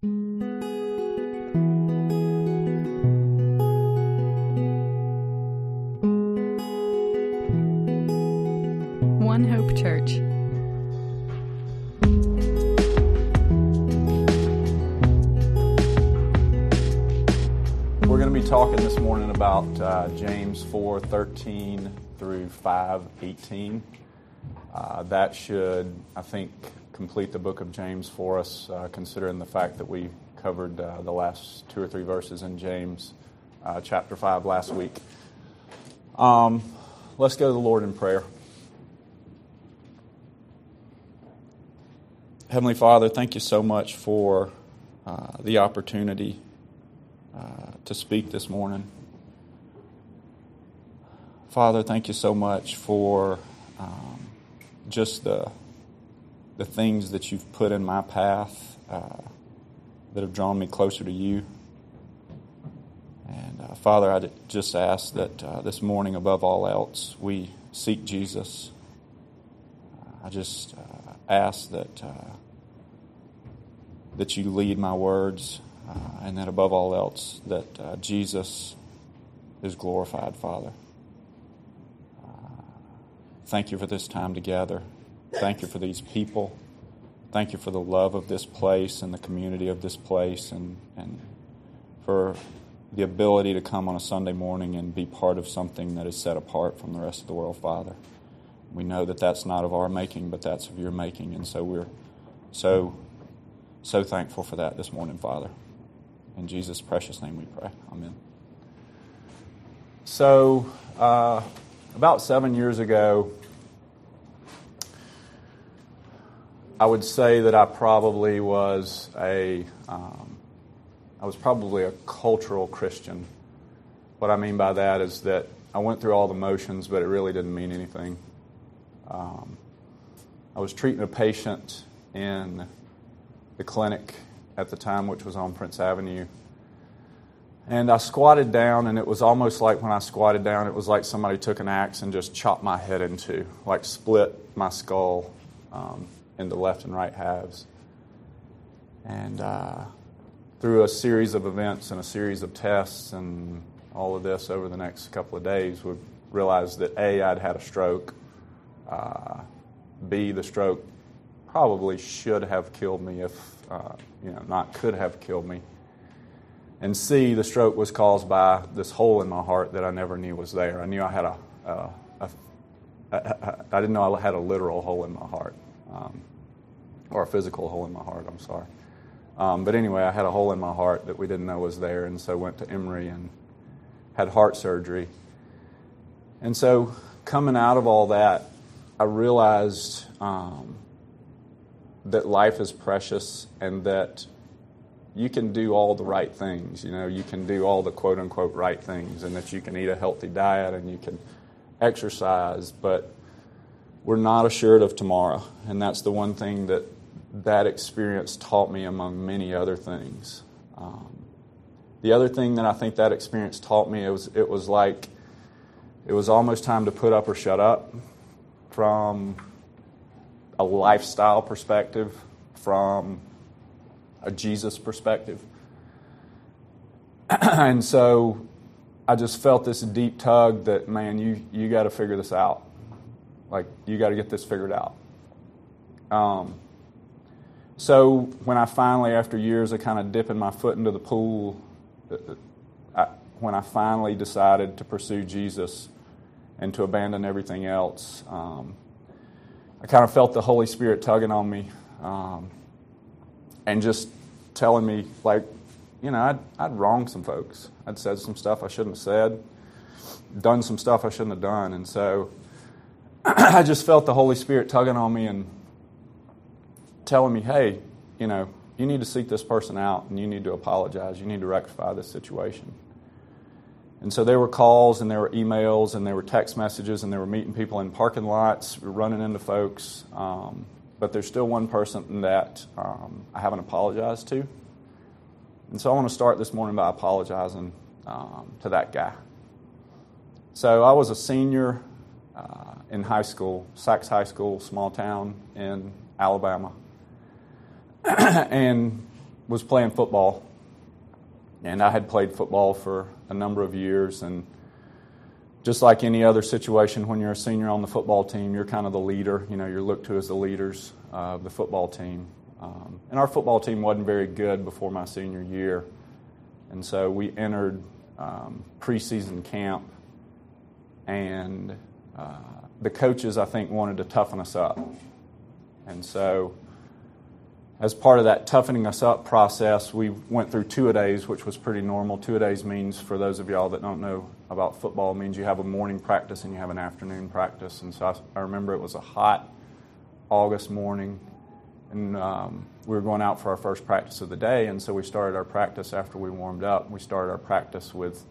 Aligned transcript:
One 0.00 0.28
Hope 9.42 9.76
Church. 9.76 10.18
We're 18.06 18.18
going 18.18 18.32
to 18.32 18.40
be 18.40 18.46
talking 18.46 18.76
this 18.76 19.00
morning 19.00 19.30
about 19.30 19.80
uh, 19.80 20.10
James 20.10 20.62
4 20.62 21.00
13 21.00 21.92
through 22.20 22.48
5 22.48 23.02
18. 23.20 23.82
Uh, 24.72 25.02
that 25.02 25.34
should, 25.34 25.92
I 26.14 26.22
think, 26.22 26.52
complete 26.98 27.30
the 27.30 27.38
book 27.38 27.60
of 27.60 27.70
James 27.70 28.08
for 28.08 28.40
us, 28.40 28.68
uh, 28.70 28.88
considering 28.90 29.38
the 29.38 29.46
fact 29.46 29.78
that 29.78 29.88
we 29.88 30.10
covered 30.42 30.80
uh, 30.80 31.00
the 31.02 31.12
last 31.12 31.68
two 31.68 31.80
or 31.80 31.86
three 31.86 32.02
verses 32.02 32.42
in 32.42 32.58
James 32.58 33.14
uh, 33.64 33.80
chapter 33.80 34.16
5 34.16 34.44
last 34.44 34.74
week. 34.74 34.90
Um, 36.16 36.60
let's 37.16 37.36
go 37.36 37.46
to 37.46 37.52
the 37.52 37.58
Lord 37.60 37.84
in 37.84 37.92
prayer. 37.92 38.24
Heavenly 42.50 42.74
Father, 42.74 43.08
thank 43.08 43.34
you 43.34 43.40
so 43.40 43.62
much 43.62 43.94
for 43.94 44.50
uh, 45.06 45.36
the 45.38 45.58
opportunity 45.58 46.40
uh, 47.32 47.74
to 47.84 47.94
speak 47.94 48.32
this 48.32 48.50
morning. 48.50 48.82
Father, 51.50 51.84
thank 51.84 52.08
you 52.08 52.14
so 52.14 52.34
much 52.34 52.74
for 52.74 53.38
um, 53.78 54.26
just 54.88 55.22
the 55.22 55.48
the 56.58 56.66
things 56.66 57.12
that 57.12 57.32
you've 57.32 57.50
put 57.52 57.72
in 57.72 57.82
my 57.82 58.02
path 58.02 58.76
uh, 58.90 59.22
that 60.12 60.20
have 60.20 60.34
drawn 60.34 60.58
me 60.58 60.66
closer 60.66 61.04
to 61.04 61.10
you. 61.10 61.46
And 63.26 63.60
uh, 63.62 63.74
Father, 63.76 64.12
I 64.12 64.28
just 64.48 64.74
ask 64.74 65.14
that 65.14 65.42
uh, 65.42 65.62
this 65.62 65.80
morning, 65.80 66.14
above 66.14 66.44
all 66.44 66.68
else, 66.68 67.16
we 67.18 67.50
seek 67.72 68.04
Jesus. 68.04 68.70
I 70.22 70.28
just 70.28 70.74
uh, 70.74 71.12
ask 71.30 71.70
that 71.70 72.02
that 74.18 74.36
you 74.36 74.50
lead 74.50 74.76
my 74.78 74.92
words 74.92 75.60
uh, 75.88 75.94
and 76.22 76.36
that 76.36 76.48
above 76.48 76.72
all 76.72 76.94
else, 76.94 77.40
that 77.46 77.80
uh, 77.80 77.96
Jesus 77.96 78.76
is 79.62 79.74
glorified, 79.76 80.36
Father. 80.36 80.72
Uh, 82.22 82.62
thank 83.46 83.70
you 83.70 83.78
for 83.78 83.86
this 83.86 84.06
time 84.08 84.34
together. 84.34 84.82
Thank 85.32 85.62
you 85.62 85.68
for 85.68 85.78
these 85.78 86.00
people. 86.00 86.56
Thank 87.32 87.52
you 87.52 87.58
for 87.58 87.70
the 87.70 87.80
love 87.80 88.14
of 88.14 88.28
this 88.28 88.46
place 88.46 89.02
and 89.02 89.12
the 89.12 89.18
community 89.18 89.68
of 89.68 89.82
this 89.82 89.96
place 89.96 90.50
and, 90.50 90.76
and 90.96 91.20
for 92.04 92.34
the 92.92 93.02
ability 93.02 93.52
to 93.52 93.60
come 93.60 93.88
on 93.88 93.94
a 93.94 94.00
Sunday 94.00 94.32
morning 94.32 94.74
and 94.74 94.94
be 94.94 95.04
part 95.04 95.36
of 95.36 95.46
something 95.46 95.94
that 95.96 96.06
is 96.06 96.16
set 96.16 96.36
apart 96.36 96.80
from 96.80 96.94
the 96.94 97.00
rest 97.00 97.20
of 97.20 97.26
the 97.26 97.34
world, 97.34 97.56
Father. 97.58 97.94
We 98.72 98.82
know 98.84 99.04
that 99.04 99.18
that's 99.18 99.44
not 99.44 99.64
of 99.64 99.74
our 99.74 99.88
making, 99.88 100.30
but 100.30 100.40
that's 100.40 100.68
of 100.68 100.78
your 100.78 100.90
making. 100.90 101.34
And 101.34 101.46
so 101.46 101.62
we're 101.62 101.86
so, 102.52 102.96
so 103.82 104.02
thankful 104.04 104.42
for 104.42 104.56
that 104.56 104.76
this 104.76 104.92
morning, 104.92 105.18
Father. 105.18 105.50
In 106.36 106.48
Jesus' 106.48 106.80
precious 106.80 107.20
name 107.20 107.36
we 107.36 107.44
pray. 107.44 107.70
Amen. 107.92 108.14
So, 110.04 110.70
uh, 110.98 111.42
about 111.94 112.22
seven 112.22 112.54
years 112.54 112.78
ago, 112.78 113.30
I 116.80 116.86
would 116.86 117.02
say 117.02 117.40
that 117.40 117.56
I 117.56 117.64
probably 117.64 118.38
was 118.38 119.10
a, 119.18 119.64
um, 119.88 120.36
I 121.20 121.26
was 121.26 121.34
probably 121.34 121.82
a 121.82 121.90
cultural 122.06 122.68
Christian. 122.68 123.26
What 124.20 124.30
I 124.30 124.36
mean 124.36 124.56
by 124.56 124.74
that 124.74 125.00
is 125.00 125.22
that 125.22 125.48
I 125.74 125.78
went 125.78 126.00
through 126.00 126.12
all 126.12 126.28
the 126.28 126.34
motions, 126.34 126.86
but 126.86 127.02
it 127.02 127.06
really 127.06 127.32
didn't 127.32 127.52
mean 127.52 127.72
anything. 127.72 128.16
Um, 129.08 129.56
I 130.54 130.60
was 130.60 130.72
treating 130.72 131.02
a 131.02 131.08
patient 131.08 131.82
in 132.14 132.64
the 133.56 133.64
clinic 133.64 134.14
at 134.56 134.68
the 134.68 134.76
time, 134.76 135.08
which 135.08 135.24
was 135.24 135.34
on 135.34 135.54
Prince 135.54 135.80
Avenue. 135.80 136.26
And 137.68 137.90
I 137.90 137.96
squatted 137.96 138.52
down, 138.52 138.86
and 138.86 138.98
it 138.98 139.06
was 139.06 139.20
almost 139.20 139.60
like 139.60 139.82
when 139.82 139.90
I 139.90 139.98
squatted 139.98 140.44
down, 140.44 140.68
it 140.68 140.74
was 140.74 140.86
like 140.86 141.04
somebody 141.04 141.38
took 141.38 141.58
an 141.58 141.68
axe 141.68 142.02
and 142.02 142.12
just 142.12 142.34
chopped 142.34 142.62
my 142.62 142.78
head 142.78 143.02
into, 143.02 143.46
like 143.66 143.84
split 143.84 144.56
my 144.56 144.68
skull 144.68 145.32
um, 145.72 146.06
into 146.38 146.54
left 146.54 146.84
and 146.84 146.94
right 146.94 147.12
halves. 147.12 147.66
And 149.04 149.40
uh, 149.40 149.84
through 150.60 150.84
a 150.84 150.88
series 150.88 151.34
of 151.34 151.46
events 151.46 151.90
and 151.90 152.00
a 152.00 152.02
series 152.02 152.42
of 152.42 152.54
tests 152.54 153.12
and 153.12 153.62
all 153.94 154.16
of 154.16 154.22
this 154.22 154.50
over 154.50 154.68
the 154.68 154.76
next 154.76 155.10
couple 155.12 155.38
of 155.38 155.44
days, 155.44 155.82
we 155.84 155.94
realized 156.30 156.78
that 156.78 156.96
A, 156.98 157.22
I'd 157.22 157.38
had 157.38 157.56
a 157.56 157.60
stroke. 157.60 158.14
Uh, 158.88 159.40
B, 160.08 160.32
the 160.32 160.42
stroke 160.42 160.86
probably 161.48 161.98
should 161.98 162.44
have 162.44 162.72
killed 162.72 163.02
me 163.02 163.22
if, 163.22 163.32
uh, 163.70 163.92
you 164.24 164.30
know, 164.30 164.42
not 164.48 164.72
could 164.74 164.94
have 164.94 165.20
killed 165.20 165.46
me. 165.46 165.60
And 166.80 166.96
C, 166.96 167.34
the 167.34 167.42
stroke 167.42 167.76
was 167.76 167.90
caused 167.90 168.28
by 168.28 168.64
this 168.74 168.92
hole 168.92 169.20
in 169.20 169.28
my 169.28 169.42
heart 169.42 169.72
that 169.72 169.84
I 169.84 169.90
never 169.90 170.16
knew 170.16 170.36
was 170.36 170.52
there. 170.52 170.80
I 170.80 170.86
knew 170.86 171.02
I 171.02 171.10
had 171.10 171.24
a 171.24 171.36
I 173.10 173.80
didn't 173.80 173.92
know 173.92 174.14
I 174.14 174.20
had 174.20 174.34
a 174.34 174.38
literal 174.38 174.82
hole 174.82 175.04
in 175.04 175.14
my 175.14 175.26
heart, 175.26 175.54
um, 175.92 176.20
or 177.10 177.22
a 177.22 177.26
physical 177.26 177.68
hole 177.68 177.86
in 177.86 177.92
my 177.92 178.02
heart, 178.02 178.26
I'm 178.28 178.38
sorry. 178.38 178.66
Um, 179.38 179.64
but 179.64 179.74
anyway, 179.74 180.02
I 180.02 180.10
had 180.10 180.24
a 180.24 180.30
hole 180.30 180.52
in 180.52 180.58
my 180.58 180.72
heart 180.72 181.06
that 181.06 181.18
we 181.18 181.26
didn't 181.26 181.46
know 181.46 181.60
was 181.60 181.78
there, 181.78 182.04
and 182.04 182.20
so 182.20 182.36
went 182.36 182.58
to 182.58 182.68
Emory 182.68 183.08
and 183.08 183.30
had 184.14 184.28
heart 184.28 184.56
surgery. 184.56 185.08
And 186.42 186.56
so 186.56 186.94
coming 187.24 187.56
out 187.56 187.76
of 187.76 187.86
all 187.86 188.08
that, 188.08 188.50
I 188.98 189.04
realized 189.04 190.04
um, 190.20 190.76
that 192.06 192.26
life 192.26 192.58
is 192.58 192.72
precious 192.72 193.46
and 193.60 193.84
that 193.84 194.26
you 195.14 195.28
can 195.28 195.52
do 195.52 195.72
all 195.72 195.94
the 195.94 196.04
right 196.04 196.32
things. 196.32 196.84
You 196.84 196.90
know, 196.90 197.06
you 197.06 197.22
can 197.22 197.46
do 197.46 197.64
all 197.64 197.82
the 197.82 197.92
quote 197.92 198.18
unquote 198.18 198.54
right 198.54 198.82
things, 198.82 199.22
and 199.22 199.36
that 199.36 199.52
you 199.52 199.60
can 199.60 199.76
eat 199.76 199.88
a 199.88 199.96
healthy 199.96 200.28
diet 200.28 200.74
and 200.74 200.90
you 200.90 200.98
can 200.98 201.18
exercise, 201.80 202.72
but 202.72 203.14
we're 204.04 204.16
not 204.16 204.46
assured 204.46 204.82
of 204.82 204.96
tomorrow. 204.96 205.42
And 205.66 205.80
that's 205.80 206.02
the 206.02 206.12
one 206.12 206.34
thing 206.34 206.66
that 206.66 206.84
that 207.32 207.66
experience 207.66 208.36
taught 208.36 208.70
me 208.70 208.84
among 208.84 209.24
many 209.24 209.54
other 209.54 209.76
things. 209.76 210.42
Um, 210.76 211.24
the 212.02 212.12
other 212.12 212.28
thing 212.28 212.54
that 212.54 212.64
I 212.64 212.72
think 212.72 212.96
that 212.96 213.12
experience 213.12 213.58
taught 213.58 213.90
me 213.90 214.04
it 214.04 214.10
was 214.10 214.30
it 214.34 214.48
was 214.48 214.68
like 214.68 215.08
it 216.06 216.12
was 216.12 216.28
almost 216.28 216.64
time 216.64 216.84
to 216.86 216.92
put 216.92 217.12
up 217.12 217.28
or 217.28 217.34
shut 217.34 217.60
up 217.60 217.94
from 218.70 219.36
a 220.58 220.64
lifestyle 220.64 221.42
perspective, 221.42 222.14
from 222.54 223.20
a 224.22 224.30
Jesus 224.30 224.78
perspective. 224.78 225.42
and 227.30 227.84
so 227.84 228.46
I 229.06 229.16
just 229.16 229.42
felt 229.42 229.64
this 229.64 229.80
deep 229.80 230.18
tug 230.18 230.64
that, 230.64 230.88
man, 230.88 231.18
you, 231.18 231.44
you 231.52 231.68
got 231.68 231.84
to 231.84 231.90
figure 231.90 232.16
this 232.16 232.32
out. 232.32 232.62
Like, 233.50 233.66
you 233.86 233.98
got 233.98 234.10
to 234.10 234.14
get 234.14 234.28
this 234.28 234.44
figured 234.44 234.72
out. 234.72 234.94
Um, 236.10 236.54
so 237.78 238.22
when 238.44 238.56
I 238.58 238.66
finally, 238.66 239.12
after 239.12 239.38
years 239.38 239.70
of 239.70 239.80
kind 239.80 240.00
of 240.00 240.10
dipping 240.10 240.36
my 240.36 240.50
foot 240.50 240.76
into 240.76 240.90
the 240.90 240.98
pool, 240.98 241.60
uh, 242.10 242.16
I, 242.92 243.06
when 243.38 243.54
I 243.54 243.60
finally 243.60 244.16
decided 244.16 244.76
to 244.78 244.84
pursue 244.84 245.22
Jesus 245.22 245.88
and 246.58 246.74
to 246.74 246.82
abandon 246.82 247.24
everything 247.24 247.66
else, 247.66 248.24
um, 248.28 248.74
I 249.80 249.86
kind 249.86 250.02
of 250.02 250.12
felt 250.12 250.34
the 250.34 250.40
Holy 250.40 250.66
Spirit 250.66 251.02
tugging 251.02 251.30
on 251.30 251.48
me. 251.48 251.68
Um, 252.02 252.50
and 253.64 253.80
just 253.80 254.08
telling 254.54 254.84
me, 254.84 255.06
like, 255.22 255.44
you 256.02 256.10
know, 256.10 256.20
I'd, 256.20 256.38
I'd 256.58 256.72
wronged 256.72 257.10
some 257.10 257.22
folks. 257.22 257.70
I'd 257.86 257.96
said 257.96 258.18
some 258.18 258.34
stuff 258.34 258.64
I 258.64 258.68
shouldn't 258.68 258.96
have 258.96 259.02
said, 259.02 259.44
done 260.40 260.62
some 260.62 260.78
stuff 260.78 261.04
I 261.04 261.10
shouldn't 261.10 261.30
have 261.30 261.40
done. 261.40 261.74
And 261.74 261.86
so 261.86 262.30
I 263.24 263.62
just 263.62 263.86
felt 263.86 264.04
the 264.04 264.14
Holy 264.14 264.34
Spirit 264.34 264.68
tugging 264.68 264.96
on 264.96 265.12
me 265.12 265.28
and 265.28 265.46
telling 267.08 267.32
me, 267.32 267.40
hey, 267.40 267.80
you 268.18 268.26
know, 268.26 268.48
you 268.76 268.86
need 268.86 269.00
to 269.00 269.06
seek 269.06 269.28
this 269.28 269.42
person 269.42 269.76
out 269.76 270.06
and 270.08 270.20
you 270.20 270.26
need 270.26 270.44
to 270.44 270.52
apologize. 270.52 271.18
You 271.20 271.26
need 271.26 271.40
to 271.40 271.46
rectify 271.46 271.92
this 271.94 272.10
situation. 272.10 272.72
And 274.00 274.12
so 274.12 274.22
there 274.22 274.38
were 274.38 274.48
calls 274.48 275.00
and 275.00 275.10
there 275.10 275.20
were 275.20 275.30
emails 275.30 275.96
and 275.96 276.06
there 276.06 276.14
were 276.14 276.22
text 276.22 276.56
messages 276.56 277.02
and 277.02 277.12
there 277.12 277.18
were 277.18 277.26
meeting 277.26 277.52
people 277.52 277.80
in 277.80 277.90
parking 277.90 278.24
lots, 278.24 278.78
running 278.78 279.20
into 279.20 279.40
folks. 279.40 280.04
Um, 280.14 280.66
but 281.00 281.12
there's 281.12 281.26
still 281.26 281.48
one 281.48 281.66
person 281.66 282.20
that 282.20 282.64
um, 282.76 283.24
I 283.34 283.40
haven't 283.40 283.60
apologized 283.60 284.28
to. 284.28 284.46
And 285.70 285.80
so 285.80 285.90
I 285.90 285.94
want 285.94 286.08
to 286.08 286.14
start 286.14 286.38
this 286.38 286.52
morning 286.52 286.76
by 286.76 286.88
apologizing 286.88 287.72
um, 288.06 288.52
to 288.62 288.68
that 288.68 288.92
guy. 288.92 289.12
So 290.54 290.82
I 290.82 290.92
was 290.92 291.10
a 291.10 291.16
senior 291.16 291.82
uh, 292.36 292.74
in 292.90 293.02
high 293.02 293.22
school, 293.22 293.66
Saks 293.76 294.08
High 294.08 294.24
School, 294.24 294.60
small 294.60 294.90
town 294.90 295.34
in 295.56 295.92
Alabama. 296.18 296.72
and 298.18 299.06
was 299.48 299.62
playing 299.62 299.90
football, 299.90 300.44
and 301.62 301.82
I 301.82 301.90
had 301.90 302.08
played 302.08 302.32
football 302.32 302.74
for 302.74 303.08
a 303.28 303.34
number 303.34 303.62
of 303.62 303.74
years. 303.74 304.22
And 304.22 304.46
just 305.62 305.82
like 305.82 306.04
any 306.04 306.24
other 306.24 306.42
situation, 306.42 307.06
when 307.06 307.20
you're 307.20 307.32
a 307.32 307.36
senior 307.36 307.68
on 307.68 307.82
the 307.82 307.88
football 307.88 308.24
team, 308.24 308.54
you're 308.54 308.64
kind 308.64 308.86
of 308.86 308.92
the 308.92 308.98
leader. 308.98 309.46
You 309.50 309.56
know, 309.56 309.66
you're 309.66 309.82
looked 309.82 310.06
to 310.06 310.16
as 310.16 310.28
the 310.28 310.34
leaders 310.34 310.92
of 311.12 311.44
the 311.44 311.50
football 311.50 311.88
team. 311.88 312.26
Um, 312.60 313.00
and 313.10 313.18
our 313.18 313.28
football 313.28 313.60
team 313.60 313.82
wasn't 313.82 314.06
very 314.06 314.26
good 314.26 314.64
before 314.64 314.90
my 314.90 315.04
senior 315.04 315.42
year. 315.42 315.84
And 316.70 316.84
so 316.84 317.10
we 317.10 317.36
entered 317.36 317.82
um, 318.18 318.64
preseason 318.80 319.44
camp, 319.44 319.84
and 321.06 321.76
uh, 322.16 322.36
the 322.80 322.90
coaches, 322.90 323.38
I 323.38 323.44
think, 323.44 323.70
wanted 323.70 323.98
to 323.98 324.04
toughen 324.04 324.40
us 324.40 324.56
up. 324.56 324.78
And 325.86 326.04
so, 326.04 326.54
as 327.80 327.94
part 327.94 328.18
of 328.18 328.24
that 328.24 328.46
toughening 328.46 328.86
us 328.86 329.02
up 329.02 329.24
process, 329.24 329.94
we 329.94 330.10
went 330.10 330.50
through 330.50 330.64
two 330.64 330.88
a 330.88 330.92
days, 330.92 331.28
which 331.28 331.46
was 331.46 331.56
pretty 331.56 331.80
normal. 331.80 332.18
Two 332.18 332.34
a 332.34 332.38
days 332.38 332.64
means, 332.64 333.00
for 333.00 333.18
those 333.18 333.38
of 333.38 333.48
y'all 333.48 333.68
that 333.68 333.82
don't 333.82 334.00
know 334.00 334.28
about 334.50 334.80
football, 334.80 335.14
means 335.14 335.36
you 335.36 335.44
have 335.44 335.60
a 335.60 335.64
morning 335.64 336.00
practice 336.00 336.42
and 336.42 336.52
you 336.52 336.58
have 336.58 336.70
an 336.70 336.78
afternoon 336.78 337.28
practice. 337.28 337.82
And 337.82 337.94
so 337.94 338.06
I, 338.06 338.38
I 338.38 338.42
remember 338.42 338.72
it 338.72 338.80
was 338.80 338.96
a 338.96 339.00
hot 339.00 339.52
August 340.28 340.70
morning, 340.70 341.20
and 341.92 342.16
um, 342.16 342.66
we 342.86 342.96
were 342.96 343.00
going 343.00 343.22
out 343.22 343.40
for 343.40 343.50
our 343.50 343.56
first 343.56 343.86
practice 343.86 344.20
of 344.20 344.28
the 344.28 344.36
day. 344.36 344.66
And 344.66 344.82
so 344.82 344.92
we 344.92 345.04
started 345.04 345.36
our 345.36 345.44
practice 345.44 345.92
after 345.92 346.18
we 346.18 346.30
warmed 346.30 346.64
up. 346.64 346.90
We 346.90 346.98
started 346.98 347.30
our 347.30 347.38
practice 347.38 347.94
with 347.94 348.24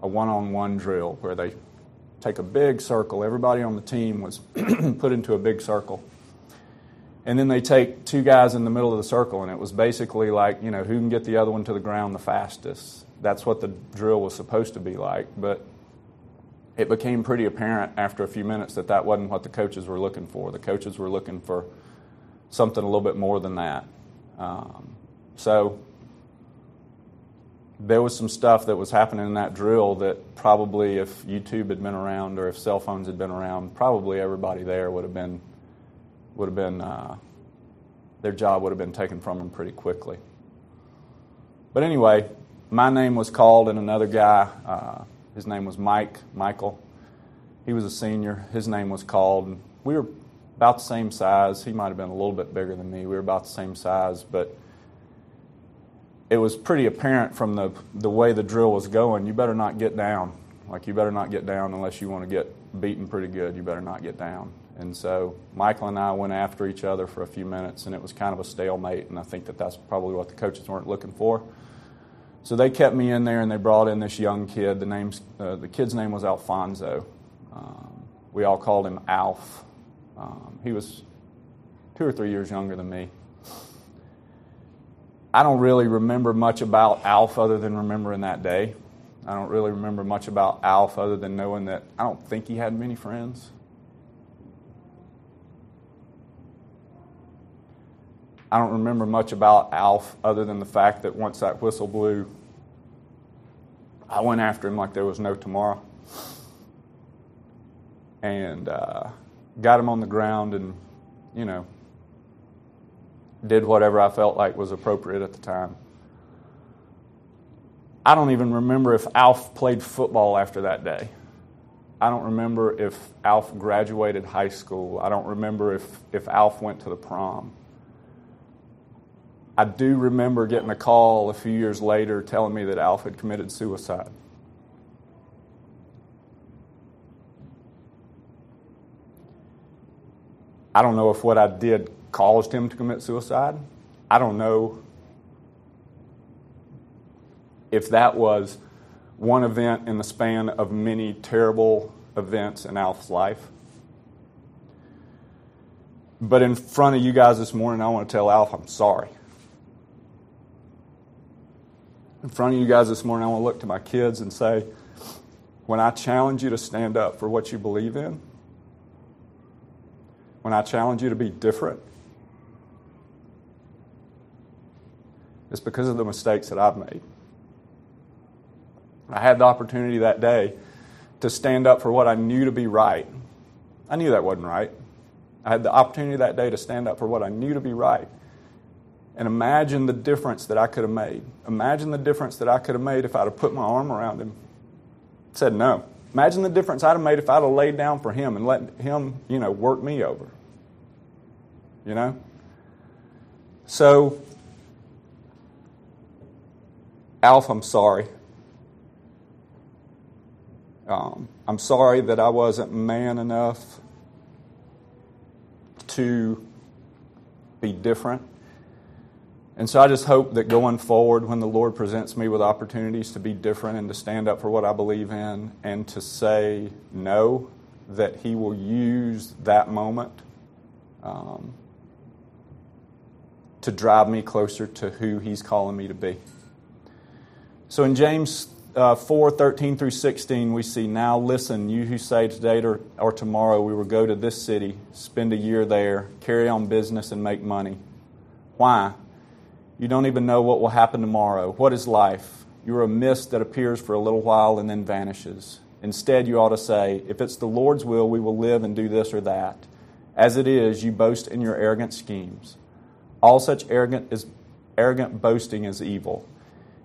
a 0.00 0.06
one 0.06 0.28
on 0.28 0.52
one 0.52 0.76
drill 0.76 1.18
where 1.20 1.34
they 1.34 1.54
take 2.20 2.38
a 2.38 2.42
big 2.44 2.80
circle. 2.80 3.24
Everybody 3.24 3.62
on 3.62 3.74
the 3.74 3.82
team 3.82 4.20
was 4.20 4.38
put 4.98 5.10
into 5.10 5.34
a 5.34 5.38
big 5.38 5.60
circle. 5.60 6.04
And 7.24 7.38
then 7.38 7.48
they 7.48 7.60
take 7.60 8.04
two 8.04 8.22
guys 8.22 8.54
in 8.54 8.64
the 8.64 8.70
middle 8.70 8.90
of 8.90 8.98
the 8.98 9.04
circle, 9.04 9.42
and 9.42 9.50
it 9.50 9.58
was 9.58 9.70
basically 9.70 10.30
like, 10.30 10.62
you 10.62 10.70
know, 10.70 10.82
who 10.82 10.98
can 10.98 11.08
get 11.08 11.24
the 11.24 11.36
other 11.36 11.50
one 11.50 11.62
to 11.64 11.72
the 11.72 11.80
ground 11.80 12.14
the 12.14 12.18
fastest. 12.18 13.06
That's 13.20 13.46
what 13.46 13.60
the 13.60 13.68
drill 13.94 14.20
was 14.20 14.34
supposed 14.34 14.74
to 14.74 14.80
be 14.80 14.96
like. 14.96 15.28
But 15.36 15.64
it 16.76 16.88
became 16.88 17.22
pretty 17.22 17.44
apparent 17.44 17.92
after 17.96 18.24
a 18.24 18.28
few 18.28 18.44
minutes 18.44 18.74
that 18.74 18.88
that 18.88 19.04
wasn't 19.04 19.30
what 19.30 19.44
the 19.44 19.48
coaches 19.48 19.86
were 19.86 20.00
looking 20.00 20.26
for. 20.26 20.50
The 20.50 20.58
coaches 20.58 20.98
were 20.98 21.08
looking 21.08 21.40
for 21.40 21.66
something 22.50 22.82
a 22.82 22.86
little 22.86 23.00
bit 23.00 23.16
more 23.16 23.38
than 23.38 23.54
that. 23.54 23.86
Um, 24.38 24.96
so 25.36 25.78
there 27.78 28.02
was 28.02 28.16
some 28.16 28.28
stuff 28.28 28.66
that 28.66 28.76
was 28.76 28.90
happening 28.90 29.26
in 29.26 29.34
that 29.34 29.54
drill 29.54 29.96
that 29.96 30.34
probably 30.34 30.98
if 30.98 31.24
YouTube 31.24 31.68
had 31.68 31.82
been 31.82 31.94
around 31.94 32.38
or 32.38 32.48
if 32.48 32.58
cell 32.58 32.80
phones 32.80 33.06
had 33.06 33.18
been 33.18 33.30
around, 33.30 33.74
probably 33.74 34.20
everybody 34.20 34.62
there 34.62 34.90
would 34.90 35.04
have 35.04 35.14
been 35.14 35.40
would 36.36 36.46
have 36.46 36.54
been 36.54 36.80
uh, 36.80 37.16
their 38.22 38.32
job 38.32 38.62
would 38.62 38.70
have 38.70 38.78
been 38.78 38.92
taken 38.92 39.20
from 39.20 39.38
them 39.38 39.50
pretty 39.50 39.72
quickly. 39.72 40.18
But 41.74 41.82
anyway, 41.82 42.28
my 42.70 42.88
name 42.88 43.14
was 43.14 43.30
called, 43.30 43.68
and 43.68 43.78
another 43.78 44.06
guy, 44.06 44.48
uh, 44.64 45.04
his 45.34 45.46
name 45.46 45.64
was 45.64 45.76
Mike 45.76 46.18
Michael. 46.34 46.82
He 47.66 47.72
was 47.72 47.84
a 47.84 47.90
senior. 47.90 48.46
His 48.52 48.68
name 48.68 48.90
was 48.90 49.02
called. 49.02 49.46
And 49.46 49.60
We 49.84 49.94
were 49.94 50.06
about 50.56 50.78
the 50.78 50.84
same 50.84 51.10
size. 51.10 51.64
He 51.64 51.72
might 51.72 51.88
have 51.88 51.96
been 51.96 52.10
a 52.10 52.14
little 52.14 52.32
bit 52.32 52.54
bigger 52.54 52.76
than 52.76 52.90
me. 52.90 53.00
We 53.00 53.14
were 53.14 53.18
about 53.18 53.44
the 53.44 53.50
same 53.50 53.74
size, 53.74 54.22
but 54.22 54.56
it 56.30 56.36
was 56.36 56.56
pretty 56.56 56.86
apparent 56.86 57.34
from 57.34 57.54
the, 57.54 57.72
the 57.94 58.10
way 58.10 58.32
the 58.32 58.42
drill 58.42 58.72
was 58.72 58.86
going, 58.86 59.26
you 59.26 59.32
better 59.32 59.54
not 59.54 59.78
get 59.78 59.96
down. 59.96 60.32
Like, 60.68 60.86
you 60.86 60.94
better 60.94 61.10
not 61.10 61.30
get 61.30 61.44
down 61.44 61.74
unless 61.74 62.00
you 62.00 62.08
want 62.08 62.24
to 62.24 62.30
get 62.30 62.80
beaten 62.80 63.06
pretty 63.06 63.26
good. 63.26 63.54
You 63.54 63.62
better 63.62 63.82
not 63.82 64.02
get 64.02 64.16
down. 64.16 64.50
And 64.82 64.96
so 64.96 65.36
Michael 65.54 65.88
and 65.88 65.98
I 65.98 66.12
went 66.12 66.32
after 66.32 66.66
each 66.66 66.84
other 66.84 67.06
for 67.06 67.22
a 67.22 67.26
few 67.26 67.46
minutes, 67.46 67.86
and 67.86 67.94
it 67.94 68.02
was 68.02 68.12
kind 68.12 68.32
of 68.34 68.40
a 68.40 68.44
stalemate, 68.44 69.08
and 69.08 69.18
I 69.18 69.22
think 69.22 69.46
that 69.46 69.56
that's 69.56 69.76
probably 69.76 70.14
what 70.14 70.28
the 70.28 70.34
coaches 70.34 70.68
weren't 70.68 70.86
looking 70.86 71.12
for. 71.12 71.42
So 72.42 72.56
they 72.56 72.68
kept 72.68 72.94
me 72.94 73.10
in 73.10 73.24
there, 73.24 73.40
and 73.40 73.50
they 73.50 73.56
brought 73.56 73.88
in 73.88 74.00
this 74.00 74.18
young 74.18 74.46
kid. 74.46 74.80
The, 74.80 74.86
name's, 74.86 75.22
uh, 75.38 75.56
the 75.56 75.68
kid's 75.68 75.94
name 75.94 76.10
was 76.10 76.24
Alfonso. 76.24 77.06
Um, 77.52 78.02
we 78.32 78.44
all 78.44 78.58
called 78.58 78.86
him 78.86 79.00
Alf. 79.08 79.64
Um, 80.18 80.58
he 80.64 80.72
was 80.72 81.02
two 81.96 82.04
or 82.04 82.12
three 82.12 82.30
years 82.30 82.50
younger 82.50 82.76
than 82.76 82.90
me. 82.90 83.08
I 85.32 85.42
don't 85.42 85.60
really 85.60 85.86
remember 85.86 86.34
much 86.34 86.60
about 86.60 87.04
Alf 87.04 87.38
other 87.38 87.58
than 87.58 87.76
remembering 87.76 88.20
that 88.22 88.42
day. 88.42 88.74
I 89.26 89.34
don't 89.34 89.48
really 89.48 89.70
remember 89.70 90.02
much 90.02 90.28
about 90.28 90.60
Alf 90.64 90.98
other 90.98 91.16
than 91.16 91.36
knowing 91.36 91.66
that 91.66 91.84
I 91.98 92.02
don't 92.02 92.26
think 92.28 92.48
he 92.48 92.56
had 92.56 92.78
many 92.78 92.96
friends. 92.96 93.50
I 98.52 98.58
don't 98.58 98.72
remember 98.72 99.06
much 99.06 99.32
about 99.32 99.72
Alf 99.72 100.14
other 100.22 100.44
than 100.44 100.58
the 100.58 100.66
fact 100.66 101.04
that 101.04 101.16
once 101.16 101.40
that 101.40 101.62
whistle 101.62 101.88
blew, 101.88 102.30
I 104.10 104.20
went 104.20 104.42
after 104.42 104.68
him 104.68 104.76
like 104.76 104.92
there 104.92 105.06
was 105.06 105.18
no 105.18 105.34
tomorrow. 105.34 105.80
And 108.20 108.68
uh, 108.68 109.08
got 109.62 109.80
him 109.80 109.88
on 109.88 110.00
the 110.00 110.06
ground 110.06 110.52
and, 110.52 110.74
you 111.34 111.46
know, 111.46 111.66
did 113.46 113.64
whatever 113.64 113.98
I 113.98 114.10
felt 114.10 114.36
like 114.36 114.54
was 114.54 114.70
appropriate 114.70 115.22
at 115.22 115.32
the 115.32 115.40
time. 115.40 115.74
I 118.04 118.14
don't 118.14 118.32
even 118.32 118.52
remember 118.52 118.92
if 118.92 119.06
Alf 119.14 119.54
played 119.54 119.82
football 119.82 120.36
after 120.36 120.60
that 120.60 120.84
day. 120.84 121.08
I 122.02 122.10
don't 122.10 122.24
remember 122.24 122.78
if 122.78 122.98
Alf 123.24 123.56
graduated 123.56 124.26
high 124.26 124.50
school. 124.50 124.98
I 124.98 125.08
don't 125.08 125.26
remember 125.26 125.74
if, 125.74 126.00
if 126.12 126.28
Alf 126.28 126.60
went 126.60 126.80
to 126.80 126.90
the 126.90 126.96
prom. 126.96 127.54
I 129.62 129.64
do 129.64 129.96
remember 129.96 130.48
getting 130.48 130.70
a 130.70 130.74
call 130.74 131.30
a 131.30 131.34
few 131.34 131.52
years 131.52 131.80
later 131.80 132.20
telling 132.20 132.52
me 132.52 132.64
that 132.64 132.78
Alf 132.78 133.04
had 133.04 133.16
committed 133.16 133.52
suicide. 133.52 134.10
I 140.74 140.82
don't 140.82 140.96
know 140.96 141.12
if 141.12 141.22
what 141.22 141.38
I 141.38 141.46
did 141.46 141.92
caused 142.10 142.50
him 142.50 142.70
to 142.70 142.76
commit 142.76 143.02
suicide. 143.02 143.54
I 144.10 144.18
don't 144.18 144.36
know 144.36 144.82
if 147.70 147.88
that 147.90 148.16
was 148.16 148.58
one 149.16 149.44
event 149.44 149.88
in 149.88 149.96
the 149.96 150.04
span 150.04 150.48
of 150.48 150.72
many 150.72 151.14
terrible 151.14 151.94
events 152.16 152.64
in 152.64 152.76
Alf's 152.76 153.10
life. 153.10 153.46
But 156.20 156.42
in 156.42 156.56
front 156.56 156.96
of 156.96 157.02
you 157.02 157.12
guys 157.12 157.38
this 157.38 157.54
morning, 157.54 157.80
I 157.80 157.88
want 157.90 158.08
to 158.08 158.12
tell 158.12 158.28
Alf 158.28 158.52
I'm 158.52 158.66
sorry. 158.66 159.10
In 162.22 162.28
front 162.28 162.54
of 162.54 162.60
you 162.60 162.66
guys 162.66 162.88
this 162.88 163.04
morning, 163.04 163.26
I 163.26 163.30
want 163.30 163.40
to 163.40 163.44
look 163.44 163.60
to 163.60 163.66
my 163.66 163.78
kids 163.78 164.20
and 164.20 164.32
say, 164.32 164.64
when 165.66 165.80
I 165.80 165.90
challenge 165.90 166.42
you 166.42 166.50
to 166.50 166.58
stand 166.58 166.96
up 166.96 167.18
for 167.18 167.28
what 167.28 167.52
you 167.52 167.58
believe 167.58 167.96
in, 167.96 168.20
when 170.42 170.54
I 170.54 170.62
challenge 170.62 171.02
you 171.02 171.08
to 171.08 171.16
be 171.16 171.30
different, 171.30 171.80
It's 175.52 175.60
because 175.60 175.86
of 175.86 175.98
the 175.98 176.04
mistakes 176.04 176.48
that 176.48 176.58
I've 176.58 176.78
made. 176.78 177.02
I 179.10 179.20
had 179.20 179.38
the 179.38 179.44
opportunity 179.44 179.98
that 179.98 180.18
day 180.18 180.54
to 181.20 181.28
stand 181.28 181.66
up 181.66 181.82
for 181.82 181.92
what 181.92 182.08
I 182.08 182.14
knew 182.14 182.46
to 182.46 182.52
be 182.52 182.66
right. 182.66 183.06
I 183.90 183.96
knew 183.96 184.10
that 184.10 184.24
wasn't 184.24 184.46
right. 184.46 184.70
I 185.44 185.50
had 185.50 185.62
the 185.62 185.70
opportunity 185.70 186.16
that 186.16 186.36
day 186.36 186.48
to 186.48 186.56
stand 186.56 186.88
up 186.88 186.98
for 186.98 187.06
what 187.06 187.22
I 187.22 187.28
knew 187.28 187.52
to 187.52 187.60
be 187.60 187.74
right. 187.74 188.08
And 189.16 189.26
imagine 189.26 189.86
the 189.86 189.92
difference 189.92 190.46
that 190.46 190.56
I 190.56 190.66
could 190.66 190.82
have 190.82 190.90
made. 190.90 191.22
Imagine 191.46 191.90
the 191.90 191.98
difference 191.98 192.36
that 192.36 192.48
I 192.48 192.58
could 192.58 192.74
have 192.74 192.82
made 192.82 193.04
if 193.04 193.14
I'd 193.14 193.24
have 193.24 193.36
put 193.36 193.52
my 193.52 193.62
arm 193.62 193.92
around 193.92 194.20
him. 194.20 194.32
Said 195.32 195.54
no. 195.54 195.84
Imagine 196.14 196.42
the 196.42 196.48
difference 196.48 196.82
I'd 196.82 196.92
have 196.92 197.00
made 197.00 197.18
if 197.18 197.28
I'd 197.28 197.42
have 197.42 197.50
laid 197.50 197.76
down 197.76 198.00
for 198.00 198.12
him 198.12 198.36
and 198.36 198.46
let 198.46 198.62
him, 198.78 199.16
you 199.28 199.38
know, 199.38 199.50
work 199.50 199.82
me 199.82 200.02
over. 200.02 200.28
You 201.84 201.94
know? 201.94 202.16
So 203.66 204.20
Alf, 207.22 207.48
I'm 207.48 207.62
sorry. 207.62 208.06
Um, 210.88 211.28
I'm 211.46 211.58
sorry 211.58 212.00
that 212.00 212.18
I 212.18 212.28
wasn't 212.28 212.72
man 212.72 213.18
enough 213.18 213.78
to 215.88 216.44
be 217.60 217.72
different. 217.72 218.22
And 219.56 219.68
so 219.68 219.80
I 219.80 219.88
just 219.88 220.06
hope 220.06 220.34
that 220.34 220.44
going 220.44 220.78
forward, 220.78 221.26
when 221.26 221.40
the 221.40 221.46
Lord 221.46 221.76
presents 221.76 222.16
me 222.16 222.26
with 222.26 222.40
opportunities 222.40 223.12
to 223.12 223.20
be 223.20 223.34
different 223.34 223.78
and 223.78 223.88
to 223.88 223.94
stand 223.94 224.26
up 224.26 224.40
for 224.40 224.50
what 224.50 224.64
I 224.64 224.72
believe 224.72 225.10
in 225.10 225.52
and 225.62 225.86
to 225.88 226.00
say 226.00 226.70
no, 226.90 227.50
that 227.88 228.16
He 228.16 228.34
will 228.34 228.54
use 228.54 229.34
that 229.42 229.70
moment 229.70 230.12
um, 231.02 231.52
to 233.60 233.70
drive 233.70 234.08
me 234.08 234.22
closer 234.22 234.66
to 234.66 234.90
who 234.90 235.18
He's 235.18 235.42
calling 235.42 235.76
me 235.76 235.86
to 235.86 235.94
be. 235.94 236.16
So 237.68 237.84
in 237.84 237.94
James 237.94 238.48
uh, 238.74 238.94
4 238.94 239.30
13 239.30 239.76
through 239.76 239.90
16, 239.90 240.54
we 240.54 240.62
see, 240.62 240.86
Now 240.86 241.18
listen, 241.18 241.68
you 241.68 241.84
who 241.84 241.98
say 241.98 242.26
today 242.28 242.62
or, 242.62 242.80
or 242.96 243.12
tomorrow 243.12 243.60
we 243.60 243.74
will 243.74 243.84
go 243.84 244.06
to 244.06 244.14
this 244.14 244.42
city, 244.42 244.78
spend 244.92 245.34
a 245.34 245.36
year 245.36 245.66
there, 245.66 246.08
carry 246.20 246.48
on 246.48 246.68
business, 246.68 247.12
and 247.12 247.22
make 247.22 247.42
money. 247.42 247.76
Why? 248.56 248.94
You 249.78 249.88
don't 249.88 250.06
even 250.06 250.26
know 250.26 250.42
what 250.42 250.60
will 250.60 250.68
happen 250.68 251.00
tomorrow. 251.00 251.52
What 251.52 251.72
is 251.72 251.88
life? 251.88 252.44
You 252.64 252.76
are 252.76 252.82
a 252.82 252.88
mist 252.88 253.30
that 253.32 253.42
appears 253.42 253.80
for 253.80 253.94
a 253.94 253.98
little 253.98 254.22
while 254.22 254.58
and 254.58 254.70
then 254.70 254.84
vanishes. 254.84 255.60
Instead, 255.82 256.28
you 256.28 256.38
ought 256.38 256.50
to 256.50 256.58
say, 256.58 257.02
If 257.08 257.20
it's 257.20 257.36
the 257.36 257.46
Lord's 257.46 257.84
will, 257.84 258.08
we 258.08 258.20
will 258.20 258.36
live 258.36 258.62
and 258.62 258.76
do 258.76 258.88
this 258.88 259.12
or 259.12 259.20
that. 259.22 259.66
As 260.16 260.36
it 260.36 260.46
is, 260.46 260.84
you 260.84 260.92
boast 260.92 261.26
in 261.26 261.40
your 261.40 261.56
arrogant 261.56 261.92
schemes. 261.92 262.56
All 263.20 263.40
such 263.40 263.68
arrogant, 263.68 264.12
is, 264.12 264.26
arrogant 264.76 265.20
boasting 265.20 265.64
is 265.64 265.82
evil. 265.82 266.28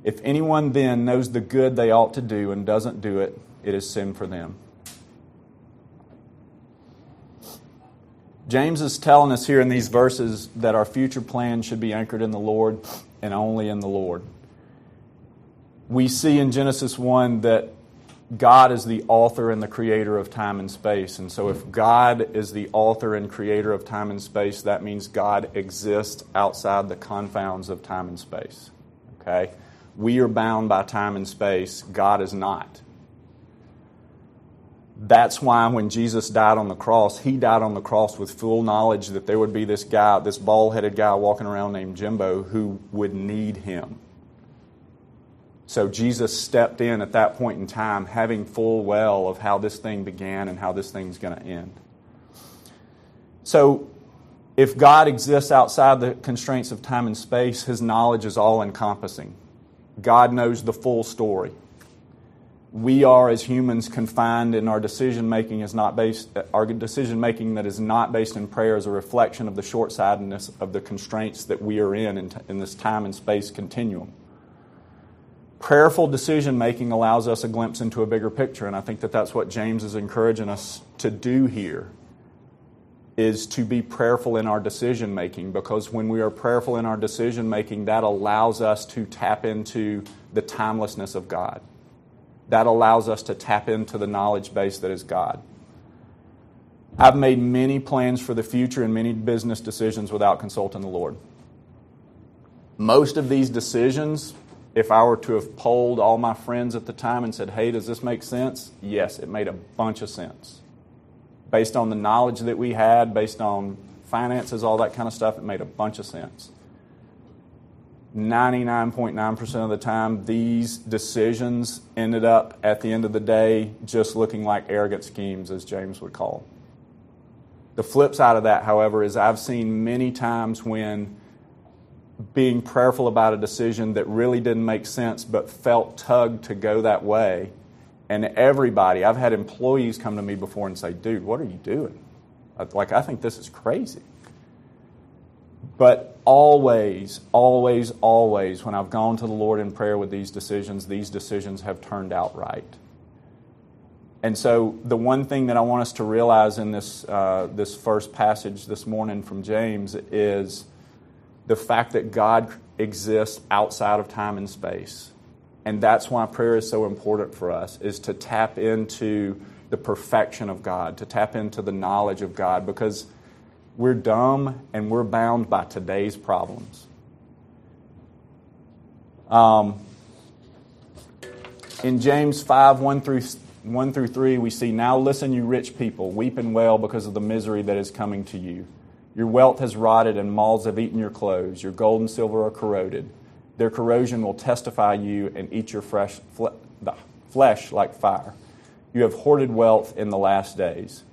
If 0.03 0.19
anyone 0.23 0.71
then 0.71 1.05
knows 1.05 1.31
the 1.31 1.41
good 1.41 1.75
they 1.75 1.91
ought 1.91 2.13
to 2.15 2.21
do 2.21 2.51
and 2.51 2.65
doesn't 2.65 3.01
do 3.01 3.19
it, 3.19 3.39
it 3.63 3.75
is 3.75 3.89
sin 3.89 4.13
for 4.13 4.25
them. 4.25 4.55
James 8.47 8.79
is 8.79 8.97
telling 8.97 9.31
us 9.31 9.45
here 9.45 9.59
in 9.59 9.67
these 9.67 9.89
verses 9.89 10.47
that 10.55 10.73
our 10.73 10.85
future 10.85 11.21
plan 11.21 11.61
should 11.61 11.81
be 11.81 11.91
anchored 11.91 12.21
in 12.21 12.31
the 12.31 12.39
Lord 12.39 12.79
and 13.21 13.33
only 13.33 13.67
in 13.67 13.81
the 13.81 13.87
Lord. 13.87 14.23
We 15.89 16.07
see 16.07 16.39
in 16.39 16.51
Genesis 16.51 16.97
1 16.97 17.41
that 17.41 17.69
God 18.37 18.71
is 18.71 18.85
the 18.85 19.03
author 19.07 19.51
and 19.51 19.61
the 19.61 19.67
creator 19.67 20.17
of 20.17 20.29
time 20.29 20.59
and 20.59 20.69
space. 20.69 21.19
And 21.19 21.31
so, 21.31 21.47
if 21.49 21.71
God 21.71 22.35
is 22.35 22.51
the 22.51 22.69
author 22.73 23.15
and 23.15 23.29
creator 23.29 23.71
of 23.71 23.85
time 23.85 24.11
and 24.11 24.21
space, 24.21 24.61
that 24.63 24.83
means 24.83 25.07
God 25.07 25.49
exists 25.53 26.23
outside 26.35 26.89
the 26.89 26.97
confounds 26.97 27.69
of 27.69 27.81
time 27.81 28.09
and 28.09 28.19
space. 28.19 28.71
Okay? 29.21 29.51
We 29.95 30.19
are 30.19 30.27
bound 30.27 30.67
by 30.67 30.83
time 30.83 31.15
and 31.15 31.27
space, 31.27 31.83
God 31.83 32.21
is 32.21 32.33
not. 32.33 32.81
That's 34.99 35.41
why 35.41 35.67
when 35.67 35.89
Jesus 35.89 36.29
died 36.29 36.57
on 36.57 36.69
the 36.69 36.75
cross, 36.75 37.19
he 37.19 37.37
died 37.37 37.61
on 37.61 37.75
the 37.75 37.81
cross 37.81 38.17
with 38.17 38.31
full 38.31 38.63
knowledge 38.63 39.09
that 39.09 39.27
there 39.27 39.37
would 39.37 39.53
be 39.53 39.63
this 39.63 39.83
guy, 39.83 40.19
this 40.19 40.39
bald 40.39 40.73
headed 40.73 40.95
guy 40.95 41.13
walking 41.13 41.45
around 41.45 41.73
named 41.73 41.97
Jimbo, 41.97 42.43
who 42.43 42.79
would 42.91 43.13
need 43.13 43.57
him. 43.57 43.99
So 45.67 45.87
Jesus 45.87 46.39
stepped 46.39 46.81
in 46.81 47.01
at 47.01 47.11
that 47.11 47.35
point 47.35 47.59
in 47.59 47.67
time, 47.67 48.05
having 48.05 48.43
full 48.43 48.83
well 48.83 49.27
of 49.27 49.37
how 49.37 49.59
this 49.59 49.77
thing 49.77 50.03
began 50.03 50.47
and 50.47 50.57
how 50.57 50.71
this 50.71 50.89
thing's 50.89 51.17
going 51.19 51.35
to 51.35 51.43
end. 51.43 51.73
So, 53.43 53.89
if 54.55 54.75
God 54.75 55.07
exists 55.07 55.51
outside 55.51 55.99
the 55.99 56.15
constraints 56.15 56.71
of 56.71 56.81
time 56.81 57.05
and 57.05 57.15
space, 57.15 57.63
his 57.63 57.81
knowledge 57.81 58.25
is 58.25 58.37
all 58.37 58.63
encompassing. 58.63 59.35
God 60.01 60.33
knows 60.33 60.63
the 60.63 60.73
full 60.73 61.03
story 61.03 61.51
we 62.77 63.03
are 63.03 63.27
as 63.27 63.41
humans 63.41 63.89
confined 63.89 64.53
and 64.53 64.69
our 64.69 64.79
decision 64.79 65.27
making 65.27 65.61
is 65.61 65.73
not 65.73 65.95
based 65.95 66.29
our 66.53 66.63
decision 66.63 67.19
making 67.19 67.55
that 67.55 67.65
is 67.65 67.79
not 67.79 68.11
based 68.11 68.35
in 68.35 68.47
prayer 68.47 68.77
is 68.77 68.85
a 68.85 68.91
reflection 68.91 69.47
of 69.47 69.55
the 69.55 69.63
short-sightedness 69.63 70.51
of 70.59 70.73
the 70.73 70.81
constraints 70.81 71.45
that 71.45 71.59
we 71.59 71.79
are 71.79 71.95
in 71.95 72.19
in, 72.19 72.31
in 72.47 72.59
this 72.59 72.75
time 72.75 73.03
and 73.03 73.15
space 73.15 73.49
continuum. 73.49 74.13
Prayerful 75.57 76.05
decision 76.05 76.59
making 76.59 76.91
allows 76.91 77.27
us 77.27 77.43
a 77.43 77.47
glimpse 77.47 77.81
into 77.81 78.03
a 78.03 78.05
bigger 78.05 78.29
picture 78.29 78.67
and 78.67 78.75
i 78.75 78.81
think 78.81 78.99
that 78.99 79.11
that's 79.11 79.33
what 79.33 79.49
james 79.49 79.83
is 79.83 79.95
encouraging 79.95 80.47
us 80.47 80.81
to 80.99 81.09
do 81.09 81.47
here 81.47 81.89
is 83.17 83.47
to 83.47 83.65
be 83.65 83.81
prayerful 83.81 84.37
in 84.37 84.45
our 84.45 84.59
decision 84.59 85.15
making 85.15 85.51
because 85.51 85.91
when 85.91 86.09
we 86.09 86.21
are 86.21 86.29
prayerful 86.29 86.77
in 86.77 86.85
our 86.85 86.97
decision 86.97 87.49
making 87.49 87.85
that 87.85 88.03
allows 88.03 88.61
us 88.61 88.85
to 88.85 89.03
tap 89.05 89.45
into 89.45 90.03
the 90.31 90.43
timelessness 90.43 91.15
of 91.15 91.27
god 91.27 91.59
that 92.49 92.65
allows 92.65 93.09
us 93.09 93.23
to 93.23 93.35
tap 93.35 93.67
into 93.67 93.97
the 93.97 94.07
knowledge 94.07 94.53
base 94.53 94.77
that 94.79 94.91
is 94.91 95.03
God. 95.03 95.41
I've 96.97 97.15
made 97.15 97.39
many 97.39 97.79
plans 97.79 98.21
for 98.21 98.33
the 98.33 98.43
future 98.43 98.83
and 98.83 98.93
many 98.93 99.13
business 99.13 99.59
decisions 99.59 100.11
without 100.11 100.39
consulting 100.39 100.81
the 100.81 100.87
Lord. 100.87 101.15
Most 102.77 103.17
of 103.17 103.29
these 103.29 103.49
decisions, 103.49 104.33
if 104.73 104.91
I 104.91 105.03
were 105.03 105.17
to 105.17 105.33
have 105.33 105.55
polled 105.55 105.99
all 105.99 106.17
my 106.17 106.33
friends 106.33 106.75
at 106.75 106.85
the 106.85 106.93
time 106.93 107.23
and 107.23 107.35
said, 107.35 107.51
hey, 107.51 107.71
does 107.71 107.85
this 107.85 108.01
make 108.01 108.23
sense? 108.23 108.71
Yes, 108.81 109.19
it 109.19 109.29
made 109.29 109.47
a 109.47 109.53
bunch 109.53 110.01
of 110.01 110.09
sense. 110.09 110.61
Based 111.51 111.75
on 111.75 111.89
the 111.89 111.95
knowledge 111.95 112.39
that 112.41 112.57
we 112.57 112.73
had, 112.73 113.13
based 113.13 113.41
on 113.41 113.77
finances, 114.05 114.63
all 114.63 114.77
that 114.77 114.93
kind 114.93 115.07
of 115.07 115.13
stuff, 115.13 115.37
it 115.37 115.43
made 115.43 115.61
a 115.61 115.65
bunch 115.65 115.99
of 115.99 116.05
sense. 116.05 116.51
99.9% 118.15 119.55
of 119.55 119.69
the 119.69 119.77
time, 119.77 120.25
these 120.25 120.77
decisions 120.77 121.81
ended 121.95 122.25
up 122.25 122.57
at 122.63 122.81
the 122.81 122.91
end 122.91 123.05
of 123.05 123.13
the 123.13 123.19
day 123.19 123.71
just 123.85 124.15
looking 124.15 124.43
like 124.43 124.65
arrogant 124.69 125.03
schemes, 125.03 125.51
as 125.51 125.65
James 125.65 126.01
would 126.01 126.13
call 126.13 126.39
them. 126.39 126.57
The 127.75 127.83
flip 127.83 128.15
side 128.15 128.37
of 128.37 128.43
that, 128.43 128.63
however, 128.63 129.03
is 129.03 129.15
I've 129.15 129.37
seen 129.37 129.83
many 129.83 130.11
times 130.11 130.63
when 130.63 131.15
being 132.33 132.61
prayerful 132.61 133.07
about 133.07 133.33
a 133.33 133.37
decision 133.37 133.93
that 133.93 134.07
really 134.07 134.39
didn't 134.39 134.65
make 134.65 134.87
sense 134.87 135.23
but 135.23 135.49
felt 135.49 135.97
tugged 135.97 136.45
to 136.45 136.55
go 136.55 136.81
that 136.81 137.03
way. 137.03 137.51
And 138.09 138.25
everybody, 138.25 139.03
I've 139.03 139.17
had 139.17 139.33
employees 139.33 139.97
come 139.97 140.15
to 140.15 140.21
me 140.21 140.33
before 140.35 140.65
and 140.65 140.77
say, 140.77 140.93
dude, 140.93 141.23
what 141.23 141.39
are 141.39 141.45
you 141.45 141.59
doing? 141.61 141.99
Like, 142.73 142.91
I 142.91 143.01
think 143.01 143.21
this 143.21 143.37
is 143.37 143.49
crazy. 143.49 144.01
But 145.77 146.16
always, 146.27 147.21
always, 147.31 147.91
always, 148.01 148.65
when 148.65 148.75
I've 148.75 148.89
gone 148.89 149.15
to 149.15 149.25
the 149.25 149.31
Lord 149.31 149.61
in 149.61 149.71
prayer 149.71 149.97
with 149.97 150.11
these 150.11 150.29
decisions, 150.29 150.87
these 150.87 151.09
decisions 151.09 151.61
have 151.61 151.79
turned 151.79 152.11
out 152.11 152.35
right. 152.35 152.75
And 154.21 154.37
so, 154.37 154.77
the 154.83 154.97
one 154.97 155.23
thing 155.23 155.45
that 155.45 155.55
I 155.55 155.61
want 155.61 155.83
us 155.83 155.93
to 155.93 156.03
realize 156.03 156.57
in 156.57 156.71
this, 156.71 157.05
uh, 157.05 157.47
this 157.55 157.77
first 157.77 158.11
passage 158.11 158.65
this 158.65 158.85
morning 158.85 159.23
from 159.23 159.41
James 159.41 159.95
is 159.95 160.65
the 161.45 161.55
fact 161.55 161.93
that 161.93 162.11
God 162.11 162.51
exists 162.77 163.39
outside 163.49 164.01
of 164.01 164.09
time 164.09 164.37
and 164.37 164.49
space. 164.49 165.11
And 165.63 165.81
that's 165.81 166.11
why 166.11 166.25
prayer 166.25 166.57
is 166.57 166.69
so 166.69 166.85
important 166.85 167.35
for 167.35 167.51
us, 167.51 167.79
is 167.79 167.99
to 167.99 168.13
tap 168.13 168.57
into 168.57 169.39
the 169.69 169.77
perfection 169.77 170.49
of 170.49 170.61
God, 170.61 170.97
to 170.97 171.05
tap 171.05 171.37
into 171.37 171.61
the 171.61 171.71
knowledge 171.71 172.21
of 172.21 172.35
God, 172.35 172.65
because 172.65 173.05
we're 173.77 173.93
dumb 173.93 174.59
and 174.73 174.89
we're 174.89 175.03
bound 175.03 175.49
by 175.49 175.63
today's 175.63 176.17
problems. 176.17 176.85
Um, 179.29 179.79
in 181.83 182.01
James 182.01 182.41
5 182.41 182.79
1 182.79 183.01
through, 183.01 183.21
1 183.63 183.93
through 183.93 184.07
3, 184.07 184.39
we 184.39 184.49
see, 184.49 184.71
Now 184.71 184.97
listen, 184.97 185.31
you 185.31 185.45
rich 185.45 185.77
people, 185.77 186.11
weep 186.11 186.37
and 186.37 186.55
wail 186.55 186.77
because 186.77 187.05
of 187.05 187.13
the 187.13 187.21
misery 187.21 187.61
that 187.61 187.77
is 187.77 187.91
coming 187.91 188.23
to 188.25 188.37
you. 188.37 188.67
Your 189.15 189.27
wealth 189.27 189.59
has 189.59 189.75
rotted, 189.75 190.17
and 190.17 190.31
moths 190.31 190.65
have 190.65 190.77
eaten 190.77 190.99
your 190.99 191.09
clothes. 191.09 191.61
Your 191.61 191.71
gold 191.71 192.01
and 192.01 192.09
silver 192.09 192.45
are 192.45 192.51
corroded. 192.51 193.09
Their 193.57 193.71
corrosion 193.71 194.21
will 194.21 194.35
testify 194.35 194.93
you 194.93 195.31
and 195.35 195.51
eat 195.51 195.73
your 195.73 195.81
fresh 195.81 196.19
fle- 196.33 196.55
flesh 197.31 197.71
like 197.71 197.95
fire. 197.95 198.33
You 198.93 199.03
have 199.03 199.13
hoarded 199.13 199.51
wealth 199.51 199.97
in 199.97 200.09
the 200.09 200.17
last 200.17 200.57
days. 200.57 201.03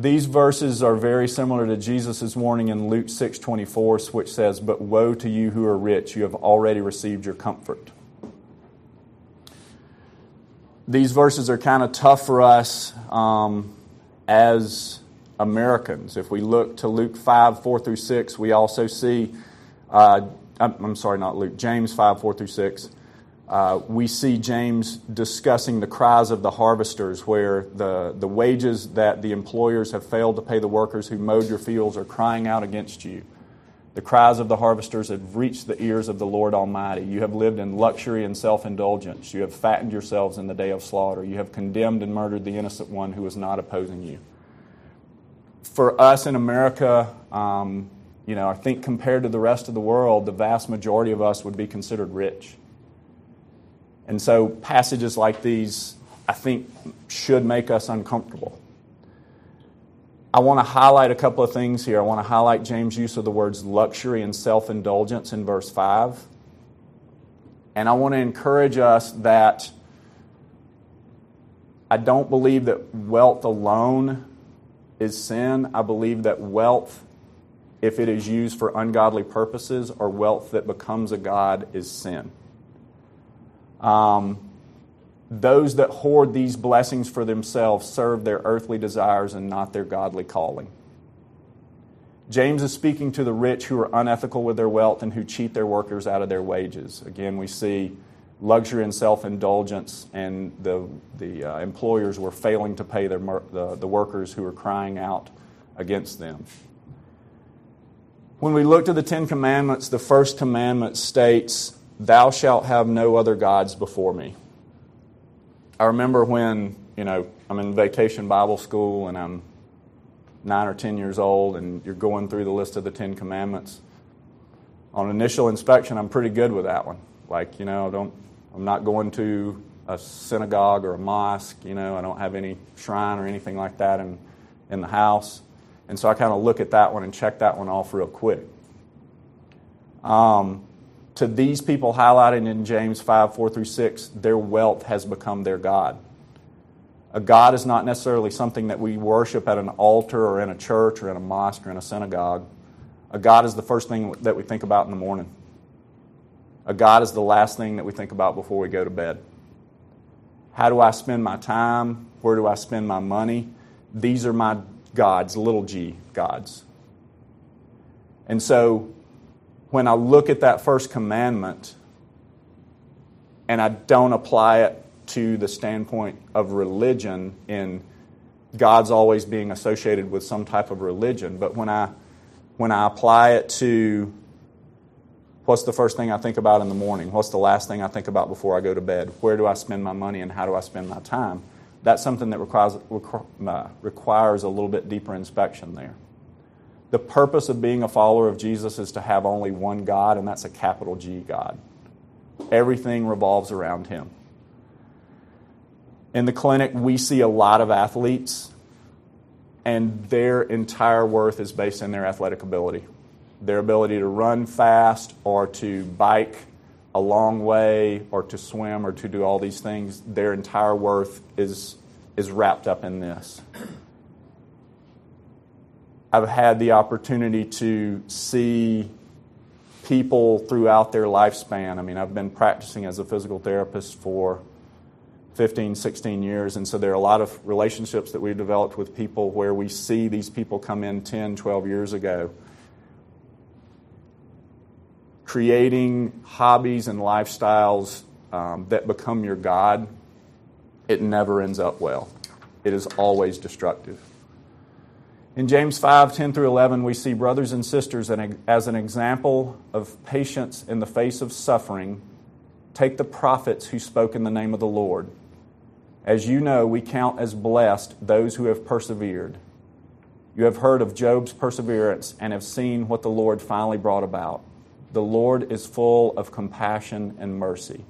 These 0.00 0.24
verses 0.24 0.82
are 0.82 0.96
very 0.96 1.28
similar 1.28 1.66
to 1.66 1.76
Jesus' 1.76 2.34
warning 2.34 2.68
in 2.68 2.88
Luke 2.88 3.10
6:24, 3.10 4.14
which 4.14 4.32
says, 4.32 4.58
"But 4.58 4.80
woe 4.80 5.12
to 5.12 5.28
you 5.28 5.50
who 5.50 5.66
are 5.66 5.76
rich, 5.76 6.16
you 6.16 6.22
have 6.22 6.34
already 6.34 6.80
received 6.80 7.26
your 7.26 7.34
comfort." 7.34 7.90
These 10.88 11.12
verses 11.12 11.50
are 11.50 11.58
kind 11.58 11.82
of 11.82 11.92
tough 11.92 12.24
for 12.24 12.40
us 12.40 12.94
um, 13.10 13.74
as 14.26 15.00
Americans. 15.38 16.16
If 16.16 16.30
we 16.30 16.40
look 16.40 16.78
to 16.78 16.88
Luke 16.88 17.14
5, 17.14 17.62
4 17.62 17.78
through 17.78 17.96
6, 17.96 18.38
we 18.38 18.52
also 18.52 18.86
see, 18.86 19.34
uh, 19.90 20.22
I'm 20.58 20.96
sorry, 20.96 21.18
not 21.18 21.36
Luke, 21.36 21.58
James 21.58 21.92
5, 21.92 22.22
4 22.22 22.32
through 22.32 22.46
6 22.46 22.88
uh, 23.50 23.80
we 23.88 24.06
see 24.06 24.38
James 24.38 24.96
discussing 24.98 25.80
the 25.80 25.86
cries 25.88 26.30
of 26.30 26.40
the 26.40 26.52
harvesters, 26.52 27.26
where 27.26 27.66
the, 27.74 28.14
the 28.16 28.28
wages 28.28 28.90
that 28.90 29.22
the 29.22 29.32
employers 29.32 29.90
have 29.90 30.06
failed 30.06 30.36
to 30.36 30.42
pay 30.42 30.60
the 30.60 30.68
workers 30.68 31.08
who 31.08 31.18
mowed 31.18 31.48
your 31.48 31.58
fields 31.58 31.96
are 31.96 32.04
crying 32.04 32.46
out 32.46 32.62
against 32.62 33.04
you. 33.04 33.24
The 33.94 34.02
cries 34.02 34.38
of 34.38 34.46
the 34.46 34.58
harvesters 34.58 35.08
have 35.08 35.34
reached 35.34 35.66
the 35.66 35.82
ears 35.82 36.06
of 36.06 36.20
the 36.20 36.26
Lord 36.26 36.54
Almighty. 36.54 37.02
You 37.02 37.22
have 37.22 37.34
lived 37.34 37.58
in 37.58 37.76
luxury 37.76 38.24
and 38.24 38.38
self 38.38 38.64
indulgence. 38.64 39.34
You 39.34 39.40
have 39.40 39.52
fattened 39.52 39.90
yourselves 39.90 40.38
in 40.38 40.46
the 40.46 40.54
day 40.54 40.70
of 40.70 40.80
slaughter. 40.80 41.24
You 41.24 41.38
have 41.38 41.50
condemned 41.50 42.04
and 42.04 42.14
murdered 42.14 42.44
the 42.44 42.56
innocent 42.56 42.88
one 42.88 43.14
who 43.14 43.22
was 43.22 43.36
not 43.36 43.58
opposing 43.58 44.04
you. 44.04 44.20
For 45.64 46.00
us 46.00 46.24
in 46.24 46.36
America, 46.36 47.12
um, 47.32 47.90
you 48.26 48.36
know, 48.36 48.48
I 48.48 48.54
think 48.54 48.84
compared 48.84 49.24
to 49.24 49.28
the 49.28 49.40
rest 49.40 49.66
of 49.66 49.74
the 49.74 49.80
world, 49.80 50.24
the 50.24 50.32
vast 50.32 50.68
majority 50.68 51.10
of 51.10 51.20
us 51.20 51.44
would 51.44 51.56
be 51.56 51.66
considered 51.66 52.14
rich. 52.14 52.54
And 54.10 54.20
so 54.20 54.48
passages 54.48 55.16
like 55.16 55.40
these, 55.40 55.94
I 56.28 56.32
think, 56.32 56.68
should 57.06 57.44
make 57.44 57.70
us 57.70 57.88
uncomfortable. 57.88 58.60
I 60.34 60.40
want 60.40 60.58
to 60.58 60.64
highlight 60.64 61.12
a 61.12 61.14
couple 61.14 61.44
of 61.44 61.52
things 61.52 61.86
here. 61.86 62.00
I 62.00 62.02
want 62.02 62.18
to 62.18 62.28
highlight 62.28 62.64
James' 62.64 62.98
use 62.98 63.16
of 63.16 63.24
the 63.24 63.30
words 63.30 63.64
luxury 63.64 64.22
and 64.22 64.34
self 64.34 64.68
indulgence 64.68 65.32
in 65.32 65.44
verse 65.44 65.70
5. 65.70 66.26
And 67.76 67.88
I 67.88 67.92
want 67.92 68.14
to 68.14 68.18
encourage 68.18 68.78
us 68.78 69.12
that 69.12 69.70
I 71.88 71.96
don't 71.96 72.28
believe 72.28 72.64
that 72.64 72.92
wealth 72.92 73.44
alone 73.44 74.24
is 74.98 75.22
sin. 75.22 75.70
I 75.72 75.82
believe 75.82 76.24
that 76.24 76.40
wealth 76.40 77.04
if 77.80 78.00
it 78.00 78.08
is 78.08 78.26
used 78.26 78.58
for 78.58 78.72
ungodly 78.74 79.22
purposes 79.22 79.92
or 79.92 80.08
wealth 80.08 80.50
that 80.50 80.66
becomes 80.66 81.12
a 81.12 81.16
God 81.16 81.68
is 81.72 81.88
sin. 81.88 82.32
Um, 83.80 84.38
those 85.30 85.76
that 85.76 85.90
hoard 85.90 86.32
these 86.34 86.56
blessings 86.56 87.08
for 87.08 87.24
themselves 87.24 87.88
serve 87.88 88.24
their 88.24 88.40
earthly 88.44 88.78
desires 88.78 89.34
and 89.34 89.48
not 89.48 89.72
their 89.72 89.84
godly 89.84 90.24
calling. 90.24 90.68
James 92.28 92.62
is 92.62 92.72
speaking 92.72 93.10
to 93.12 93.24
the 93.24 93.32
rich 93.32 93.66
who 93.66 93.78
are 93.80 93.90
unethical 93.92 94.42
with 94.42 94.56
their 94.56 94.68
wealth 94.68 95.02
and 95.02 95.12
who 95.12 95.24
cheat 95.24 95.54
their 95.54 95.66
workers 95.66 96.06
out 96.06 96.22
of 96.22 96.28
their 96.28 96.42
wages. 96.42 97.02
Again, 97.02 97.38
we 97.38 97.46
see 97.46 97.96
luxury 98.40 98.84
and 98.84 98.94
self 98.94 99.24
indulgence, 99.24 100.06
and 100.12 100.52
the, 100.62 100.88
the 101.18 101.44
uh, 101.44 101.58
employers 101.58 102.18
were 102.18 102.30
failing 102.30 102.76
to 102.76 102.84
pay 102.84 103.06
their, 103.06 103.18
the, 103.18 103.76
the 103.76 103.88
workers 103.88 104.32
who 104.32 104.42
were 104.42 104.52
crying 104.52 104.98
out 104.98 105.28
against 105.76 106.18
them. 106.18 106.44
When 108.38 108.54
we 108.54 108.64
look 108.64 108.86
to 108.86 108.92
the 108.92 109.02
Ten 109.02 109.26
Commandments, 109.26 109.88
the 109.88 109.98
first 109.98 110.38
commandment 110.38 110.96
states, 110.96 111.76
Thou 112.00 112.30
shalt 112.30 112.64
have 112.64 112.88
no 112.88 113.16
other 113.16 113.34
gods 113.34 113.74
before 113.74 114.14
me. 114.14 114.34
I 115.78 115.84
remember 115.84 116.24
when, 116.24 116.74
you 116.96 117.04
know, 117.04 117.26
I'm 117.50 117.58
in 117.58 117.74
vacation 117.74 118.26
Bible 118.26 118.56
school 118.56 119.08
and 119.08 119.18
I'm 119.18 119.42
nine 120.42 120.66
or 120.66 120.72
ten 120.72 120.96
years 120.96 121.18
old 121.18 121.56
and 121.56 121.84
you're 121.84 121.94
going 121.94 122.28
through 122.28 122.44
the 122.44 122.52
list 122.52 122.76
of 122.76 122.84
the 122.84 122.90
Ten 122.90 123.14
Commandments. 123.14 123.82
On 124.94 125.10
initial 125.10 125.50
inspection, 125.50 125.98
I'm 125.98 126.08
pretty 126.08 126.30
good 126.30 126.52
with 126.52 126.64
that 126.64 126.86
one. 126.86 126.96
Like, 127.28 127.60
you 127.60 127.66
know, 127.66 127.90
don't 127.90 128.14
I'm 128.54 128.64
not 128.64 128.82
going 128.82 129.10
to 129.12 129.62
a 129.86 129.98
synagogue 129.98 130.86
or 130.86 130.94
a 130.94 130.98
mosque. 130.98 131.62
You 131.66 131.74
know, 131.74 131.98
I 131.98 132.00
don't 132.00 132.18
have 132.18 132.34
any 132.34 132.56
shrine 132.76 133.18
or 133.18 133.26
anything 133.26 133.58
like 133.58 133.76
that 133.76 134.00
in, 134.00 134.18
in 134.70 134.80
the 134.80 134.88
house. 134.88 135.42
And 135.86 135.98
so 135.98 136.08
I 136.08 136.14
kind 136.14 136.32
of 136.32 136.42
look 136.42 136.60
at 136.60 136.70
that 136.70 136.94
one 136.94 137.02
and 137.02 137.12
check 137.12 137.40
that 137.40 137.58
one 137.58 137.68
off 137.68 137.92
real 137.92 138.06
quick. 138.06 138.40
Um, 140.02 140.64
to 141.20 141.26
these 141.26 141.60
people 141.60 141.92
highlighted 141.92 142.48
in 142.48 142.64
James 142.64 143.02
5 143.02 143.34
4 143.34 143.50
through 143.50 143.66
6, 143.66 144.08
their 144.08 144.38
wealth 144.38 144.84
has 144.84 145.04
become 145.04 145.44
their 145.44 145.58
God. 145.58 145.98
A 147.12 147.20
God 147.20 147.52
is 147.52 147.66
not 147.66 147.84
necessarily 147.84 148.30
something 148.30 148.68
that 148.68 148.80
we 148.80 148.96
worship 148.96 149.46
at 149.46 149.58
an 149.58 149.68
altar 149.68 150.26
or 150.26 150.40
in 150.40 150.48
a 150.48 150.54
church 150.54 151.02
or 151.02 151.10
in 151.10 151.18
a 151.18 151.20
mosque 151.20 151.66
or 151.66 151.70
in 151.70 151.76
a 151.76 151.82
synagogue. 151.82 152.48
A 153.10 153.18
God 153.18 153.44
is 153.44 153.54
the 153.54 153.60
first 153.60 153.90
thing 153.90 154.12
that 154.22 154.34
we 154.34 154.42
think 154.42 154.62
about 154.62 154.86
in 154.86 154.90
the 154.90 154.96
morning. 154.96 155.30
A 156.64 156.72
God 156.72 157.02
is 157.02 157.12
the 157.12 157.20
last 157.20 157.58
thing 157.58 157.76
that 157.76 157.84
we 157.84 157.92
think 157.92 158.12
about 158.12 158.34
before 158.34 158.58
we 158.58 158.70
go 158.70 158.82
to 158.82 158.88
bed. 158.88 159.22
How 160.54 160.70
do 160.70 160.80
I 160.80 160.90
spend 160.90 161.22
my 161.22 161.36
time? 161.36 162.06
Where 162.22 162.34
do 162.34 162.46
I 162.46 162.54
spend 162.54 162.88
my 162.88 162.98
money? 162.98 163.50
These 163.92 164.24
are 164.24 164.32
my 164.32 164.56
gods, 164.94 165.36
little 165.36 165.64
g 165.64 165.96
gods. 166.14 166.64
And 168.26 168.42
so 168.42 168.94
when 169.70 169.86
I 169.88 169.94
look 169.94 170.30
at 170.30 170.40
that 170.40 170.60
first 170.60 170.90
commandment 170.90 171.74
and 173.48 173.60
I 173.60 173.68
don't 173.68 174.12
apply 174.12 174.64
it 174.64 174.84
to 175.06 175.36
the 175.36 175.48
standpoint 175.48 176.20
of 176.34 176.52
religion 176.52 177.34
in 177.48 177.82
God's 178.56 178.90
always 178.90 179.24
being 179.24 179.50
associated 179.50 180.10
with 180.10 180.24
some 180.24 180.44
type 180.44 180.70
of 180.70 180.80
religion, 180.80 181.38
but 181.38 181.56
when 181.56 181.68
I 181.68 181.90
when 182.56 182.72
I 182.72 182.86
apply 182.86 183.32
it 183.32 183.48
to 183.60 184.12
What's 185.50 185.64
the 185.64 185.72
first 185.72 185.96
thing 185.96 186.12
I 186.12 186.18
think 186.18 186.36
about 186.36 186.60
in 186.60 186.68
the 186.68 186.76
morning? 186.76 187.10
What's 187.10 187.30
the 187.30 187.38
last 187.38 187.66
thing 187.66 187.82
I 187.82 187.88
think 187.88 188.06
about 188.06 188.28
before 188.28 188.56
I 188.56 188.60
go 188.60 188.72
to 188.72 188.80
bed? 188.80 189.12
Where 189.20 189.36
do 189.36 189.46
I 189.46 189.54
spend 189.54 189.82
my 189.82 189.92
money 189.92 190.20
and 190.20 190.30
how 190.30 190.46
do 190.46 190.54
I 190.54 190.60
spend 190.60 190.88
my 190.88 191.00
time? 191.00 191.42
That's 191.82 192.04
something 192.04 192.30
that 192.30 192.38
requires, 192.38 192.74
uh, 192.74 193.68
requires 193.82 194.44
a 194.44 194.48
little 194.48 194.68
bit 194.68 194.88
deeper 194.88 195.12
inspection 195.12 195.74
there. 195.74 195.96
The 196.90 196.98
purpose 196.98 197.48
of 197.48 197.60
being 197.60 197.82
a 197.82 197.88
follower 197.88 198.28
of 198.28 198.36
Jesus 198.36 198.78
is 198.78 198.92
to 198.92 199.00
have 199.00 199.24
only 199.24 199.50
one 199.50 199.84
God, 199.84 200.16
and 200.18 200.26
that's 200.26 200.44
a 200.44 200.48
capital 200.48 200.96
G 200.96 201.20
God. 201.20 201.58
Everything 202.50 203.06
revolves 203.06 203.52
around 203.52 203.86
Him. 203.86 204.10
In 206.12 206.24
the 206.24 206.32
clinic, 206.32 206.72
we 206.74 206.96
see 206.96 207.20
a 207.20 207.28
lot 207.28 207.60
of 207.60 207.70
athletes, 207.70 208.50
and 209.64 210.04
their 210.10 210.42
entire 210.42 211.06
worth 211.06 211.38
is 211.38 211.52
based 211.52 211.82
in 211.82 211.92
their 211.92 212.06
athletic 212.06 212.42
ability 212.42 212.84
their 213.40 213.58
ability 213.58 213.98
to 213.98 214.06
run 214.06 214.46
fast 214.46 215.14
or 215.24 215.46
to 215.46 215.84
bike 215.84 216.36
a 216.94 217.00
long 217.00 217.44
way 217.44 218.02
or 218.10 218.22
to 218.24 218.36
swim 218.36 218.86
or 218.86 218.92
to 218.92 219.08
do 219.08 219.22
all 219.22 219.38
these 219.38 219.60
things, 219.60 220.02
their 220.06 220.32
entire 220.32 220.74
worth 220.74 221.22
is, 221.36 221.76
is 222.16 222.30
wrapped 222.30 222.66
up 222.66 222.84
in 222.84 223.00
this. 223.00 223.40
I've 226.12 226.28
had 226.28 226.58
the 226.58 226.72
opportunity 226.72 227.44
to 227.44 228.02
see 228.08 228.90
people 229.84 230.40
throughout 230.40 230.92
their 230.92 231.04
lifespan. 231.04 231.78
I 231.78 231.82
mean, 231.82 231.96
I've 231.96 232.14
been 232.14 232.30
practicing 232.30 232.84
as 232.84 232.98
a 232.98 233.04
physical 233.04 233.38
therapist 233.38 234.00
for 234.00 234.40
15, 235.34 235.74
16 235.74 236.22
years, 236.22 236.56
and 236.56 236.66
so 236.66 236.78
there 236.78 236.90
are 236.90 236.94
a 236.94 236.98
lot 236.98 237.20
of 237.20 237.38
relationships 237.46 238.12
that 238.12 238.20
we've 238.20 238.36
developed 238.36 238.76
with 238.76 238.96
people 238.96 239.30
where 239.30 239.54
we 239.54 239.68
see 239.68 240.08
these 240.08 240.28
people 240.28 240.58
come 240.58 240.84
in 240.84 241.02
10, 241.02 241.36
12 241.36 241.66
years 241.66 241.92
ago 241.92 242.30
creating 245.30 246.10
hobbies 246.24 246.88
and 246.88 246.98
lifestyles 246.98 248.02
um, 248.32 248.66
that 248.68 248.84
become 248.88 249.22
your 249.22 249.36
God, 249.36 249.86
it 250.88 251.00
never 251.00 251.40
ends 251.40 251.60
up 251.60 251.80
well. 251.80 252.08
It 252.64 252.72
is 252.72 252.88
always 252.96 253.38
destructive. 253.38 254.00
In 255.36 255.46
James 255.46 255.78
5 255.78 256.14
10 256.14 256.32
through 256.32 256.48
11, 256.48 256.82
we 256.82 256.92
see 256.92 257.12
brothers 257.14 257.52
and 257.52 257.64
sisters 257.64 258.10
as 258.10 258.66
an 258.66 258.74
example 258.74 259.60
of 259.72 260.04
patience 260.04 260.64
in 260.66 260.80
the 260.80 260.86
face 260.86 261.20
of 261.20 261.32
suffering. 261.32 262.02
Take 262.74 262.96
the 262.96 263.04
prophets 263.04 263.66
who 263.66 263.78
spoke 263.78 264.14
in 264.14 264.24
the 264.24 264.30
name 264.30 264.54
of 264.54 264.60
the 264.60 264.66
Lord. 264.66 265.08
As 266.04 266.26
you 266.26 266.40
know, 266.40 266.66
we 266.66 266.80
count 266.80 267.20
as 267.20 267.34
blessed 267.34 267.94
those 268.04 268.36
who 268.36 268.46
have 268.46 268.64
persevered. 268.64 269.38
You 270.36 270.44
have 270.44 270.58
heard 270.58 270.82
of 270.82 270.94
Job's 270.94 271.32
perseverance 271.32 272.14
and 272.18 272.32
have 272.32 272.42
seen 272.42 272.88
what 272.88 273.02
the 273.02 273.10
Lord 273.10 273.40
finally 273.40 273.78
brought 273.78 274.04
about 274.04 274.42
the 274.92 275.02
Lord 275.02 275.52
is 275.52 275.66
full 275.66 276.16
of 276.16 276.32
compassion 276.32 277.16
and 277.20 277.38
mercy. 277.38 277.84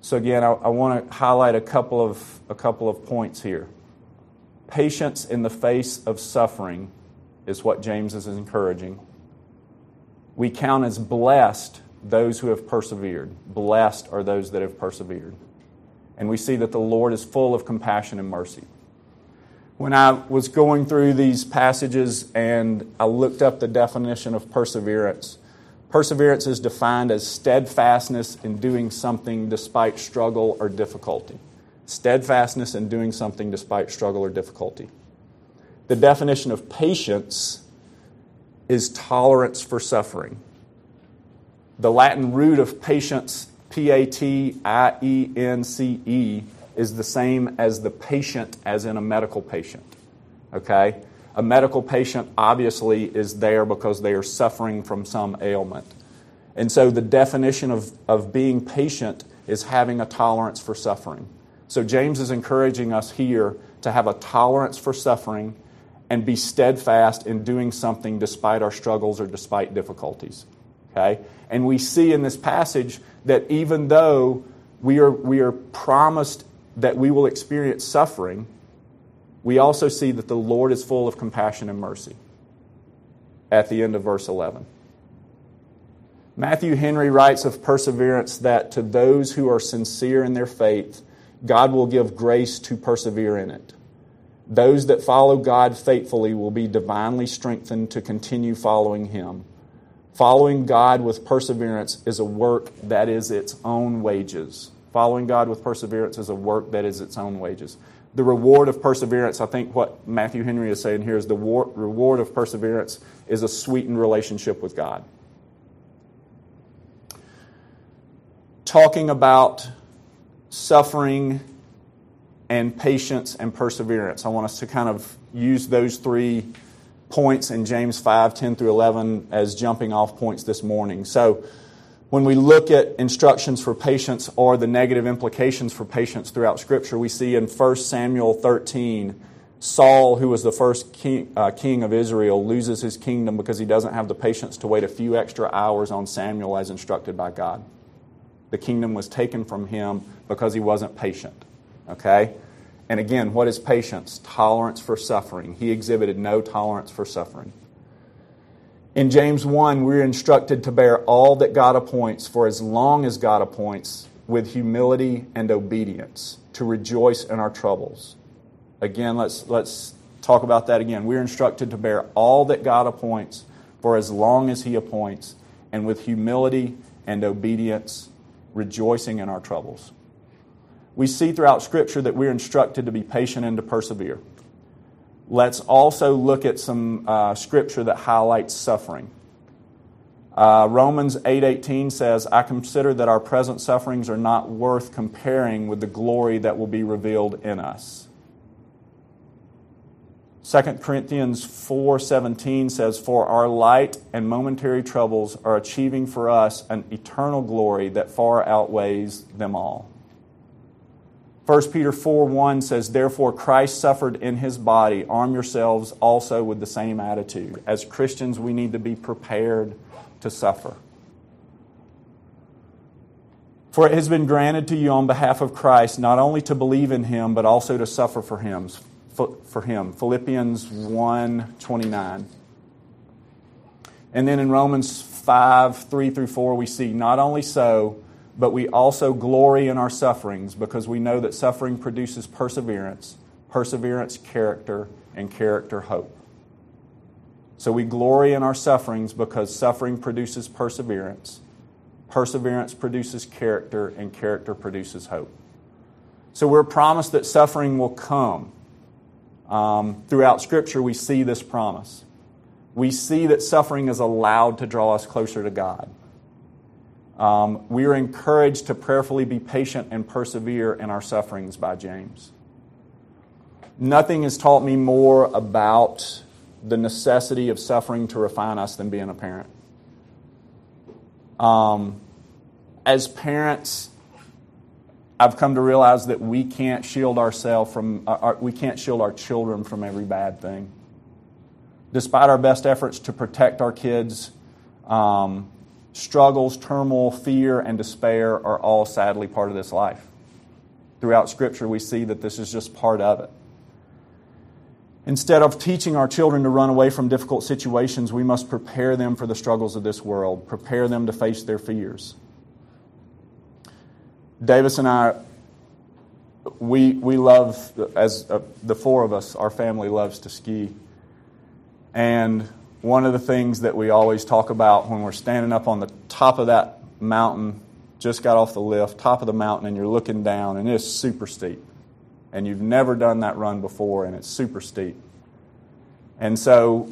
So, 0.00 0.16
again, 0.16 0.42
I, 0.42 0.52
I 0.52 0.68
want 0.68 1.08
to 1.08 1.14
highlight 1.14 1.54
a 1.54 1.60
couple, 1.60 2.00
of, 2.00 2.40
a 2.48 2.54
couple 2.54 2.88
of 2.88 3.04
points 3.06 3.42
here. 3.42 3.68
Patience 4.72 5.26
in 5.26 5.42
the 5.42 5.50
face 5.50 6.02
of 6.06 6.18
suffering 6.18 6.90
is 7.46 7.62
what 7.62 7.82
James 7.82 8.14
is 8.14 8.26
encouraging. 8.26 8.98
We 10.34 10.48
count 10.48 10.86
as 10.86 10.98
blessed 10.98 11.82
those 12.02 12.40
who 12.40 12.46
have 12.46 12.66
persevered. 12.66 13.34
Blessed 13.46 14.08
are 14.10 14.22
those 14.22 14.50
that 14.52 14.62
have 14.62 14.78
persevered. 14.78 15.34
And 16.16 16.30
we 16.30 16.38
see 16.38 16.56
that 16.56 16.72
the 16.72 16.80
Lord 16.80 17.12
is 17.12 17.22
full 17.22 17.54
of 17.54 17.66
compassion 17.66 18.18
and 18.18 18.30
mercy. 18.30 18.64
When 19.76 19.92
I 19.92 20.12
was 20.12 20.48
going 20.48 20.86
through 20.86 21.12
these 21.12 21.44
passages 21.44 22.32
and 22.34 22.94
I 22.98 23.04
looked 23.04 23.42
up 23.42 23.60
the 23.60 23.68
definition 23.68 24.34
of 24.34 24.50
perseverance, 24.50 25.36
perseverance 25.90 26.46
is 26.46 26.60
defined 26.60 27.10
as 27.10 27.26
steadfastness 27.26 28.38
in 28.42 28.56
doing 28.56 28.90
something 28.90 29.50
despite 29.50 29.98
struggle 29.98 30.56
or 30.58 30.70
difficulty. 30.70 31.38
Steadfastness 31.86 32.74
in 32.74 32.88
doing 32.88 33.12
something 33.12 33.50
despite 33.50 33.90
struggle 33.90 34.22
or 34.22 34.30
difficulty. 34.30 34.88
The 35.88 35.96
definition 35.96 36.52
of 36.52 36.68
patience 36.68 37.62
is 38.68 38.88
tolerance 38.90 39.60
for 39.60 39.80
suffering. 39.80 40.38
The 41.78 41.90
Latin 41.90 42.32
root 42.32 42.58
of 42.58 42.80
patience, 42.80 43.48
P 43.70 43.90
A 43.90 44.06
T 44.06 44.56
I 44.64 44.96
E 45.02 45.30
N 45.36 45.64
C 45.64 46.00
E, 46.06 46.42
is 46.76 46.96
the 46.96 47.04
same 47.04 47.54
as 47.58 47.82
the 47.82 47.90
patient, 47.90 48.56
as 48.64 48.84
in 48.84 48.96
a 48.96 49.00
medical 49.00 49.42
patient. 49.42 49.84
Okay? 50.54 51.02
A 51.34 51.42
medical 51.42 51.82
patient 51.82 52.30
obviously 52.36 53.04
is 53.04 53.38
there 53.40 53.64
because 53.64 54.02
they 54.02 54.12
are 54.12 54.22
suffering 54.22 54.82
from 54.82 55.04
some 55.04 55.36
ailment. 55.40 55.86
And 56.54 56.70
so 56.70 56.90
the 56.90 57.00
definition 57.00 57.70
of, 57.70 57.90
of 58.06 58.32
being 58.32 58.64
patient 58.64 59.24
is 59.46 59.64
having 59.64 60.00
a 60.00 60.06
tolerance 60.06 60.60
for 60.60 60.74
suffering. 60.74 61.26
So 61.72 61.82
James 61.82 62.20
is 62.20 62.30
encouraging 62.30 62.92
us 62.92 63.12
here 63.12 63.56
to 63.80 63.90
have 63.90 64.06
a 64.06 64.12
tolerance 64.12 64.76
for 64.76 64.92
suffering 64.92 65.56
and 66.10 66.22
be 66.22 66.36
steadfast 66.36 67.26
in 67.26 67.44
doing 67.44 67.72
something 67.72 68.18
despite 68.18 68.60
our 68.60 68.70
struggles 68.70 69.22
or 69.22 69.26
despite 69.26 69.72
difficulties. 69.72 70.44
Okay? 70.90 71.18
And 71.48 71.66
we 71.66 71.78
see 71.78 72.12
in 72.12 72.20
this 72.20 72.36
passage 72.36 73.00
that 73.24 73.50
even 73.50 73.88
though 73.88 74.44
we 74.82 74.98
are, 74.98 75.10
we 75.10 75.40
are 75.40 75.52
promised 75.52 76.44
that 76.76 76.98
we 76.98 77.10
will 77.10 77.24
experience 77.24 77.84
suffering, 77.84 78.46
we 79.42 79.56
also 79.56 79.88
see 79.88 80.12
that 80.12 80.28
the 80.28 80.36
Lord 80.36 80.72
is 80.72 80.84
full 80.84 81.08
of 81.08 81.16
compassion 81.16 81.70
and 81.70 81.80
mercy 81.80 82.16
at 83.50 83.70
the 83.70 83.82
end 83.82 83.96
of 83.96 84.02
verse 84.02 84.28
11. 84.28 84.66
Matthew 86.36 86.74
Henry 86.74 87.08
writes 87.08 87.46
of 87.46 87.62
perseverance 87.62 88.36
that 88.36 88.72
to 88.72 88.82
those 88.82 89.32
who 89.32 89.48
are 89.48 89.58
sincere 89.58 90.22
in 90.22 90.34
their 90.34 90.44
faith, 90.44 91.00
God 91.44 91.72
will 91.72 91.86
give 91.86 92.14
grace 92.14 92.58
to 92.60 92.76
persevere 92.76 93.36
in 93.36 93.50
it. 93.50 93.74
Those 94.46 94.86
that 94.86 95.02
follow 95.02 95.36
God 95.36 95.76
faithfully 95.76 96.34
will 96.34 96.50
be 96.50 96.66
divinely 96.66 97.26
strengthened 97.26 97.90
to 97.92 98.00
continue 98.00 98.54
following 98.54 99.06
Him. 99.06 99.44
Following 100.14 100.66
God 100.66 101.00
with 101.00 101.24
perseverance 101.24 102.02
is 102.06 102.18
a 102.18 102.24
work 102.24 102.70
that 102.82 103.08
is 103.08 103.30
its 103.30 103.56
own 103.64 104.02
wages. 104.02 104.70
Following 104.92 105.26
God 105.26 105.48
with 105.48 105.64
perseverance 105.64 106.18
is 106.18 106.28
a 106.28 106.34
work 106.34 106.70
that 106.72 106.84
is 106.84 107.00
its 107.00 107.16
own 107.16 107.40
wages. 107.40 107.78
The 108.14 108.22
reward 108.22 108.68
of 108.68 108.82
perseverance, 108.82 109.40
I 109.40 109.46
think 109.46 109.74
what 109.74 110.06
Matthew 110.06 110.42
Henry 110.42 110.70
is 110.70 110.82
saying 110.82 111.02
here 111.02 111.16
is 111.16 111.26
the 111.26 111.34
war- 111.34 111.70
reward 111.74 112.20
of 112.20 112.34
perseverance 112.34 113.00
is 113.26 113.42
a 113.42 113.48
sweetened 113.48 113.98
relationship 113.98 114.62
with 114.62 114.76
God. 114.76 115.02
Talking 118.66 119.08
about 119.08 119.70
suffering 120.52 121.40
and 122.50 122.78
patience 122.78 123.34
and 123.34 123.54
perseverance. 123.54 124.26
I 124.26 124.28
want 124.28 124.44
us 124.44 124.58
to 124.58 124.66
kind 124.66 124.86
of 124.86 125.16
use 125.32 125.68
those 125.68 125.96
three 125.96 126.46
points 127.08 127.50
in 127.50 127.64
James 127.64 127.98
5 127.98 128.34
10 128.34 128.56
through 128.56 128.68
11 128.68 129.28
as 129.30 129.54
jumping 129.54 129.94
off 129.94 130.18
points 130.18 130.44
this 130.44 130.62
morning. 130.62 131.06
So, 131.06 131.42
when 132.10 132.24
we 132.24 132.34
look 132.34 132.70
at 132.70 132.88
instructions 132.98 133.64
for 133.64 133.74
patience 133.74 134.28
or 134.36 134.58
the 134.58 134.66
negative 134.66 135.06
implications 135.06 135.72
for 135.72 135.86
patience 135.86 136.30
throughout 136.30 136.60
Scripture, 136.60 136.98
we 136.98 137.08
see 137.08 137.34
in 137.36 137.46
1 137.46 137.76
Samuel 137.76 138.34
13, 138.34 139.18
Saul, 139.60 140.16
who 140.16 140.28
was 140.28 140.42
the 140.42 140.52
first 140.52 140.92
king, 140.92 141.32
uh, 141.34 141.50
king 141.52 141.82
of 141.82 141.94
Israel, 141.94 142.46
loses 142.46 142.82
his 142.82 142.98
kingdom 142.98 143.38
because 143.38 143.58
he 143.58 143.64
doesn't 143.64 143.94
have 143.94 144.08
the 144.08 144.14
patience 144.14 144.58
to 144.58 144.66
wait 144.66 144.84
a 144.84 144.88
few 144.88 145.16
extra 145.16 145.48
hours 145.50 145.90
on 145.90 146.06
Samuel 146.06 146.58
as 146.58 146.68
instructed 146.68 147.16
by 147.16 147.30
God. 147.30 147.64
The 148.52 148.58
kingdom 148.58 148.92
was 148.92 149.08
taken 149.08 149.44
from 149.44 149.66
him 149.66 150.02
because 150.28 150.52
he 150.54 150.60
wasn't 150.60 150.94
patient. 150.94 151.44
Okay? 151.88 152.34
And 152.88 153.00
again, 153.00 153.32
what 153.32 153.48
is 153.48 153.58
patience? 153.58 154.20
Tolerance 154.22 154.78
for 154.78 154.96
suffering. 154.96 155.54
He 155.54 155.70
exhibited 155.70 156.18
no 156.18 156.42
tolerance 156.42 156.90
for 156.90 157.06
suffering. 157.06 157.54
In 158.94 159.08
James 159.08 159.46
1, 159.46 159.84
we're 159.84 160.02
instructed 160.02 160.62
to 160.64 160.72
bear 160.72 160.98
all 161.04 161.34
that 161.36 161.54
God 161.54 161.76
appoints 161.76 162.28
for 162.28 162.46
as 162.46 162.60
long 162.60 163.06
as 163.06 163.16
God 163.16 163.40
appoints 163.40 164.06
with 164.28 164.52
humility 164.52 165.24
and 165.34 165.50
obedience, 165.50 166.36
to 166.52 166.64
rejoice 166.66 167.24
in 167.24 167.40
our 167.40 167.48
troubles. 167.48 168.16
Again, 168.82 169.16
let's, 169.16 169.48
let's 169.48 169.94
talk 170.20 170.42
about 170.42 170.66
that 170.66 170.82
again. 170.82 171.06
We're 171.06 171.22
instructed 171.22 171.70
to 171.70 171.78
bear 171.78 172.02
all 172.14 172.44
that 172.44 172.62
God 172.62 172.86
appoints 172.86 173.46
for 173.80 173.96
as 173.96 174.10
long 174.10 174.50
as 174.50 174.64
He 174.64 174.74
appoints, 174.74 175.36
and 175.72 175.86
with 175.86 176.04
humility 176.04 176.76
and 177.06 177.24
obedience, 177.24 178.10
rejoicing 178.54 179.18
in 179.18 179.28
our 179.28 179.40
troubles 179.40 179.92
we 180.94 181.06
see 181.06 181.32
throughout 181.32 181.62
Scripture 181.62 182.02
that 182.02 182.14
we're 182.14 182.30
instructed 182.30 182.86
to 182.86 182.92
be 182.92 183.02
patient 183.02 183.44
and 183.44 183.56
to 183.56 183.62
persevere. 183.62 184.18
Let's 185.28 185.60
also 185.60 186.14
look 186.14 186.44
at 186.44 186.58
some 186.58 187.08
uh, 187.08 187.34
Scripture 187.34 187.84
that 187.84 187.96
highlights 187.96 188.54
suffering. 188.54 189.10
Uh, 190.36 190.66
Romans 190.70 191.16
8:18 191.24 191.90
says, 191.90 192.26
"I 192.26 192.42
consider 192.42 192.92
that 192.94 193.08
our 193.08 193.20
present 193.20 193.60
sufferings 193.60 194.10
are 194.10 194.16
not 194.16 194.50
worth 194.50 194.92
comparing 194.92 195.68
with 195.68 195.80
the 195.80 195.86
glory 195.86 196.38
that 196.38 196.58
will 196.58 196.66
be 196.66 196.82
revealed 196.82 197.40
in 197.44 197.58
us." 197.58 198.08
2 200.44 200.80
Corinthians 200.80 201.44
4:17 201.44 202.68
says, 202.68 202.98
"For 202.98 203.26
our 203.26 203.48
light 203.48 203.98
and 204.12 204.28
momentary 204.28 204.82
troubles 204.82 205.38
are 205.44 205.56
achieving 205.56 206.06
for 206.06 206.28
us 206.28 206.64
an 206.68 206.84
eternal 206.90 207.42
glory 207.42 207.88
that 207.90 208.10
far 208.10 208.46
outweighs 208.46 209.22
them 209.36 209.54
all." 209.54 209.86
1 211.44 211.72
Peter 211.72 211.90
4 211.90 212.26
1 212.26 212.62
says, 212.62 212.90
Therefore 212.92 213.32
Christ 213.32 213.80
suffered 213.80 214.16
in 214.16 214.36
his 214.36 214.58
body. 214.58 215.04
Arm 215.08 215.34
yourselves 215.34 215.92
also 216.00 216.42
with 216.42 216.60
the 216.60 216.66
same 216.66 217.00
attitude. 217.00 217.60
As 217.66 217.84
Christians, 217.84 218.38
we 218.38 218.52
need 218.52 218.72
to 218.72 218.78
be 218.78 218.94
prepared 218.94 219.74
to 220.20 220.30
suffer. 220.30 220.76
For 223.72 223.86
it 223.86 223.92
has 223.92 224.08
been 224.08 224.26
granted 224.26 224.68
to 224.68 224.76
you 224.76 224.90
on 224.90 225.06
behalf 225.06 225.40
of 225.40 225.54
Christ 225.54 225.98
not 225.98 226.18
only 226.18 226.42
to 226.42 226.54
believe 226.54 226.92
in 226.92 227.04
him, 227.04 227.34
but 227.34 227.44
also 227.44 227.76
to 227.76 227.86
suffer 227.86 228.22
for 228.22 228.38
him. 228.38 228.68
For 229.12 229.62
him. 229.62 229.92
Philippians 229.92 230.68
1 230.68 231.54
29. 231.60 232.26
And 234.14 234.28
then 234.28 234.38
in 234.38 234.50
Romans 234.50 235.00
5 235.02 235.88
3 235.88 236.10
through 236.10 236.26
4, 236.26 236.54
we 236.54 236.66
see, 236.66 236.92
Not 236.92 237.18
only 237.18 237.42
so, 237.42 238.02
but 238.38 238.50
we 238.50 238.68
also 238.68 239.12
glory 239.12 239.68
in 239.68 239.78
our 239.78 239.90
sufferings 239.90 240.54
because 240.54 240.88
we 240.88 240.98
know 240.98 241.20
that 241.20 241.34
suffering 241.34 241.78
produces 241.78 242.26
perseverance, 242.26 243.16
perseverance, 243.50 244.16
character, 244.16 244.88
and 245.14 245.30
character, 245.30 245.82
hope. 245.82 246.16
So 247.58 247.70
we 247.70 247.84
glory 247.84 248.32
in 248.32 248.42
our 248.42 248.54
sufferings 248.54 249.12
because 249.12 249.54
suffering 249.54 249.98
produces 249.98 250.48
perseverance, 250.48 251.40
perseverance 252.08 252.74
produces 252.74 253.26
character, 253.26 253.88
and 253.88 254.12
character 254.12 254.54
produces 254.54 255.06
hope. 255.06 255.30
So 256.32 256.48
we're 256.48 256.64
promised 256.64 257.12
that 257.12 257.26
suffering 257.26 257.78
will 257.78 257.90
come. 257.90 258.50
Um, 259.52 260.02
throughout 260.08 260.40
Scripture, 260.40 260.80
we 260.82 260.94
see 260.94 261.22
this 261.22 261.42
promise. 261.42 262.06
We 262.74 262.90
see 262.90 263.26
that 263.26 263.42
suffering 263.42 263.88
is 263.88 264.00
allowed 264.00 264.56
to 264.58 264.66
draw 264.66 264.94
us 264.94 265.04
closer 265.04 265.44
to 265.44 265.50
God. 265.50 265.94
Um, 267.18 267.68
we 267.68 267.84
are 267.84 267.94
encouraged 267.94 268.68
to 268.68 268.74
prayerfully 268.74 269.26
be 269.26 269.38
patient 269.38 269.88
and 269.90 270.08
persevere 270.08 270.72
in 270.72 270.88
our 270.88 271.02
sufferings 271.02 271.58
by 271.58 271.76
James. 271.76 272.32
Nothing 273.78 274.22
has 274.22 274.38
taught 274.38 274.60
me 274.60 274.74
more 274.74 275.26
about 275.34 276.22
the 276.66 276.78
necessity 276.78 277.50
of 277.50 277.58
suffering 277.58 278.08
to 278.08 278.18
refine 278.18 278.58
us 278.58 278.76
than 278.76 278.88
being 278.88 279.10
a 279.10 279.14
parent. 279.14 279.50
Um, 281.38 282.00
as 282.86 283.06
parents, 283.06 283.90
I've 285.22 285.36
come 285.36 285.54
to 285.54 285.60
realize 285.60 286.08
that 286.08 286.20
we 286.20 286.42
can't 286.42 286.84
shield 286.84 287.16
ourselves 287.16 287.72
from, 287.72 288.02
uh, 288.08 288.18
our, 288.20 288.34
we 288.40 288.50
can't 288.50 288.76
shield 288.76 289.00
our 289.00 289.12
children 289.12 289.62
from 289.62 289.84
every 289.84 290.04
bad 290.04 290.40
thing. 290.40 290.68
Despite 291.92 292.28
our 292.28 292.38
best 292.38 292.66
efforts 292.66 292.98
to 293.00 293.12
protect 293.12 293.60
our 293.60 293.70
kids, 293.70 294.32
um, 294.84 295.48
struggles, 295.92 296.56
turmoil, 296.56 297.12
fear, 297.12 297.60
and 297.60 297.78
despair 297.78 298.34
are 298.34 298.58
all 298.58 298.84
sadly 298.84 299.28
part 299.28 299.48
of 299.48 299.54
this 299.54 299.70
life. 299.70 300.04
Throughout 301.00 301.30
Scripture, 301.30 301.68
we 301.68 301.78
see 301.78 302.02
that 302.02 302.20
this 302.20 302.40
is 302.40 302.50
just 302.50 302.74
part 302.74 303.00
of 303.00 303.20
it. 303.20 303.30
Instead 305.06 305.42
of 305.42 305.56
teaching 305.56 305.94
our 305.94 306.08
children 306.08 306.42
to 306.42 306.48
run 306.48 306.68
away 306.68 306.90
from 306.90 307.08
difficult 307.08 307.44
situations, 307.44 308.12
we 308.12 308.24
must 308.24 308.50
prepare 308.50 308.96
them 308.96 309.14
for 309.14 309.28
the 309.28 309.36
struggles 309.36 309.76
of 309.76 309.84
this 309.84 310.02
world, 310.02 310.48
prepare 310.48 310.88
them 310.88 311.06
to 311.06 311.12
face 311.12 311.44
their 311.44 311.60
fears. 311.60 312.16
Davis 314.44 314.78
and 314.78 314.88
I, 314.88 315.14
we, 316.58 316.92
we 316.92 317.16
love, 317.16 317.56
as 317.96 318.28
uh, 318.30 318.40
the 318.62 318.74
four 318.74 319.04
of 319.04 319.12
us, 319.12 319.36
our 319.36 319.50
family 319.50 319.88
loves 319.88 320.20
to 320.20 320.28
ski. 320.28 320.72
And 321.94 322.48
one 322.80 323.06
of 323.06 323.12
the 323.12 323.18
things 323.18 323.60
that 323.60 323.76
we 323.76 323.90
always 323.90 324.24
talk 324.24 324.50
about 324.50 324.90
when 324.90 325.02
we're 325.02 325.12
standing 325.12 325.52
up 325.52 325.68
on 325.68 325.78
the 325.78 325.90
top 326.08 326.38
of 326.38 326.48
that 326.48 326.78
mountain, 327.00 327.60
just 328.00 328.24
got 328.24 328.36
off 328.36 328.54
the 328.54 328.60
lift, 328.60 328.98
top 328.98 329.20
of 329.20 329.26
the 329.26 329.32
mountain, 329.32 329.68
and 329.68 329.76
you're 329.76 329.86
looking 329.86 330.24
down, 330.24 330.56
and 330.56 330.68
it's 330.68 330.84
super 330.84 331.28
steep. 331.28 331.62
And 332.32 332.46
you've 332.46 332.60
never 332.60 332.96
done 332.96 333.20
that 333.20 333.36
run 333.36 333.60
before, 333.60 334.06
and 334.06 334.16
it's 334.16 334.26
super 334.26 334.60
steep. 334.60 334.96
And 336.18 336.36
so 336.36 336.90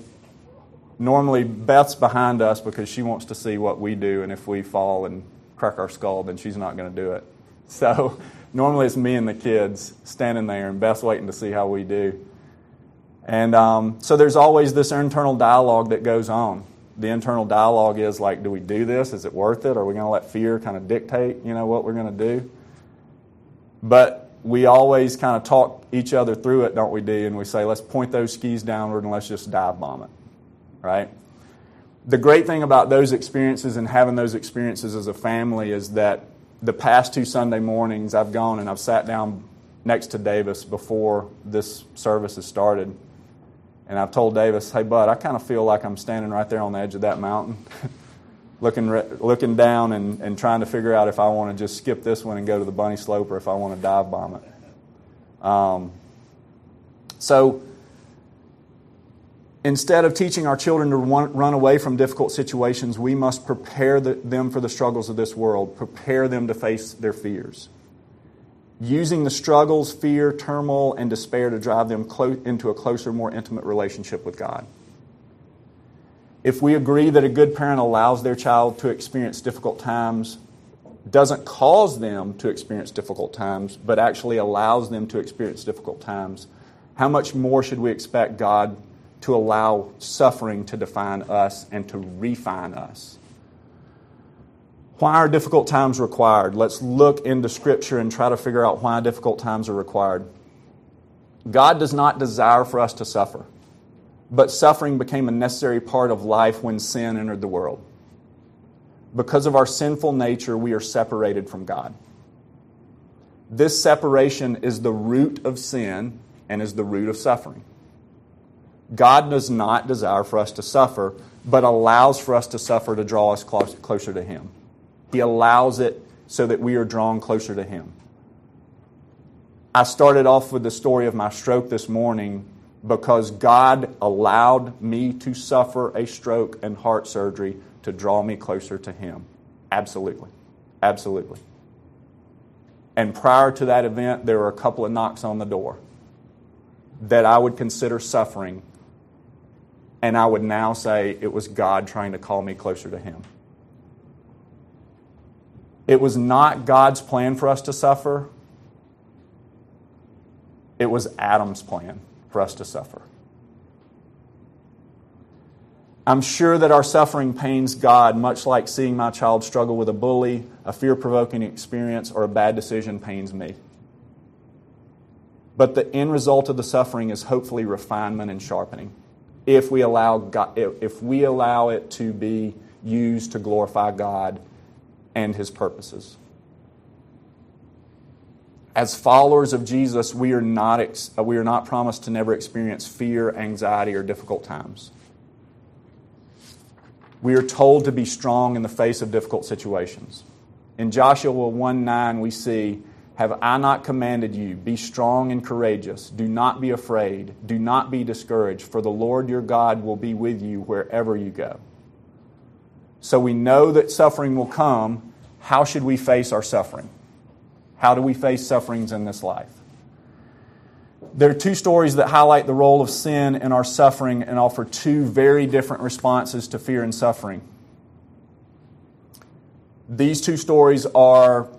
normally 1.01 1.43
Beth's 1.43 1.97
behind 1.97 2.43
us 2.43 2.61
because 2.61 2.89
she 2.89 3.03
wants 3.03 3.25
to 3.27 3.35
see 3.35 3.59
what 3.59 3.81
we 3.81 3.97
do, 3.97 4.23
and 4.23 4.31
if 4.31 4.47
we 4.47 4.63
fall 4.63 5.05
and 5.07 5.25
crack 5.57 5.79
our 5.79 5.89
skull, 5.89 6.23
then 6.23 6.37
she's 6.37 6.57
not 6.57 6.77
going 6.77 6.95
to 6.95 7.03
do 7.03 7.13
it. 7.13 7.25
So 7.71 8.21
normally 8.53 8.87
it's 8.87 8.97
me 8.97 9.15
and 9.15 9.27
the 9.27 9.35
kids 9.35 9.95
standing 10.05 10.47
there, 10.47 10.69
and 10.69 10.79
Beth's 10.79 11.03
waiting 11.03 11.27
to 11.29 11.33
see 11.33 11.51
how 11.51 11.69
we 11.69 11.85
do. 11.85 12.27
And 13.25 13.55
um, 13.55 13.99
so 14.01 14.17
there's 14.17 14.37
always 14.37 14.75
this 14.75 14.93
internal 14.93 15.37
dialogue 15.37 15.91
that 15.91 16.03
goes 16.03 16.29
on. 16.29 16.65
The 16.99 17.09
internal 17.09 17.45
dialogue 17.45 17.99
is 17.99 18.19
like, 18.19 18.43
do 18.43 18.51
we 18.51 18.61
do 18.61 18.85
this? 18.85 19.13
Is 19.13 19.25
it 19.25 19.33
worth 19.33 19.65
it? 19.65 19.77
Are 19.77 19.85
we 19.85 19.95
going 19.95 20.05
to 20.05 20.11
let 20.11 20.31
fear 20.31 20.59
kind 20.59 20.77
of 20.77 20.89
dictate, 20.89 21.37
you 21.45 21.55
know, 21.55 21.65
what 21.65 21.85
we're 21.85 21.93
going 21.93 22.19
to 22.19 22.39
do? 22.39 22.51
But 23.83 24.31
we 24.43 24.67
always 24.67 25.17
kind 25.17 25.37
of 25.37 25.45
talk 25.45 25.87
each 25.93 26.13
other 26.13 26.35
through 26.35 26.65
it, 26.65 26.75
don't 26.75 26.91
we, 26.91 27.01
D? 27.01 27.25
And 27.25 27.37
we 27.37 27.45
say, 27.45 27.65
let's 27.65 27.81
point 27.81 28.11
those 28.11 28.33
skis 28.33 28.63
downward 28.63 29.05
and 29.05 29.13
let's 29.13 29.29
just 29.29 29.51
dive 29.51 29.79
bomb 29.79 30.03
it, 30.03 30.11
right? 30.83 31.09
The 32.07 32.19
great 32.19 32.47
thing 32.47 32.63
about 32.63 32.91
those 32.91 33.13
experiences 33.13 33.77
and 33.77 33.87
having 33.87 34.17
those 34.17 34.35
experiences 34.35 34.95
as 34.95 35.07
a 35.07 35.15
family 35.15 35.73
is 35.73 35.93
that 35.93 36.25
the 36.63 36.73
past 36.73 37.15
two 37.15 37.25
Sunday 37.25 37.61
mornings 37.61 38.15
I've 38.15 38.33
gone 38.33 38.59
and 38.59 38.69
I've 38.69 38.79
sat 38.79 39.07
down 39.07 39.45
next 39.85 40.09
to 40.09 40.19
Davis 40.19 40.65
before 40.65 41.31
this 41.45 41.85
service 41.95 42.37
has 42.37 42.47
started 42.47 42.95
and 43.89 43.99
I've 43.99 44.13
told 44.13 44.37
Davis, 44.37 44.71
hey, 44.71 44.85
bud, 44.85 45.09
I 45.09 45.17
kind 45.17 45.35
of 45.35 45.45
feel 45.45 45.65
like 45.65 45.85
I'm 45.85 45.97
standing 45.97 46.31
right 46.31 46.49
there 46.49 46.61
on 46.63 46.71
the 46.71 46.79
edge 46.79 46.95
of 46.95 47.01
that 47.01 47.19
mountain, 47.19 47.57
looking, 48.61 48.89
looking 49.19 49.57
down 49.57 49.93
and, 49.93 50.21
and 50.21 50.39
trying 50.39 50.61
to 50.61 50.67
figure 50.67 50.95
out 50.95 51.09
if 51.09 51.19
I 51.19 51.29
want 51.29 51.57
to 51.57 51.65
just 51.65 51.77
skip 51.77 52.05
this 52.05 52.25
one 52.25 52.39
and 52.39 52.47
go 52.47 52.57
to 52.57 52.65
the 52.65 52.71
bunny 52.71 52.97
slope 52.97 53.33
or 53.33 53.37
if 53.37 53.49
I 53.49 53.55
want 53.55 53.75
to 53.75 53.83
dive 53.83 54.09
bomb 54.09 54.37
it. 54.37 55.45
Um, 55.45 55.91
So, 57.19 57.63
instead 59.65 60.05
of 60.05 60.15
teaching 60.15 60.47
our 60.47 60.57
children 60.57 60.91
to 60.91 60.97
run 60.97 61.55
away 61.55 61.79
from 61.79 61.97
difficult 61.97 62.33
situations, 62.33 62.99
we 62.99 63.15
must 63.15 63.47
prepare 63.47 64.01
them 64.01 64.51
for 64.51 64.61
the 64.61 64.69
struggles 64.69 65.09
of 65.09 65.17
this 65.17 65.37
world, 65.37 65.77
prepare 65.77 66.29
them 66.29 66.47
to 66.49 66.55
face 66.55 66.93
their 66.93 67.13
fears. 67.13 67.69
Using 68.81 69.25
the 69.25 69.31
struggles, 69.31 69.93
fear, 69.93 70.33
turmoil, 70.33 70.95
and 70.95 71.11
despair 71.11 71.51
to 71.51 71.59
drive 71.59 71.91
them 71.91 72.09
into 72.47 72.71
a 72.71 72.75
closer, 72.75 73.13
more 73.13 73.31
intimate 73.31 73.65
relationship 73.65 74.25
with 74.25 74.39
God. 74.39 74.67
If 76.43 76.63
we 76.63 76.75
agree 76.75 77.11
that 77.11 77.23
a 77.23 77.29
good 77.29 77.55
parent 77.55 77.81
allows 77.81 78.23
their 78.23 78.35
child 78.35 78.79
to 78.79 78.89
experience 78.89 79.43
difficult 79.43 79.79
times, 79.79 80.39
doesn't 81.11 81.45
cause 81.45 82.01
them 82.01 82.33
to 82.39 82.49
experience 82.49 82.91
difficult 82.91 83.35
times, 83.35 83.77
but 83.77 83.99
actually 83.99 84.39
allows 84.39 84.89
them 84.89 85.07
to 85.09 85.19
experience 85.19 85.65
difficult 85.65 86.01
times, 86.01 86.47
how 86.95 87.11
much 87.11 87.35
more 87.35 87.63
should 87.63 87.79
we 87.79 87.91
expect 87.91 88.39
God 88.39 88.79
to 89.23 89.35
allow 89.35 89.93
suffering 89.99 90.65
to 90.67 90.77
define 90.77 91.23
us 91.23 91.67
and 91.71 91.89
to 91.89 91.99
refine 91.99 92.75
us? 92.75 93.19
Why 94.99 95.15
are 95.15 95.29
difficult 95.29 95.67
times 95.67 95.99
required? 95.99 96.55
Let's 96.55 96.83
look 96.83 97.25
into 97.25 97.49
Scripture 97.49 97.99
and 97.99 98.13
try 98.13 98.29
to 98.29 98.37
figure 98.37 98.65
out 98.65 98.83
why 98.83 99.01
difficult 99.01 99.39
times 99.39 99.69
are 99.69 99.75
required. 99.75 100.29
God 101.51 101.79
does 101.79 101.95
not 101.95 102.19
desire 102.19 102.67
for 102.67 102.81
us 102.81 102.93
to 102.95 103.05
suffer, 103.07 103.47
but 104.31 104.51
suffering 104.51 104.99
became 104.99 105.27
a 105.29 105.33
necessary 105.33 105.81
part 105.81 106.11
of 106.11 106.23
life 106.23 106.63
when 106.63 106.79
sin 106.79 107.17
entered 107.17 107.41
the 107.41 107.49
world. 107.49 107.83
Because 109.17 109.47
of 109.47 109.57
our 109.57 109.67
sinful 109.67 110.13
nature, 110.13 110.57
we 110.57 110.73
are 110.73 110.81
separated 110.81 111.49
from 111.49 111.65
God. 111.65 111.95
This 113.51 113.83
separation 113.83 114.57
is 114.57 114.83
the 114.83 114.93
root 114.93 115.45
of 115.45 115.59
sin 115.59 116.21
and 116.49 116.61
is 116.63 116.75
the 116.75 116.85
root 116.85 117.09
of 117.09 117.17
suffering. 117.17 117.65
God 118.95 119.31
does 119.31 119.51
not 119.51 119.87
desire 119.87 120.25
for 120.25 120.39
us 120.39 120.53
to 120.53 120.63
suffer, 120.63 121.15
but 121.45 121.65
allows 121.65 122.21
for 122.21 122.35
us 122.35 122.47
to 122.49 122.59
suffer 122.59 122.97
to 122.97 123.05
draw 123.05 123.33
us 123.33 123.45
closer 123.45 124.13
to 124.13 124.23
Him. 124.23 124.51
He 125.13 125.21
allows 125.21 125.81
it 125.81 126.01
so 126.27 126.47
that 126.47 126.61
we 126.61 126.77
are 126.77 126.85
drawn 126.85 127.21
closer 127.21 127.55
to 127.55 127.65
Him. 127.65 127.93
I 129.75 129.85
started 129.85 130.27
off 130.27 130.51
with 130.53 130.65
the 130.65 130.71
story 130.71 131.07
of 131.07 131.15
my 131.15 131.31
stroke 131.31 131.71
this 131.71 131.89
morning 131.89 132.45
because 132.87 133.31
God 133.31 133.95
allowed 134.01 134.81
me 134.81 135.13
to 135.13 135.35
suffer 135.35 135.97
a 135.97 136.07
stroke 136.07 136.59
and 136.63 136.77
heart 136.77 137.07
surgery 137.07 137.57
to 137.83 137.93
draw 137.93 138.23
me 138.23 138.37
closer 138.37 138.79
to 138.79 138.93
Him. 138.93 139.25
Absolutely. 139.71 140.29
Absolutely. 140.83 141.39
And 142.97 143.15
prior 143.15 143.53
to 143.53 143.67
that 143.67 143.85
event, 143.85 144.27
there 144.27 144.39
were 144.39 144.49
a 144.49 144.53
couple 144.53 144.85
of 144.85 144.93
knocks 144.93 145.25
on 145.25 145.39
the 145.39 145.45
door 145.45 145.79
that 147.03 147.25
I 147.25 147.39
would 147.39 147.57
consider 147.57 147.99
suffering. 147.99 148.63
And 150.03 150.17
I 150.17 150.27
would 150.27 150.43
now 150.43 150.73
say 150.73 151.17
it 151.21 151.33
was 151.33 151.49
God 151.49 151.87
trying 151.87 152.13
to 152.13 152.19
call 152.19 152.43
me 152.43 152.55
closer 152.55 152.91
to 152.91 152.99
Him. 152.99 153.23
It 155.87 156.01
was 156.01 156.17
not 156.17 156.65
God's 156.65 157.01
plan 157.01 157.35
for 157.35 157.49
us 157.49 157.63
to 157.63 157.73
suffer, 157.73 158.29
it 160.79 160.87
was 160.87 161.09
Adam's 161.19 161.63
plan 161.63 162.01
for 162.31 162.41
us 162.41 162.55
to 162.55 162.65
suffer. 162.65 163.03
I'm 166.07 166.23
sure 166.23 166.57
that 166.57 166.73
our 166.73 166.83
suffering 166.83 167.35
pains 167.35 167.75
God, 167.75 168.17
much 168.17 168.47
like 168.47 168.67
seeing 168.67 168.97
my 168.97 169.11
child 169.11 169.45
struggle 169.45 169.77
with 169.77 169.89
a 169.89 169.93
bully, 169.93 170.45
a 170.65 170.73
fear 170.73 170.97
provoking 170.97 171.43
experience, 171.43 172.11
or 172.11 172.23
a 172.23 172.29
bad 172.29 172.57
decision 172.57 172.99
pains 172.99 173.35
me. 173.35 173.55
But 175.57 175.75
the 175.75 175.95
end 175.95 176.11
result 176.11 176.49
of 176.49 176.57
the 176.57 176.63
suffering 176.63 177.11
is 177.11 177.25
hopefully 177.25 177.67
refinement 177.67 178.31
and 178.31 178.41
sharpening 178.41 178.95
if 179.51 179.71
we 179.71 179.81
allow, 179.81 180.19
God, 180.19 180.57
if 180.57 181.03
we 181.03 181.25
allow 181.25 181.71
it 181.71 181.91
to 181.93 182.13
be 182.13 182.55
used 182.85 183.33
to 183.33 183.41
glorify 183.41 183.91
God 183.91 184.41
and 185.15 185.35
His 185.35 185.51
purposes. 185.51 186.17
As 188.77 188.95
followers 188.95 189.53
of 189.53 189.65
Jesus, 189.65 190.15
we 190.15 190.33
are 190.33 190.41
not, 190.41 191.11
uh, 191.19 191.25
we 191.25 191.37
are 191.37 191.43
not 191.43 191.67
promised 191.67 192.05
to 192.05 192.11
never 192.11 192.33
experience 192.33 192.87
fear, 192.87 193.35
anxiety, 193.35 193.95
or 193.95 194.05
difficult 194.05 194.45
times. 194.45 194.93
We 197.21 197.35
are 197.35 197.43
told 197.43 197.85
to 197.87 197.93
be 197.93 198.05
strong 198.05 198.55
in 198.55 198.63
the 198.63 198.69
face 198.69 199.03
of 199.03 199.11
difficult 199.11 199.45
situations. 199.45 200.23
In 200.79 200.93
Joshua 200.93 201.33
1 201.33 201.85
9, 201.85 202.21
we 202.21 202.31
see, 202.31 202.83
Have 203.21 203.39
I 203.43 203.59
not 203.59 203.85
commanded 203.85 204.35
you, 204.35 204.55
be 204.55 204.77
strong 204.77 205.31
and 205.31 205.45
courageous? 205.45 206.09
Do 206.09 206.27
not 206.27 206.59
be 206.59 206.71
afraid, 206.71 207.35
do 207.47 207.59
not 207.59 207.91
be 207.91 208.03
discouraged, 208.03 208.63
for 208.63 208.81
the 208.81 208.89
Lord 208.89 209.29
your 209.29 209.43
God 209.43 209.83
will 209.83 209.97
be 209.97 210.15
with 210.15 210.41
you 210.41 210.63
wherever 210.63 211.19
you 211.19 211.29
go. 211.29 211.61
So 213.03 213.21
we 213.21 213.35
know 213.35 213.73
that 213.73 213.91
suffering 213.91 214.37
will 214.37 214.47
come. 214.47 215.13
How 215.41 215.65
should 215.65 215.83
we 215.83 215.99
face 215.99 216.33
our 216.33 216.43
suffering? 216.43 216.89
How 217.77 217.95
do 217.95 218.01
we 218.01 218.15
face 218.15 218.47
sufferings 218.47 218.91
in 218.91 219.05
this 219.05 219.23
life? 219.23 219.53
There 221.13 221.29
are 221.29 221.35
two 221.35 221.55
stories 221.55 221.97
that 221.97 222.09
highlight 222.09 222.47
the 222.47 222.55
role 222.55 222.81
of 222.81 222.89
sin 222.89 223.35
in 223.35 223.53
our 223.53 223.65
suffering 223.65 224.23
and 224.23 224.39
offer 224.39 224.65
two 224.65 225.05
very 225.05 225.47
different 225.47 225.83
responses 225.83 226.49
to 226.49 226.59
fear 226.59 226.83
and 226.83 226.95
suffering. 226.95 227.43
These 229.91 230.23
two 230.23 230.39
stories 230.39 230.87
are 230.87 231.51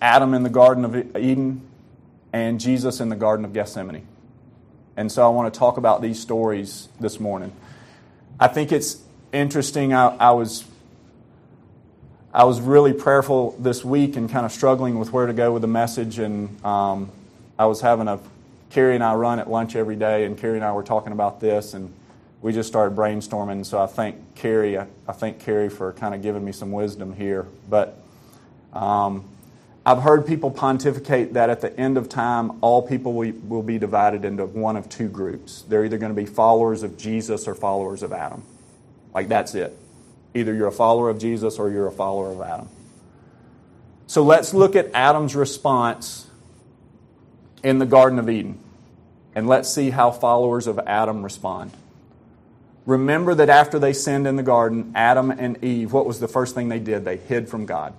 Adam 0.00 0.34
in 0.34 0.42
the 0.42 0.50
Garden 0.50 0.84
of 0.84 1.16
Eden 1.16 1.62
and 2.32 2.60
Jesus 2.60 3.00
in 3.00 3.08
the 3.08 3.16
Garden 3.16 3.44
of 3.44 3.52
Gethsemane. 3.52 4.06
And 4.96 5.10
so 5.10 5.24
I 5.24 5.28
want 5.28 5.52
to 5.52 5.58
talk 5.58 5.76
about 5.76 6.02
these 6.02 6.18
stories 6.18 6.88
this 7.00 7.20
morning. 7.20 7.52
I 8.40 8.48
think 8.48 8.72
it's 8.72 9.02
interesting. 9.32 9.92
I, 9.92 10.08
I 10.16 10.30
was 10.32 10.64
I 12.32 12.44
was 12.44 12.60
really 12.60 12.92
prayerful 12.92 13.56
this 13.58 13.82
week 13.82 14.16
and 14.16 14.28
kind 14.30 14.44
of 14.44 14.52
struggling 14.52 14.98
with 14.98 15.10
where 15.10 15.26
to 15.26 15.32
go 15.32 15.52
with 15.52 15.62
the 15.62 15.68
message, 15.68 16.18
and 16.18 16.62
um, 16.62 17.10
I 17.58 17.64
was 17.64 17.80
having 17.80 18.08
a 18.08 18.20
Carrie 18.68 18.94
and 18.94 19.02
I 19.02 19.14
run 19.14 19.38
at 19.38 19.48
lunch 19.48 19.74
every 19.74 19.96
day, 19.96 20.24
and 20.24 20.36
Carrie 20.36 20.56
and 20.56 20.64
I 20.64 20.72
were 20.72 20.82
talking 20.82 21.12
about 21.12 21.40
this, 21.40 21.72
and 21.72 21.92
we 22.42 22.52
just 22.52 22.68
started 22.68 22.94
brainstorming. 22.94 23.64
So 23.64 23.80
I 23.80 23.86
thank 23.86 24.34
Carrie. 24.34 24.76
I, 24.76 24.86
I 25.08 25.12
thank 25.12 25.40
Carrie 25.40 25.70
for 25.70 25.92
kind 25.94 26.14
of 26.14 26.20
giving 26.20 26.44
me 26.44 26.52
some 26.52 26.72
wisdom 26.72 27.14
here. 27.14 27.46
But 27.70 27.98
um, 28.74 29.24
I've 29.86 30.02
heard 30.02 30.26
people 30.26 30.50
pontificate 30.50 31.34
that 31.34 31.48
at 31.48 31.60
the 31.60 31.74
end 31.78 31.96
of 31.96 32.08
time, 32.08 32.58
all 32.60 32.82
people 32.82 33.12
will, 33.12 33.62
be 33.62 33.78
divided 33.78 34.24
into 34.24 34.44
one 34.44 34.76
of 34.76 34.88
two 34.88 35.08
groups. 35.08 35.62
They're 35.62 35.84
either 35.84 35.96
going 35.96 36.10
to 36.10 36.20
be 36.20 36.26
followers 36.26 36.82
of 36.82 36.98
Jesus 36.98 37.46
or 37.46 37.54
followers 37.54 38.02
of 38.02 38.12
Adam. 38.12 38.42
Like 39.14 39.28
that's 39.28 39.54
it. 39.54 39.78
Either 40.34 40.52
you're 40.52 40.66
a 40.66 40.72
follower 40.72 41.08
of 41.08 41.20
Jesus 41.20 41.60
or 41.60 41.70
you're 41.70 41.86
a 41.86 41.92
follower 41.92 42.32
of 42.32 42.40
Adam. 42.40 42.68
So 44.08 44.24
let's 44.24 44.52
look 44.52 44.74
at 44.74 44.90
Adam's 44.92 45.36
response 45.36 46.26
in 47.62 47.78
the 47.78 47.86
Garden 47.86 48.18
of 48.18 48.28
Eden. 48.28 48.58
And 49.36 49.46
let's 49.46 49.72
see 49.72 49.90
how 49.90 50.10
followers 50.10 50.66
of 50.66 50.80
Adam 50.80 51.22
respond. 51.22 51.70
Remember 52.86 53.36
that 53.36 53.50
after 53.50 53.78
they 53.78 53.92
sinned 53.92 54.26
in 54.26 54.34
the 54.34 54.42
garden, 54.42 54.92
Adam 54.96 55.30
and 55.30 55.62
Eve, 55.62 55.92
what 55.92 56.06
was 56.06 56.18
the 56.18 56.28
first 56.28 56.56
thing 56.56 56.70
they 56.70 56.80
did? 56.80 57.04
They 57.04 57.18
hid 57.18 57.48
from 57.48 57.66
God. 57.66 57.94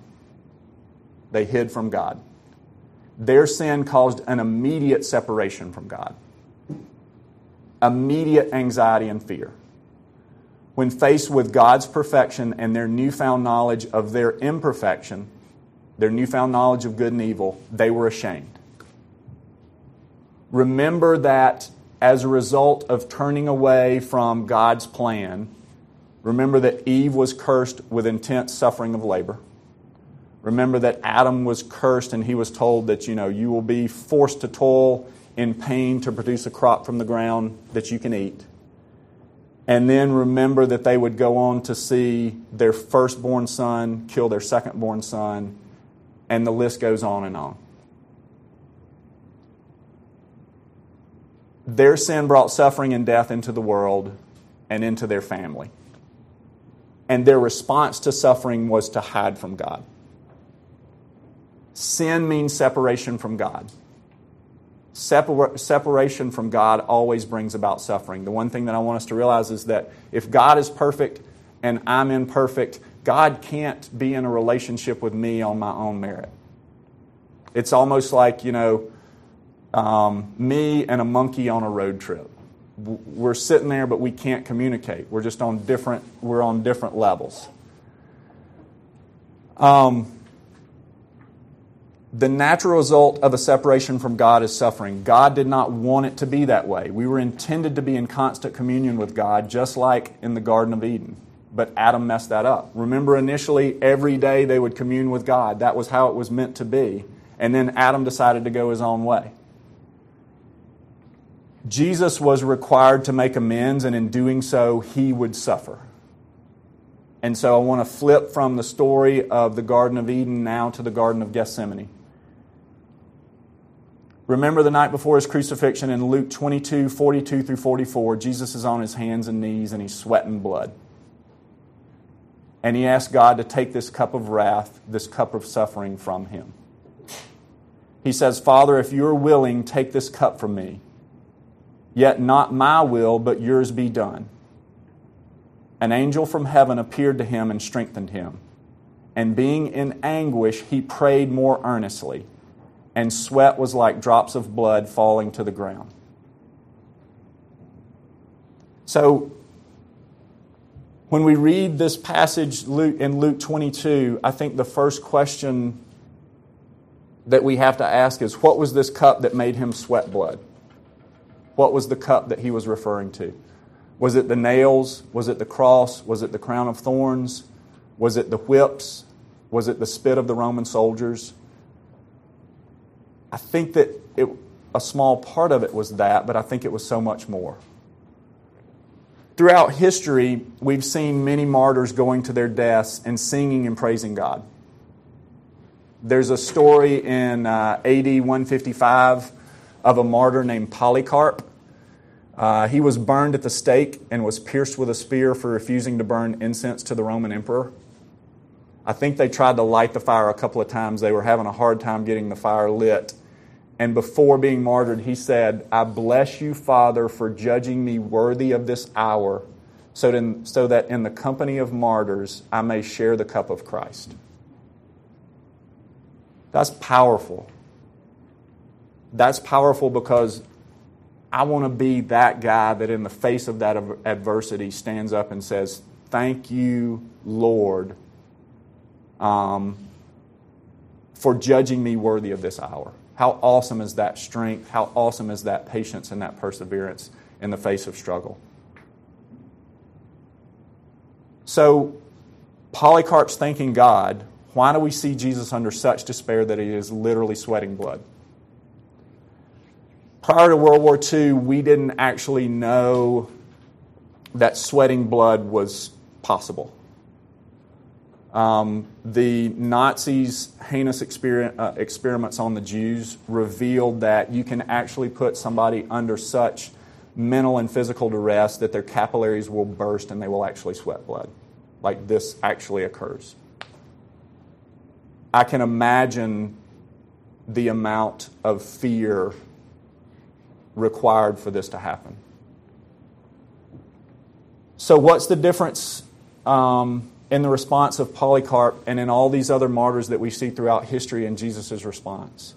They 1.32 1.44
hid 1.44 1.70
from 1.70 1.90
God. 1.90 2.20
Their 3.18 3.46
sin 3.46 3.84
caused 3.84 4.20
an 4.26 4.38
immediate 4.38 5.04
separation 5.04 5.72
from 5.72 5.88
God, 5.88 6.14
immediate 7.82 8.52
anxiety 8.52 9.08
and 9.08 9.22
fear. 9.22 9.50
When 10.74 10.90
faced 10.90 11.28
with 11.28 11.52
God's 11.52 11.86
perfection 11.86 12.54
and 12.58 12.74
their 12.76 12.86
newfound 12.86 13.42
knowledge 13.42 13.86
of 13.86 14.12
their 14.12 14.38
imperfection, 14.38 15.28
their 15.98 16.10
newfound 16.10 16.52
knowledge 16.52 16.84
of 16.84 16.96
good 16.96 17.12
and 17.12 17.20
evil, 17.20 17.60
they 17.72 17.90
were 17.90 18.06
ashamed. 18.06 18.56
Remember 20.52 21.18
that 21.18 21.70
as 22.00 22.22
a 22.22 22.28
result 22.28 22.84
of 22.84 23.08
turning 23.08 23.48
away 23.48 23.98
from 23.98 24.46
God's 24.46 24.86
plan, 24.86 25.48
remember 26.22 26.60
that 26.60 26.86
Eve 26.86 27.16
was 27.16 27.32
cursed 27.32 27.80
with 27.90 28.06
intense 28.06 28.54
suffering 28.54 28.94
of 28.94 29.04
labor. 29.04 29.38
Remember 30.42 30.78
that 30.78 31.00
Adam 31.02 31.44
was 31.44 31.62
cursed 31.62 32.12
and 32.12 32.24
he 32.24 32.34
was 32.34 32.50
told 32.50 32.86
that, 32.86 33.08
you 33.08 33.14
know, 33.14 33.28
you 33.28 33.50
will 33.50 33.62
be 33.62 33.88
forced 33.88 34.40
to 34.42 34.48
toil 34.48 35.10
in 35.36 35.54
pain 35.54 36.00
to 36.02 36.12
produce 36.12 36.46
a 36.46 36.50
crop 36.50 36.86
from 36.86 36.98
the 36.98 37.04
ground 37.04 37.58
that 37.72 37.90
you 37.90 37.98
can 37.98 38.14
eat. 38.14 38.44
And 39.68 39.88
then 39.88 40.12
remember 40.12 40.64
that 40.64 40.82
they 40.82 40.96
would 40.96 41.18
go 41.18 41.36
on 41.36 41.62
to 41.64 41.74
see 41.74 42.36
their 42.50 42.72
firstborn 42.72 43.46
son 43.46 44.06
kill 44.08 44.28
their 44.28 44.40
secondborn 44.40 45.04
son, 45.04 45.58
and 46.28 46.46
the 46.46 46.50
list 46.50 46.80
goes 46.80 47.02
on 47.02 47.24
and 47.24 47.36
on. 47.36 47.56
Their 51.66 51.98
sin 51.98 52.28
brought 52.28 52.50
suffering 52.50 52.94
and 52.94 53.04
death 53.04 53.30
into 53.30 53.52
the 53.52 53.60
world 53.60 54.16
and 54.70 54.82
into 54.82 55.06
their 55.06 55.20
family. 55.20 55.70
And 57.10 57.26
their 57.26 57.38
response 57.38 58.00
to 58.00 58.12
suffering 58.12 58.68
was 58.70 58.88
to 58.90 59.02
hide 59.02 59.38
from 59.38 59.54
God. 59.54 59.84
Sin 61.78 62.28
means 62.28 62.52
separation 62.52 63.18
from 63.18 63.36
God. 63.36 63.70
separa- 64.94 65.56
separation 65.56 66.32
from 66.32 66.50
God 66.50 66.80
always 66.80 67.24
brings 67.24 67.54
about 67.54 67.80
suffering. 67.80 68.24
The 68.24 68.32
one 68.32 68.50
thing 68.50 68.64
that 68.64 68.74
I 68.74 68.78
want 68.78 68.96
us 68.96 69.06
to 69.06 69.14
realize 69.14 69.52
is 69.52 69.66
that 69.66 69.92
if 70.10 70.28
God 70.28 70.58
is 70.58 70.68
perfect 70.68 71.20
and 71.62 71.80
I'm 71.86 72.10
imperfect, 72.10 72.80
God 73.04 73.42
can't 73.42 73.96
be 73.96 74.12
in 74.12 74.24
a 74.24 74.28
relationship 74.28 75.00
with 75.00 75.14
me 75.14 75.40
on 75.40 75.60
my 75.60 75.70
own 75.70 76.00
merit. 76.00 76.28
It's 77.54 77.72
almost 77.72 78.12
like, 78.12 78.42
you 78.44 78.50
know, 78.50 78.90
um, 79.72 80.34
me 80.36 80.84
and 80.84 81.00
a 81.00 81.04
monkey 81.04 81.48
on 81.48 81.62
a 81.62 81.70
road 81.70 82.00
trip. 82.00 82.28
We're 82.76 83.34
sitting 83.34 83.68
there, 83.68 83.86
but 83.86 84.00
we 84.00 84.10
can't 84.10 84.44
communicate. 84.44 85.06
We're 85.10 85.22
just 85.22 85.40
on 85.40 85.64
different, 85.64 86.02
we're 86.20 86.42
on 86.42 86.64
different 86.64 86.96
levels. 86.96 87.46
Um, 89.56 90.17
the 92.12 92.28
natural 92.28 92.78
result 92.78 93.18
of 93.18 93.34
a 93.34 93.38
separation 93.38 93.98
from 93.98 94.16
God 94.16 94.42
is 94.42 94.56
suffering. 94.56 95.02
God 95.02 95.34
did 95.34 95.46
not 95.46 95.70
want 95.70 96.06
it 96.06 96.16
to 96.18 96.26
be 96.26 96.46
that 96.46 96.66
way. 96.66 96.90
We 96.90 97.06
were 97.06 97.18
intended 97.18 97.76
to 97.76 97.82
be 97.82 97.96
in 97.96 98.06
constant 98.06 98.54
communion 98.54 98.96
with 98.96 99.14
God, 99.14 99.50
just 99.50 99.76
like 99.76 100.14
in 100.22 100.32
the 100.32 100.40
Garden 100.40 100.72
of 100.72 100.82
Eden. 100.82 101.16
But 101.52 101.72
Adam 101.76 102.06
messed 102.06 102.30
that 102.30 102.46
up. 102.46 102.70
Remember, 102.74 103.16
initially, 103.16 103.80
every 103.82 104.16
day 104.16 104.46
they 104.46 104.58
would 104.58 104.74
commune 104.74 105.10
with 105.10 105.26
God. 105.26 105.58
That 105.58 105.76
was 105.76 105.88
how 105.88 106.08
it 106.08 106.14
was 106.14 106.30
meant 106.30 106.56
to 106.56 106.64
be. 106.64 107.04
And 107.38 107.54
then 107.54 107.70
Adam 107.76 108.04
decided 108.04 108.44
to 108.44 108.50
go 108.50 108.70
his 108.70 108.80
own 108.80 109.04
way. 109.04 109.32
Jesus 111.66 112.20
was 112.20 112.42
required 112.42 113.04
to 113.04 113.12
make 113.12 113.36
amends, 113.36 113.84
and 113.84 113.94
in 113.94 114.08
doing 114.08 114.40
so, 114.40 114.80
he 114.80 115.12
would 115.12 115.36
suffer. 115.36 115.78
And 117.20 117.36
so 117.36 117.54
I 117.54 117.58
want 117.58 117.86
to 117.86 117.92
flip 117.92 118.30
from 118.30 118.56
the 118.56 118.62
story 118.62 119.28
of 119.28 119.56
the 119.56 119.62
Garden 119.62 119.98
of 119.98 120.08
Eden 120.08 120.42
now 120.42 120.70
to 120.70 120.82
the 120.82 120.90
Garden 120.90 121.20
of 121.20 121.32
Gethsemane. 121.32 121.88
Remember 124.28 124.62
the 124.62 124.70
night 124.70 124.90
before 124.90 125.16
his 125.16 125.26
crucifixion 125.26 125.88
in 125.88 126.06
Luke 126.06 126.28
22 126.28 126.90
42 126.90 127.42
through 127.42 127.56
44, 127.56 128.16
Jesus 128.16 128.54
is 128.54 128.64
on 128.64 128.82
his 128.82 128.94
hands 128.94 129.26
and 129.26 129.40
knees 129.40 129.72
and 129.72 129.80
he's 129.80 129.94
sweating 129.94 130.40
blood. 130.40 130.72
And 132.62 132.76
he 132.76 132.86
asks 132.86 133.10
God 133.10 133.38
to 133.38 133.44
take 133.44 133.72
this 133.72 133.88
cup 133.88 134.12
of 134.12 134.28
wrath, 134.28 134.80
this 134.86 135.06
cup 135.06 135.32
of 135.32 135.46
suffering 135.46 135.96
from 135.96 136.26
him. 136.26 136.52
He 138.04 138.12
says, 138.12 138.38
Father, 138.38 138.78
if 138.78 138.92
you're 138.92 139.14
willing, 139.14 139.64
take 139.64 139.92
this 139.92 140.10
cup 140.10 140.38
from 140.38 140.54
me. 140.54 140.80
Yet 141.94 142.20
not 142.20 142.52
my 142.52 142.82
will, 142.82 143.18
but 143.18 143.40
yours 143.40 143.72
be 143.72 143.88
done. 143.88 144.28
An 145.80 145.90
angel 145.90 146.26
from 146.26 146.44
heaven 146.44 146.78
appeared 146.78 147.16
to 147.16 147.24
him 147.24 147.50
and 147.50 147.62
strengthened 147.62 148.10
him. 148.10 148.38
And 149.16 149.34
being 149.34 149.68
in 149.68 149.98
anguish, 150.02 150.60
he 150.62 150.82
prayed 150.82 151.32
more 151.32 151.62
earnestly 151.64 152.26
and 152.98 153.12
sweat 153.12 153.56
was 153.60 153.76
like 153.76 154.00
drops 154.00 154.34
of 154.34 154.56
blood 154.56 154.88
falling 154.88 155.30
to 155.30 155.44
the 155.44 155.52
ground. 155.52 155.88
So, 158.86 159.30
when 161.08 161.22
we 161.22 161.36
read 161.36 161.78
this 161.78 161.96
passage 161.96 162.64
in 162.64 163.20
Luke 163.20 163.38
22, 163.38 164.18
I 164.24 164.32
think 164.32 164.56
the 164.56 164.64
first 164.64 165.00
question 165.00 165.78
that 167.24 167.44
we 167.44 167.54
have 167.58 167.76
to 167.76 167.86
ask 167.86 168.20
is 168.20 168.42
what 168.42 168.58
was 168.58 168.74
this 168.74 168.90
cup 168.90 169.20
that 169.20 169.32
made 169.32 169.54
him 169.54 169.72
sweat 169.72 170.10
blood? 170.10 170.40
What 171.54 171.72
was 171.72 171.86
the 171.86 171.96
cup 171.96 172.30
that 172.30 172.40
he 172.40 172.50
was 172.50 172.66
referring 172.66 173.12
to? 173.12 173.32
Was 174.00 174.16
it 174.16 174.26
the 174.26 174.34
nails? 174.34 175.04
Was 175.12 175.28
it 175.28 175.38
the 175.38 175.46
cross? 175.46 176.04
Was 176.04 176.22
it 176.22 176.32
the 176.32 176.38
crown 176.38 176.66
of 176.66 176.76
thorns? 176.76 177.44
Was 177.96 178.16
it 178.16 178.30
the 178.30 178.38
whips? 178.38 179.04
Was 179.52 179.68
it 179.68 179.78
the 179.78 179.86
spit 179.86 180.18
of 180.18 180.26
the 180.26 180.34
Roman 180.34 180.64
soldiers? 180.64 181.32
I 183.32 183.36
think 183.36 183.74
that 183.74 183.90
it, 184.16 184.28
a 184.74 184.80
small 184.80 185.18
part 185.18 185.52
of 185.52 185.62
it 185.62 185.74
was 185.74 185.96
that, 185.96 186.26
but 186.26 186.36
I 186.36 186.42
think 186.42 186.64
it 186.64 186.72
was 186.72 186.86
so 186.86 187.00
much 187.00 187.28
more. 187.28 187.58
Throughout 189.36 189.74
history, 189.74 190.44
we've 190.60 190.84
seen 190.84 191.24
many 191.24 191.44
martyrs 191.44 191.92
going 191.92 192.24
to 192.24 192.32
their 192.32 192.48
deaths 192.48 193.00
and 193.04 193.20
singing 193.20 193.66
and 193.66 193.76
praising 193.76 194.14
God. 194.14 194.42
There's 196.02 196.30
a 196.30 196.36
story 196.36 197.04
in 197.04 197.46
uh, 197.46 197.80
AD 197.84 198.06
155 198.06 199.32
of 199.84 199.98
a 199.98 200.04
martyr 200.04 200.42
named 200.44 200.70
Polycarp. 200.70 201.48
Uh, 202.36 202.68
he 202.68 202.80
was 202.80 202.98
burned 202.98 203.34
at 203.34 203.42
the 203.42 203.50
stake 203.50 204.00
and 204.10 204.24
was 204.24 204.38
pierced 204.38 204.78
with 204.78 204.88
a 204.88 204.94
spear 204.94 205.34
for 205.34 205.50
refusing 205.50 205.98
to 205.98 206.04
burn 206.04 206.40
incense 206.40 206.82
to 206.84 206.94
the 206.94 207.02
Roman 207.02 207.32
emperor. 207.32 207.72
I 208.88 208.94
think 208.94 209.18
they 209.18 209.28
tried 209.28 209.56
to 209.56 209.62
light 209.62 209.92
the 209.92 210.00
fire 210.00 210.30
a 210.30 210.34
couple 210.34 210.62
of 210.62 210.68
times. 210.68 211.02
They 211.02 211.12
were 211.12 211.22
having 211.22 211.44
a 211.44 211.52
hard 211.52 211.78
time 211.78 212.06
getting 212.06 212.30
the 212.30 212.36
fire 212.36 212.70
lit. 212.70 213.12
And 213.78 213.92
before 213.92 214.38
being 214.38 214.62
martyred, 214.62 215.02
he 215.02 215.14
said, 215.14 215.68
I 215.70 215.84
bless 215.84 216.40
you, 216.40 216.54
Father, 216.54 217.06
for 217.10 217.28
judging 217.28 217.84
me 217.84 217.98
worthy 217.98 218.50
of 218.50 218.66
this 218.66 218.90
hour, 218.96 219.42
so, 219.92 220.10
that 220.68 220.86
in 220.88 221.02
the 221.02 221.10
company 221.10 221.58
of 221.58 221.70
martyrs 221.70 222.44
I 222.50 222.62
may 222.62 222.80
share 222.80 223.14
the 223.14 223.26
cup 223.26 223.50
of 223.50 223.62
Christ. 223.62 224.14
That's 226.52 226.70
powerful. 226.70 227.50
That's 229.12 229.38
powerful 229.38 229.90
because 229.90 230.42
I 231.30 231.42
want 231.42 231.66
to 231.66 231.68
be 231.68 232.00
that 232.02 232.40
guy 232.40 232.72
that, 232.72 232.88
in 232.88 233.02
the 233.02 233.10
face 233.10 233.48
of 233.48 233.58
that 233.58 233.76
adversity, 234.06 234.70
stands 234.70 235.12
up 235.12 235.30
and 235.30 235.44
says, 235.44 235.82
Thank 236.10 236.50
you, 236.50 237.06
Lord, 237.26 237.94
um, 239.20 239.76
for 241.14 241.34
judging 241.34 241.82
me 241.82 241.96
worthy 241.96 242.30
of 242.30 242.42
this 242.42 242.58
hour. 242.60 242.92
How 243.16 243.38
awesome 243.42 243.80
is 243.80 243.96
that 243.96 244.16
strength? 244.16 244.70
How 244.70 244.92
awesome 244.94 245.30
is 245.30 245.42
that 245.42 245.68
patience 245.68 246.12
and 246.12 246.22
that 246.22 246.38
perseverance 246.38 247.10
in 247.40 247.50
the 247.50 247.56
face 247.56 247.86
of 247.86 247.96
struggle? 247.96 248.38
So, 251.44 251.96
Polycarp's 252.72 253.36
thanking 253.36 253.72
God. 253.72 254.24
Why 254.52 254.72
do 254.72 254.78
we 254.78 254.90
see 254.90 255.14
Jesus 255.14 255.52
under 255.52 255.70
such 255.70 256.04
despair 256.04 256.44
that 256.44 256.58
he 256.58 256.68
is 256.68 256.92
literally 256.92 257.34
sweating 257.34 257.74
blood? 257.74 258.02
Prior 260.22 260.50
to 260.50 260.56
World 260.56 260.82
War 260.82 261.00
II, 261.00 261.32
we 261.32 261.62
didn't 261.62 261.92
actually 261.98 262.48
know 262.48 263.30
that 264.34 264.56
sweating 264.56 265.08
blood 265.08 265.44
was 265.44 265.90
possible. 266.22 266.72
Um, 268.32 268.86
the 269.04 269.48
Nazis' 269.50 270.52
heinous 270.68 271.00
uh, 271.00 271.74
experiments 271.76 272.38
on 272.38 272.54
the 272.54 272.60
Jews 272.60 273.16
revealed 273.26 274.00
that 274.02 274.30
you 274.30 274.44
can 274.44 274.62
actually 274.62 275.08
put 275.08 275.36
somebody 275.36 275.86
under 275.90 276.16
such 276.16 276.70
mental 277.16 277.58
and 277.58 277.70
physical 277.70 278.10
duress 278.10 278.58
that 278.58 278.72
their 278.72 278.82
capillaries 278.82 279.48
will 279.48 279.64
burst 279.64 280.10
and 280.10 280.20
they 280.20 280.28
will 280.28 280.44
actually 280.44 280.74
sweat 280.74 281.06
blood. 281.06 281.28
Like 281.82 282.06
this 282.06 282.36
actually 282.42 282.84
occurs. 282.84 283.34
I 285.32 285.44
can 285.44 285.60
imagine 285.60 286.56
the 287.46 287.68
amount 287.68 288.28
of 288.44 288.62
fear 288.62 289.32
required 290.74 291.38
for 291.38 291.50
this 291.50 291.68
to 291.70 291.78
happen. 291.78 292.16
So, 294.76 294.98
what's 294.98 295.26
the 295.26 295.36
difference? 295.36 296.04
Um, 296.46 297.10
in 297.30 297.42
the 297.42 297.48
response 297.48 297.98
of 297.98 298.14
Polycarp 298.14 298.82
and 298.86 298.98
in 298.98 299.10
all 299.10 299.28
these 299.28 299.50
other 299.50 299.68
martyrs 299.68 300.08
that 300.08 300.20
we 300.20 300.30
see 300.30 300.50
throughout 300.50 300.86
history 300.86 301.26
in 301.26 301.36
Jesus' 301.36 301.84
response. 301.84 302.54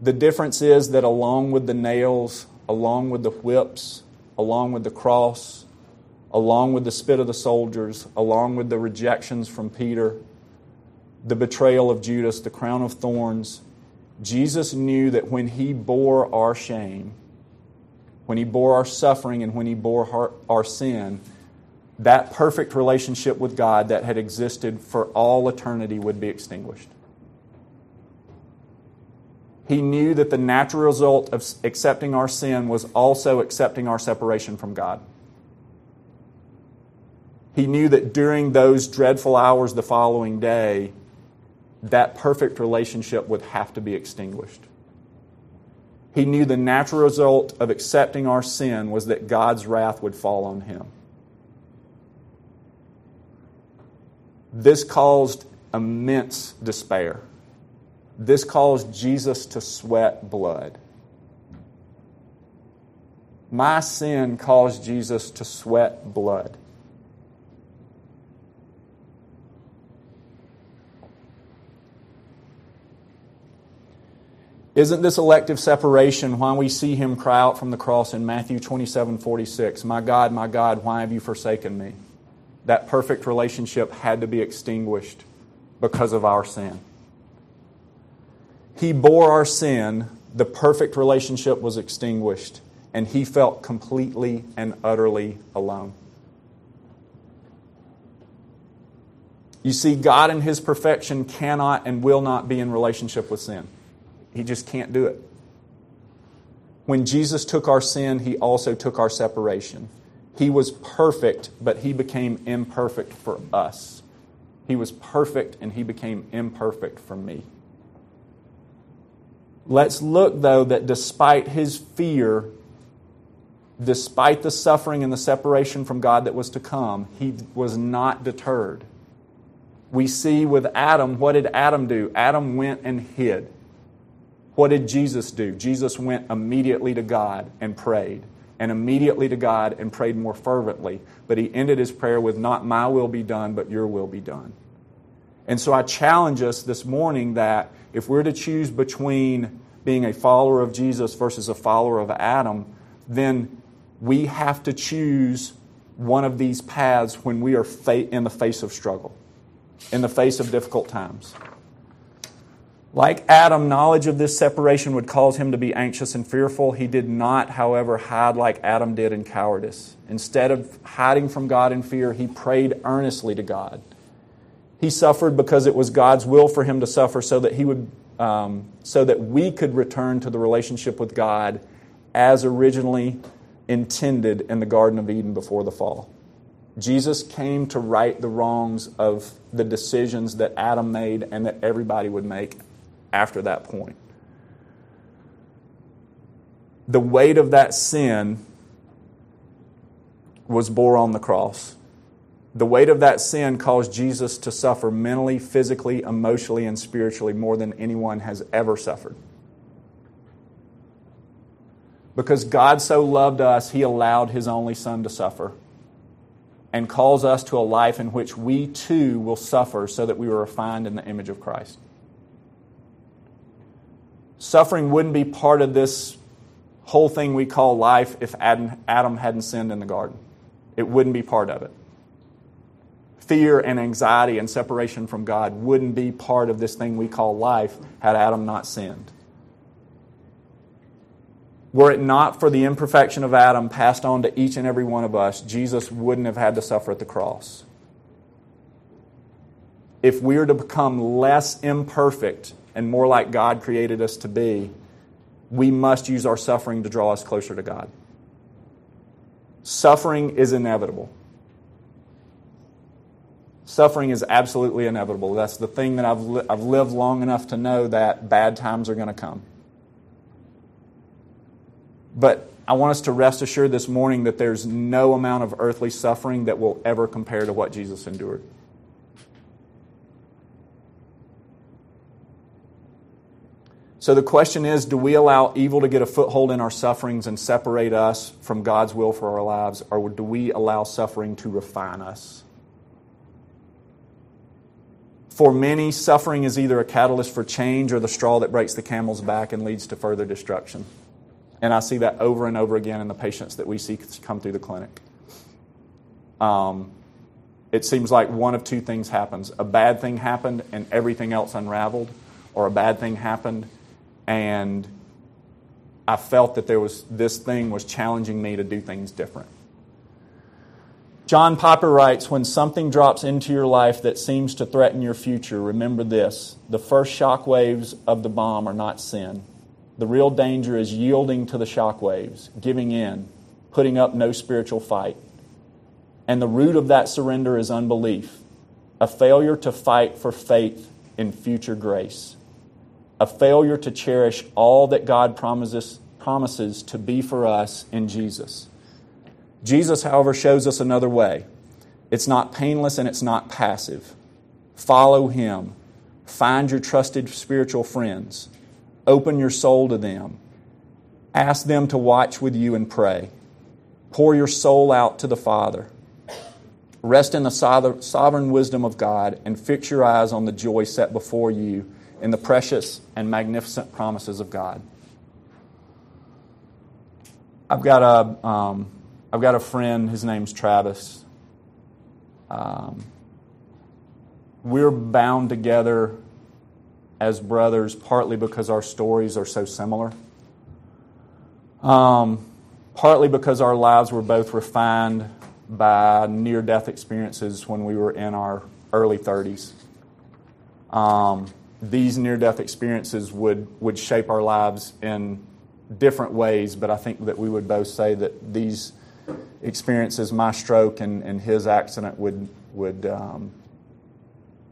The 0.00 0.12
difference 0.12 0.60
is 0.60 0.90
that 0.90 1.04
along 1.04 1.52
with 1.52 1.66
the 1.66 1.74
nails, 1.74 2.46
along 2.68 3.10
with 3.10 3.22
the 3.22 3.30
whips, 3.30 4.02
along 4.36 4.72
with 4.72 4.84
the 4.84 4.90
cross, 4.90 5.64
along 6.32 6.72
with 6.72 6.84
the 6.84 6.90
spit 6.90 7.20
of 7.20 7.26
the 7.26 7.34
soldiers, 7.34 8.06
along 8.16 8.56
with 8.56 8.68
the 8.68 8.78
rejections 8.78 9.48
from 9.48 9.70
Peter, 9.70 10.16
the 11.24 11.36
betrayal 11.36 11.90
of 11.90 12.02
Judas, 12.02 12.40
the 12.40 12.50
crown 12.50 12.82
of 12.82 12.94
thorns, 12.94 13.62
Jesus 14.22 14.74
knew 14.74 15.10
that 15.10 15.28
when 15.28 15.48
he 15.48 15.72
bore 15.72 16.32
our 16.34 16.54
shame, 16.54 17.12
when 18.26 18.38
he 18.38 18.44
bore 18.44 18.74
our 18.74 18.84
suffering, 18.84 19.42
and 19.42 19.54
when 19.54 19.66
he 19.66 19.74
bore 19.74 20.10
our, 20.10 20.32
our 20.48 20.64
sin, 20.64 21.20
that 21.98 22.32
perfect 22.32 22.74
relationship 22.74 23.38
with 23.38 23.56
God 23.56 23.88
that 23.88 24.04
had 24.04 24.18
existed 24.18 24.80
for 24.80 25.06
all 25.06 25.48
eternity 25.48 25.98
would 25.98 26.20
be 26.20 26.28
extinguished. 26.28 26.88
He 29.68 29.82
knew 29.82 30.14
that 30.14 30.30
the 30.30 30.38
natural 30.38 30.84
result 30.84 31.30
of 31.32 31.44
accepting 31.64 32.14
our 32.14 32.28
sin 32.28 32.68
was 32.68 32.84
also 32.92 33.40
accepting 33.40 33.88
our 33.88 33.98
separation 33.98 34.56
from 34.56 34.74
God. 34.74 35.00
He 37.54 37.66
knew 37.66 37.88
that 37.88 38.12
during 38.12 38.52
those 38.52 38.86
dreadful 38.86 39.34
hours 39.34 39.74
the 39.74 39.82
following 39.82 40.38
day, 40.38 40.92
that 41.82 42.14
perfect 42.14 42.60
relationship 42.60 43.26
would 43.28 43.42
have 43.42 43.72
to 43.74 43.80
be 43.80 43.94
extinguished. 43.94 44.60
He 46.14 46.24
knew 46.24 46.44
the 46.44 46.56
natural 46.56 47.02
result 47.02 47.54
of 47.58 47.70
accepting 47.70 48.26
our 48.26 48.42
sin 48.42 48.90
was 48.90 49.06
that 49.06 49.26
God's 49.26 49.66
wrath 49.66 50.02
would 50.02 50.14
fall 50.14 50.44
on 50.44 50.62
him. 50.62 50.86
This 54.58 54.84
caused 54.84 55.44
immense 55.74 56.52
despair. 56.62 57.20
This 58.18 58.42
caused 58.42 58.94
Jesus 58.94 59.44
to 59.44 59.60
sweat 59.60 60.30
blood. 60.30 60.78
My 63.50 63.80
sin 63.80 64.38
caused 64.38 64.82
Jesus 64.82 65.30
to 65.32 65.44
sweat 65.44 66.14
blood. 66.14 66.56
Isn't 74.74 75.02
this 75.02 75.18
elective 75.18 75.60
separation 75.60 76.38
why 76.38 76.54
we 76.54 76.70
see 76.70 76.94
him 76.94 77.16
cry 77.16 77.40
out 77.40 77.58
from 77.58 77.70
the 77.70 77.76
cross 77.76 78.14
in 78.14 78.24
Matthew 78.24 78.58
27 78.58 79.18
46? 79.18 79.84
My 79.84 80.00
God, 80.00 80.32
my 80.32 80.46
God, 80.46 80.82
why 80.82 81.02
have 81.02 81.12
you 81.12 81.20
forsaken 81.20 81.76
me? 81.76 81.92
That 82.66 82.88
perfect 82.88 83.26
relationship 83.26 83.90
had 83.92 84.20
to 84.20 84.26
be 84.26 84.40
extinguished 84.40 85.24
because 85.80 86.12
of 86.12 86.24
our 86.24 86.44
sin. 86.44 86.80
He 88.76 88.92
bore 88.92 89.32
our 89.32 89.44
sin, 89.44 90.06
the 90.34 90.44
perfect 90.44 90.96
relationship 90.96 91.60
was 91.60 91.76
extinguished, 91.78 92.60
and 92.92 93.06
he 93.06 93.24
felt 93.24 93.62
completely 93.62 94.44
and 94.56 94.74
utterly 94.84 95.38
alone. 95.54 95.94
You 99.62 99.72
see, 99.72 99.96
God 99.96 100.30
in 100.30 100.42
his 100.42 100.60
perfection 100.60 101.24
cannot 101.24 101.86
and 101.86 102.02
will 102.02 102.20
not 102.20 102.48
be 102.48 102.60
in 102.60 102.70
relationship 102.70 103.30
with 103.30 103.40
sin. 103.40 103.66
He 104.32 104.44
just 104.44 104.66
can't 104.66 104.92
do 104.92 105.06
it. 105.06 105.20
When 106.84 107.04
Jesus 107.04 107.44
took 107.44 107.66
our 107.66 107.80
sin, 107.80 108.20
he 108.20 108.36
also 108.36 108.74
took 108.74 108.98
our 108.98 109.10
separation. 109.10 109.88
He 110.36 110.50
was 110.50 110.70
perfect, 110.70 111.50
but 111.60 111.78
he 111.78 111.92
became 111.92 112.42
imperfect 112.46 113.12
for 113.12 113.40
us. 113.52 114.02
He 114.66 114.76
was 114.76 114.92
perfect, 114.92 115.56
and 115.60 115.72
he 115.72 115.82
became 115.82 116.26
imperfect 116.32 116.98
for 116.98 117.16
me. 117.16 117.44
Let's 119.66 120.02
look, 120.02 120.40
though, 120.40 120.64
that 120.64 120.86
despite 120.86 121.48
his 121.48 121.76
fear, 121.76 122.44
despite 123.82 124.42
the 124.42 124.50
suffering 124.50 125.02
and 125.02 125.12
the 125.12 125.16
separation 125.16 125.84
from 125.84 126.00
God 126.00 126.24
that 126.24 126.34
was 126.34 126.50
to 126.50 126.60
come, 126.60 127.08
he 127.18 127.34
was 127.54 127.76
not 127.76 128.22
deterred. 128.22 128.84
We 129.90 130.06
see 130.06 130.44
with 130.44 130.66
Adam, 130.74 131.18
what 131.18 131.32
did 131.32 131.46
Adam 131.46 131.86
do? 131.86 132.10
Adam 132.14 132.56
went 132.56 132.80
and 132.84 133.00
hid. 133.00 133.52
What 134.54 134.68
did 134.68 134.88
Jesus 134.88 135.30
do? 135.30 135.52
Jesus 135.52 135.98
went 135.98 136.30
immediately 136.30 136.94
to 136.94 137.02
God 137.02 137.50
and 137.60 137.76
prayed, 137.76 138.22
and 138.58 138.70
immediately 138.70 139.28
to 139.28 139.36
God 139.36 139.78
and 139.78 139.92
prayed 139.92 140.16
more 140.16 140.34
fervently. 140.34 141.00
But 141.26 141.38
he 141.38 141.54
ended 141.54 141.78
his 141.78 141.92
prayer 141.92 142.20
with, 142.20 142.36
Not 142.36 142.64
my 142.64 142.86
will 142.86 143.08
be 143.08 143.22
done, 143.22 143.54
but 143.54 143.70
your 143.70 143.86
will 143.86 144.06
be 144.06 144.20
done. 144.20 144.52
And 145.46 145.60
so 145.60 145.72
I 145.72 145.82
challenge 145.82 146.42
us 146.42 146.62
this 146.62 146.84
morning 146.84 147.34
that 147.34 147.70
if 147.92 148.08
we're 148.08 148.22
to 148.22 148.32
choose 148.32 148.70
between 148.70 149.60
being 149.84 150.04
a 150.04 150.12
follower 150.12 150.60
of 150.60 150.72
Jesus 150.72 151.14
versus 151.14 151.48
a 151.48 151.54
follower 151.54 152.00
of 152.00 152.10
Adam, 152.10 152.66
then 153.08 153.62
we 154.00 154.26
have 154.26 154.62
to 154.64 154.72
choose 154.72 155.52
one 155.96 156.24
of 156.24 156.38
these 156.38 156.60
paths 156.60 157.24
when 157.24 157.40
we 157.40 157.54
are 157.54 157.66
in 157.86 158.24
the 158.24 158.30
face 158.30 158.62
of 158.62 158.72
struggle, 158.72 159.16
in 159.92 160.00
the 160.00 160.08
face 160.08 160.40
of 160.40 160.50
difficult 160.50 160.88
times. 160.88 161.34
Like 162.96 163.26
Adam, 163.28 163.68
knowledge 163.68 164.06
of 164.06 164.16
this 164.16 164.38
separation 164.38 164.94
would 164.94 165.06
cause 165.06 165.36
him 165.36 165.52
to 165.52 165.58
be 165.58 165.74
anxious 165.74 166.14
and 166.14 166.26
fearful. 166.26 166.72
He 166.72 166.86
did 166.86 167.10
not, 167.10 167.50
however, 167.50 167.98
hide 167.98 168.36
like 168.36 168.58
Adam 168.64 168.94
did 168.94 169.12
in 169.12 169.22
cowardice. 169.22 169.96
Instead 170.08 170.50
of 170.50 170.78
hiding 170.82 171.28
from 171.28 171.46
God 171.46 171.72
in 171.72 171.82
fear, 171.82 172.14
he 172.14 172.26
prayed 172.26 172.80
earnestly 172.84 173.34
to 173.34 173.42
God. 173.42 173.82
He 174.80 174.88
suffered 174.88 175.36
because 175.36 175.66
it 175.66 175.74
was 175.74 175.90
God's 175.90 176.24
will 176.24 176.48
for 176.48 176.64
him 176.64 176.80
to 176.80 176.86
suffer 176.86 177.20
so 177.20 177.38
that 177.38 177.52
he 177.52 177.66
would 177.66 177.90
um, 178.18 178.72
so 178.82 179.04
that 179.04 179.20
we 179.20 179.52
could 179.52 179.74
return 179.74 180.20
to 180.20 180.30
the 180.30 180.38
relationship 180.38 180.98
with 180.98 181.14
God 181.14 181.60
as 182.14 182.46
originally 182.46 183.20
intended 183.68 184.40
in 184.48 184.58
the 184.58 184.64
Garden 184.64 184.98
of 184.98 185.10
Eden 185.10 185.34
before 185.34 185.64
the 185.64 185.70
fall. 185.70 186.08
Jesus 186.78 187.22
came 187.22 187.66
to 187.66 187.78
right 187.78 188.18
the 188.18 188.28
wrongs 188.28 188.88
of 188.98 189.32
the 189.52 189.64
decisions 189.64 190.36
that 190.36 190.54
Adam 190.56 190.92
made 190.92 191.28
and 191.30 191.44
that 191.44 191.58
everybody 191.62 192.08
would 192.08 192.24
make 192.24 192.56
after 193.16 193.40
that 193.42 193.64
point. 193.64 193.96
The 196.86 197.00
weight 197.00 197.38
of 197.38 197.50
that 197.50 197.72
sin 197.72 198.44
was 200.46 200.68
bore 200.70 200.96
on 200.96 201.12
the 201.12 201.18
cross. 201.18 201.74
The 202.54 202.66
weight 202.66 202.88
of 202.88 203.00
that 203.00 203.20
sin 203.20 203.58
caused 203.58 203.92
Jesus 203.92 204.38
to 204.38 204.52
suffer 204.52 204.90
mentally, 204.90 205.38
physically, 205.38 206.02
emotionally, 206.02 206.66
and 206.66 206.78
spiritually 206.78 207.32
more 207.32 207.56
than 207.56 207.72
anyone 207.74 208.20
has 208.20 208.44
ever 208.52 208.76
suffered. 208.76 209.16
Because 212.14 212.44
God 212.44 212.80
so 212.80 213.04
loved 213.04 213.40
us, 213.40 213.72
He 213.72 213.82
allowed 213.82 214.30
His 214.30 214.46
only 214.46 214.74
Son 214.74 215.02
to 215.02 215.08
suffer 215.08 215.52
and 216.72 216.88
calls 216.88 217.24
us 217.24 217.42
to 217.44 217.58
a 217.58 217.60
life 217.60 217.98
in 217.98 218.12
which 218.12 218.36
we 218.36 218.66
too 218.66 219.18
will 219.18 219.36
suffer 219.36 219.86
so 219.88 220.06
that 220.06 220.18
we 220.18 220.28
are 220.28 220.36
refined 220.36 220.86
in 220.86 220.94
the 220.94 221.04
image 221.06 221.28
of 221.28 221.40
Christ. 221.40 221.78
Suffering 224.38 224.90
wouldn't 224.90 225.14
be 225.14 225.24
part 225.24 225.62
of 225.62 225.74
this 225.74 226.16
whole 226.84 227.08
thing 227.08 227.34
we 227.34 227.46
call 227.46 227.76
life 227.76 228.16
if 228.20 228.34
Adam 228.38 229.16
hadn't 229.16 229.42
sinned 229.42 229.72
in 229.72 229.80
the 229.80 229.86
garden. 229.86 230.18
It 230.76 230.86
wouldn't 230.86 231.14
be 231.14 231.22
part 231.22 231.50
of 231.50 231.62
it. 231.62 231.70
Fear 233.18 233.58
and 233.58 233.80
anxiety 233.80 234.38
and 234.38 234.48
separation 234.48 235.06
from 235.06 235.24
God 235.24 235.54
wouldn't 235.54 235.94
be 235.96 236.12
part 236.12 236.48
of 236.48 236.60
this 236.60 236.76
thing 236.76 236.96
we 236.96 237.08
call 237.08 237.36
life 237.36 237.76
had 237.98 238.14
Adam 238.14 238.46
not 238.46 238.66
sinned. 238.66 239.10
Were 241.72 241.90
it 241.90 242.00
not 242.00 242.38
for 242.38 242.48
the 242.48 242.64
imperfection 242.64 243.24
of 243.24 243.34
Adam 243.34 243.68
passed 243.68 244.04
on 244.04 244.22
to 244.22 244.40
each 244.40 244.56
and 244.56 244.66
every 244.66 244.84
one 244.84 245.02
of 245.02 245.16
us, 245.16 245.40
Jesus 245.40 245.90
wouldn't 245.90 246.26
have 246.26 246.36
had 246.36 246.54
to 246.54 246.62
suffer 246.62 246.92
at 246.92 247.00
the 247.00 247.04
cross. 247.04 247.64
If 250.02 250.22
we 250.22 250.36
are 250.36 250.46
to 250.46 250.54
become 250.54 251.00
less 251.00 251.58
imperfect 251.60 252.52
and 252.76 252.90
more 252.90 253.06
like 253.06 253.30
God 253.32 253.62
created 253.62 254.02
us 254.02 254.18
to 254.18 254.28
be, 254.28 254.70
we 255.50 255.70
must 255.70 256.08
use 256.10 256.26
our 256.26 256.36
suffering 256.36 256.82
to 256.82 256.90
draw 256.90 257.12
us 257.12 257.24
closer 257.24 257.54
to 257.56 257.62
God. 257.62 257.90
Suffering 259.62 260.36
is 260.36 260.52
inevitable. 260.52 261.10
Suffering 263.64 264.10
is 264.10 264.24
absolutely 264.28 264.86
inevitable. 264.86 265.34
That's 265.34 265.56
the 265.56 265.66
thing 265.66 265.96
that 265.96 266.04
I've, 266.04 266.20
li- 266.20 266.46
I've 266.50 266.62
lived 266.62 266.92
long 266.92 267.22
enough 267.22 267.48
to 267.48 267.56
know 267.56 267.88
that 267.88 268.28
bad 268.28 268.56
times 268.56 268.90
are 268.90 268.94
going 268.94 269.08
to 269.08 269.14
come. 269.14 269.42
But 272.14 272.52
I 272.68 272.74
want 272.74 272.90
us 272.90 273.00
to 273.02 273.12
rest 273.12 273.40
assured 273.40 273.72
this 273.72 273.88
morning 273.88 274.24
that 274.24 274.36
there's 274.36 274.66
no 274.66 275.14
amount 275.14 275.44
of 275.44 275.54
earthly 275.58 275.90
suffering 275.90 276.44
that 276.44 276.58
will 276.58 276.80
ever 276.84 277.08
compare 277.08 277.46
to 277.46 277.52
what 277.54 277.72
Jesus 277.72 278.06
endured. 278.06 278.42
So 284.06 284.14
the 284.14 284.22
question 284.22 284.64
is 284.64 284.84
do 284.84 284.96
we 284.96 285.14
allow 285.14 285.52
evil 285.56 285.80
to 285.80 285.88
get 285.88 286.00
a 286.00 286.06
foothold 286.06 286.52
in 286.52 286.60
our 286.60 286.70
sufferings 286.70 287.26
and 287.26 287.36
separate 287.36 287.92
us 287.92 288.30
from 288.40 288.62
God's 288.62 288.94
will 288.94 289.12
for 289.12 289.30
our 289.30 289.42
lives, 289.42 289.82
or 289.90 290.08
do 290.08 290.22
we 290.22 290.52
allow 290.52 290.84
suffering 290.84 291.34
to 291.34 291.48
refine 291.48 292.00
us? 292.00 292.44
For 295.30 295.52
many, 295.52 295.90
suffering 295.90 296.44
is 296.44 296.56
either 296.56 296.78
a 296.78 296.84
catalyst 296.84 297.34
for 297.34 297.42
change 297.42 297.92
or 297.92 297.98
the 297.98 298.06
straw 298.06 298.38
that 298.38 298.52
breaks 298.52 298.74
the 298.74 298.80
camel's 298.82 299.20
back 299.22 299.52
and 299.52 299.64
leads 299.64 299.88
to 299.88 299.96
further 299.96 300.24
destruction. 300.24 300.84
And 301.60 301.74
I 301.74 301.80
see 301.80 301.98
that 301.98 302.20
over 302.20 302.46
and 302.46 302.56
over 302.56 302.76
again 302.76 303.00
in 303.00 303.08
the 303.08 303.14
patients 303.14 303.56
that 303.56 303.66
we 303.66 303.76
see 303.76 303.98
come 304.22 304.38
through 304.38 304.52
the 304.52 304.60
clinic. 304.60 305.00
Um, 306.40 306.92
it 307.72 307.84
seems 307.84 308.12
like 308.12 308.30
one 308.30 308.54
of 308.54 308.62
two 308.62 308.80
things 308.80 309.08
happens 309.08 309.50
a 309.58 309.64
bad 309.64 310.00
thing 310.00 310.18
happened 310.18 310.62
and 310.70 310.86
everything 310.92 311.32
else 311.32 311.56
unraveled, 311.56 312.08
or 312.54 312.66
a 312.66 312.70
bad 312.70 313.00
thing 313.00 313.16
happened 313.16 313.66
and 314.26 314.86
I 316.08 316.16
felt 316.16 316.54
that 316.54 316.66
there 316.66 316.80
was 316.80 317.04
this 317.04 317.38
thing 317.38 317.70
was 317.70 317.84
challenging 317.84 318.40
me 318.40 318.56
to 318.56 318.64
do 318.64 318.80
things 318.80 319.10
different. 319.10 319.48
John 321.26 321.56
Piper 321.56 321.90
writes 321.90 322.30
When 322.30 322.44
something 322.44 322.90
drops 322.90 323.24
into 323.24 323.52
your 323.52 323.66
life 323.66 324.02
that 324.02 324.18
seems 324.18 324.54
to 324.56 324.66
threaten 324.66 325.02
your 325.02 325.14
future, 325.14 325.60
remember 325.60 326.04
this 326.04 326.56
the 326.68 326.78
first 326.78 327.12
shock 327.12 327.46
waves 327.46 327.94
of 328.06 328.22
the 328.22 328.28
bomb 328.28 328.68
are 328.68 328.74
not 328.74 329.00
sin. 329.00 329.42
The 329.98 330.06
real 330.06 330.30
danger 330.30 330.76
is 330.76 330.92
yielding 330.92 331.46
to 331.46 331.58
the 331.58 331.66
shock 331.66 332.02
waves, 332.02 332.50
giving 332.60 332.92
in, 332.92 333.28
putting 333.72 333.96
up 333.96 334.14
no 334.14 334.30
spiritual 334.30 334.78
fight. 334.78 335.16
And 336.28 336.42
the 336.42 336.48
root 336.48 336.76
of 336.76 336.88
that 336.88 337.08
surrender 337.08 337.56
is 337.56 337.70
unbelief, 337.70 338.38
a 339.00 339.06
failure 339.06 339.56
to 339.56 339.72
fight 339.72 340.18
for 340.18 340.32
faith 340.32 340.90
in 341.16 341.32
future 341.32 341.74
grace 341.74 342.35
a 343.20 343.26
failure 343.26 343.76
to 343.78 343.90
cherish 343.90 344.44
all 344.54 344.86
that 344.88 345.04
God 345.04 345.36
promises, 345.36 346.00
promises 346.18 346.82
to 346.84 346.98
be 346.98 347.22
for 347.22 347.46
us 347.46 347.86
in 347.90 348.08
Jesus. 348.08 348.68
Jesus, 349.64 350.02
however, 350.02 350.34
shows 350.34 350.66
us 350.66 350.80
another 350.80 351.08
way. 351.08 351.46
It's 352.10 352.28
not 352.28 352.52
painless 352.52 352.98
and 352.98 353.08
it's 353.08 353.22
not 353.22 353.48
passive. 353.48 354.14
Follow 354.74 355.28
Him. 355.28 355.74
Find 356.26 356.70
your 356.70 356.80
trusted 356.80 357.28
spiritual 357.28 357.84
friends. 357.84 358.48
Open 359.06 359.38
your 359.38 359.50
soul 359.50 359.88
to 359.88 359.98
them. 359.98 360.38
Ask 361.34 361.66
them 361.66 361.88
to 361.88 361.98
watch 361.98 362.42
with 362.42 362.54
you 362.54 362.74
and 362.74 362.88
pray. 362.88 363.30
Pour 364.10 364.34
your 364.34 364.46
soul 364.46 364.92
out 364.92 365.18
to 365.20 365.26
the 365.26 365.36
Father. 365.36 365.88
Rest 367.02 367.34
in 367.34 367.44
the 367.44 367.50
sovereign 367.50 368.50
wisdom 368.50 368.84
of 368.84 368.96
God 368.96 369.40
and 369.44 369.58
fix 369.58 369.90
your 369.90 370.04
eyes 370.04 370.32
on 370.32 370.44
the 370.44 370.52
joy 370.52 370.84
set 370.84 371.12
before 371.12 371.50
you 371.50 371.90
in 372.20 372.30
the 372.30 372.36
precious 372.36 373.00
and 373.14 373.30
magnificent 373.30 373.92
promises 373.92 374.40
of 374.40 374.50
God. 374.50 374.82
I've 377.68 377.82
got 377.82 378.02
a, 378.02 378.46
um, 378.46 378.86
I've 379.32 379.40
got 379.40 379.54
a 379.54 379.60
friend, 379.60 380.08
his 380.08 380.24
name's 380.24 380.52
Travis. 380.52 381.24
Um, 382.48 383.04
we're 384.62 384.90
bound 384.90 385.48
together 385.48 386.16
as 387.20 387.40
brothers 387.40 387.94
partly 387.94 388.36
because 388.36 388.70
our 388.70 388.82
stories 388.82 389.36
are 389.36 389.46
so 389.46 389.64
similar, 389.64 390.12
um, 391.82 392.44
partly 392.94 393.28
because 393.28 393.60
our 393.60 393.74
lives 393.74 394.12
were 394.12 394.22
both 394.22 394.54
refined 394.54 395.28
by 395.68 396.26
near 396.28 396.62
death 396.62 396.88
experiences 396.88 397.66
when 397.68 397.84
we 397.84 397.96
were 397.96 398.12
in 398.12 398.34
our 398.34 398.62
early 398.92 399.18
30s. 399.18 399.72
Um, 400.90 401.46
these 401.82 402.18
near 402.18 402.36
death 402.36 402.60
experiences 402.60 403.32
would, 403.32 403.68
would 403.80 403.98
shape 403.98 404.30
our 404.30 404.42
lives 404.42 404.92
in 405.02 405.44
different 405.98 406.32
ways, 406.32 406.74
but 406.76 406.90
I 406.90 406.96
think 406.96 407.24
that 407.26 407.38
we 407.38 407.48
would 407.48 407.68
both 407.68 407.88
say 407.88 408.14
that 408.14 408.52
these 408.52 408.92
experiences, 409.62 410.32
my 410.32 410.52
stroke 410.52 411.00
and, 411.00 411.22
and 411.22 411.40
his 411.40 411.66
accident, 411.66 412.18
would, 412.18 412.48
would 412.72 413.06
um, 413.06 413.52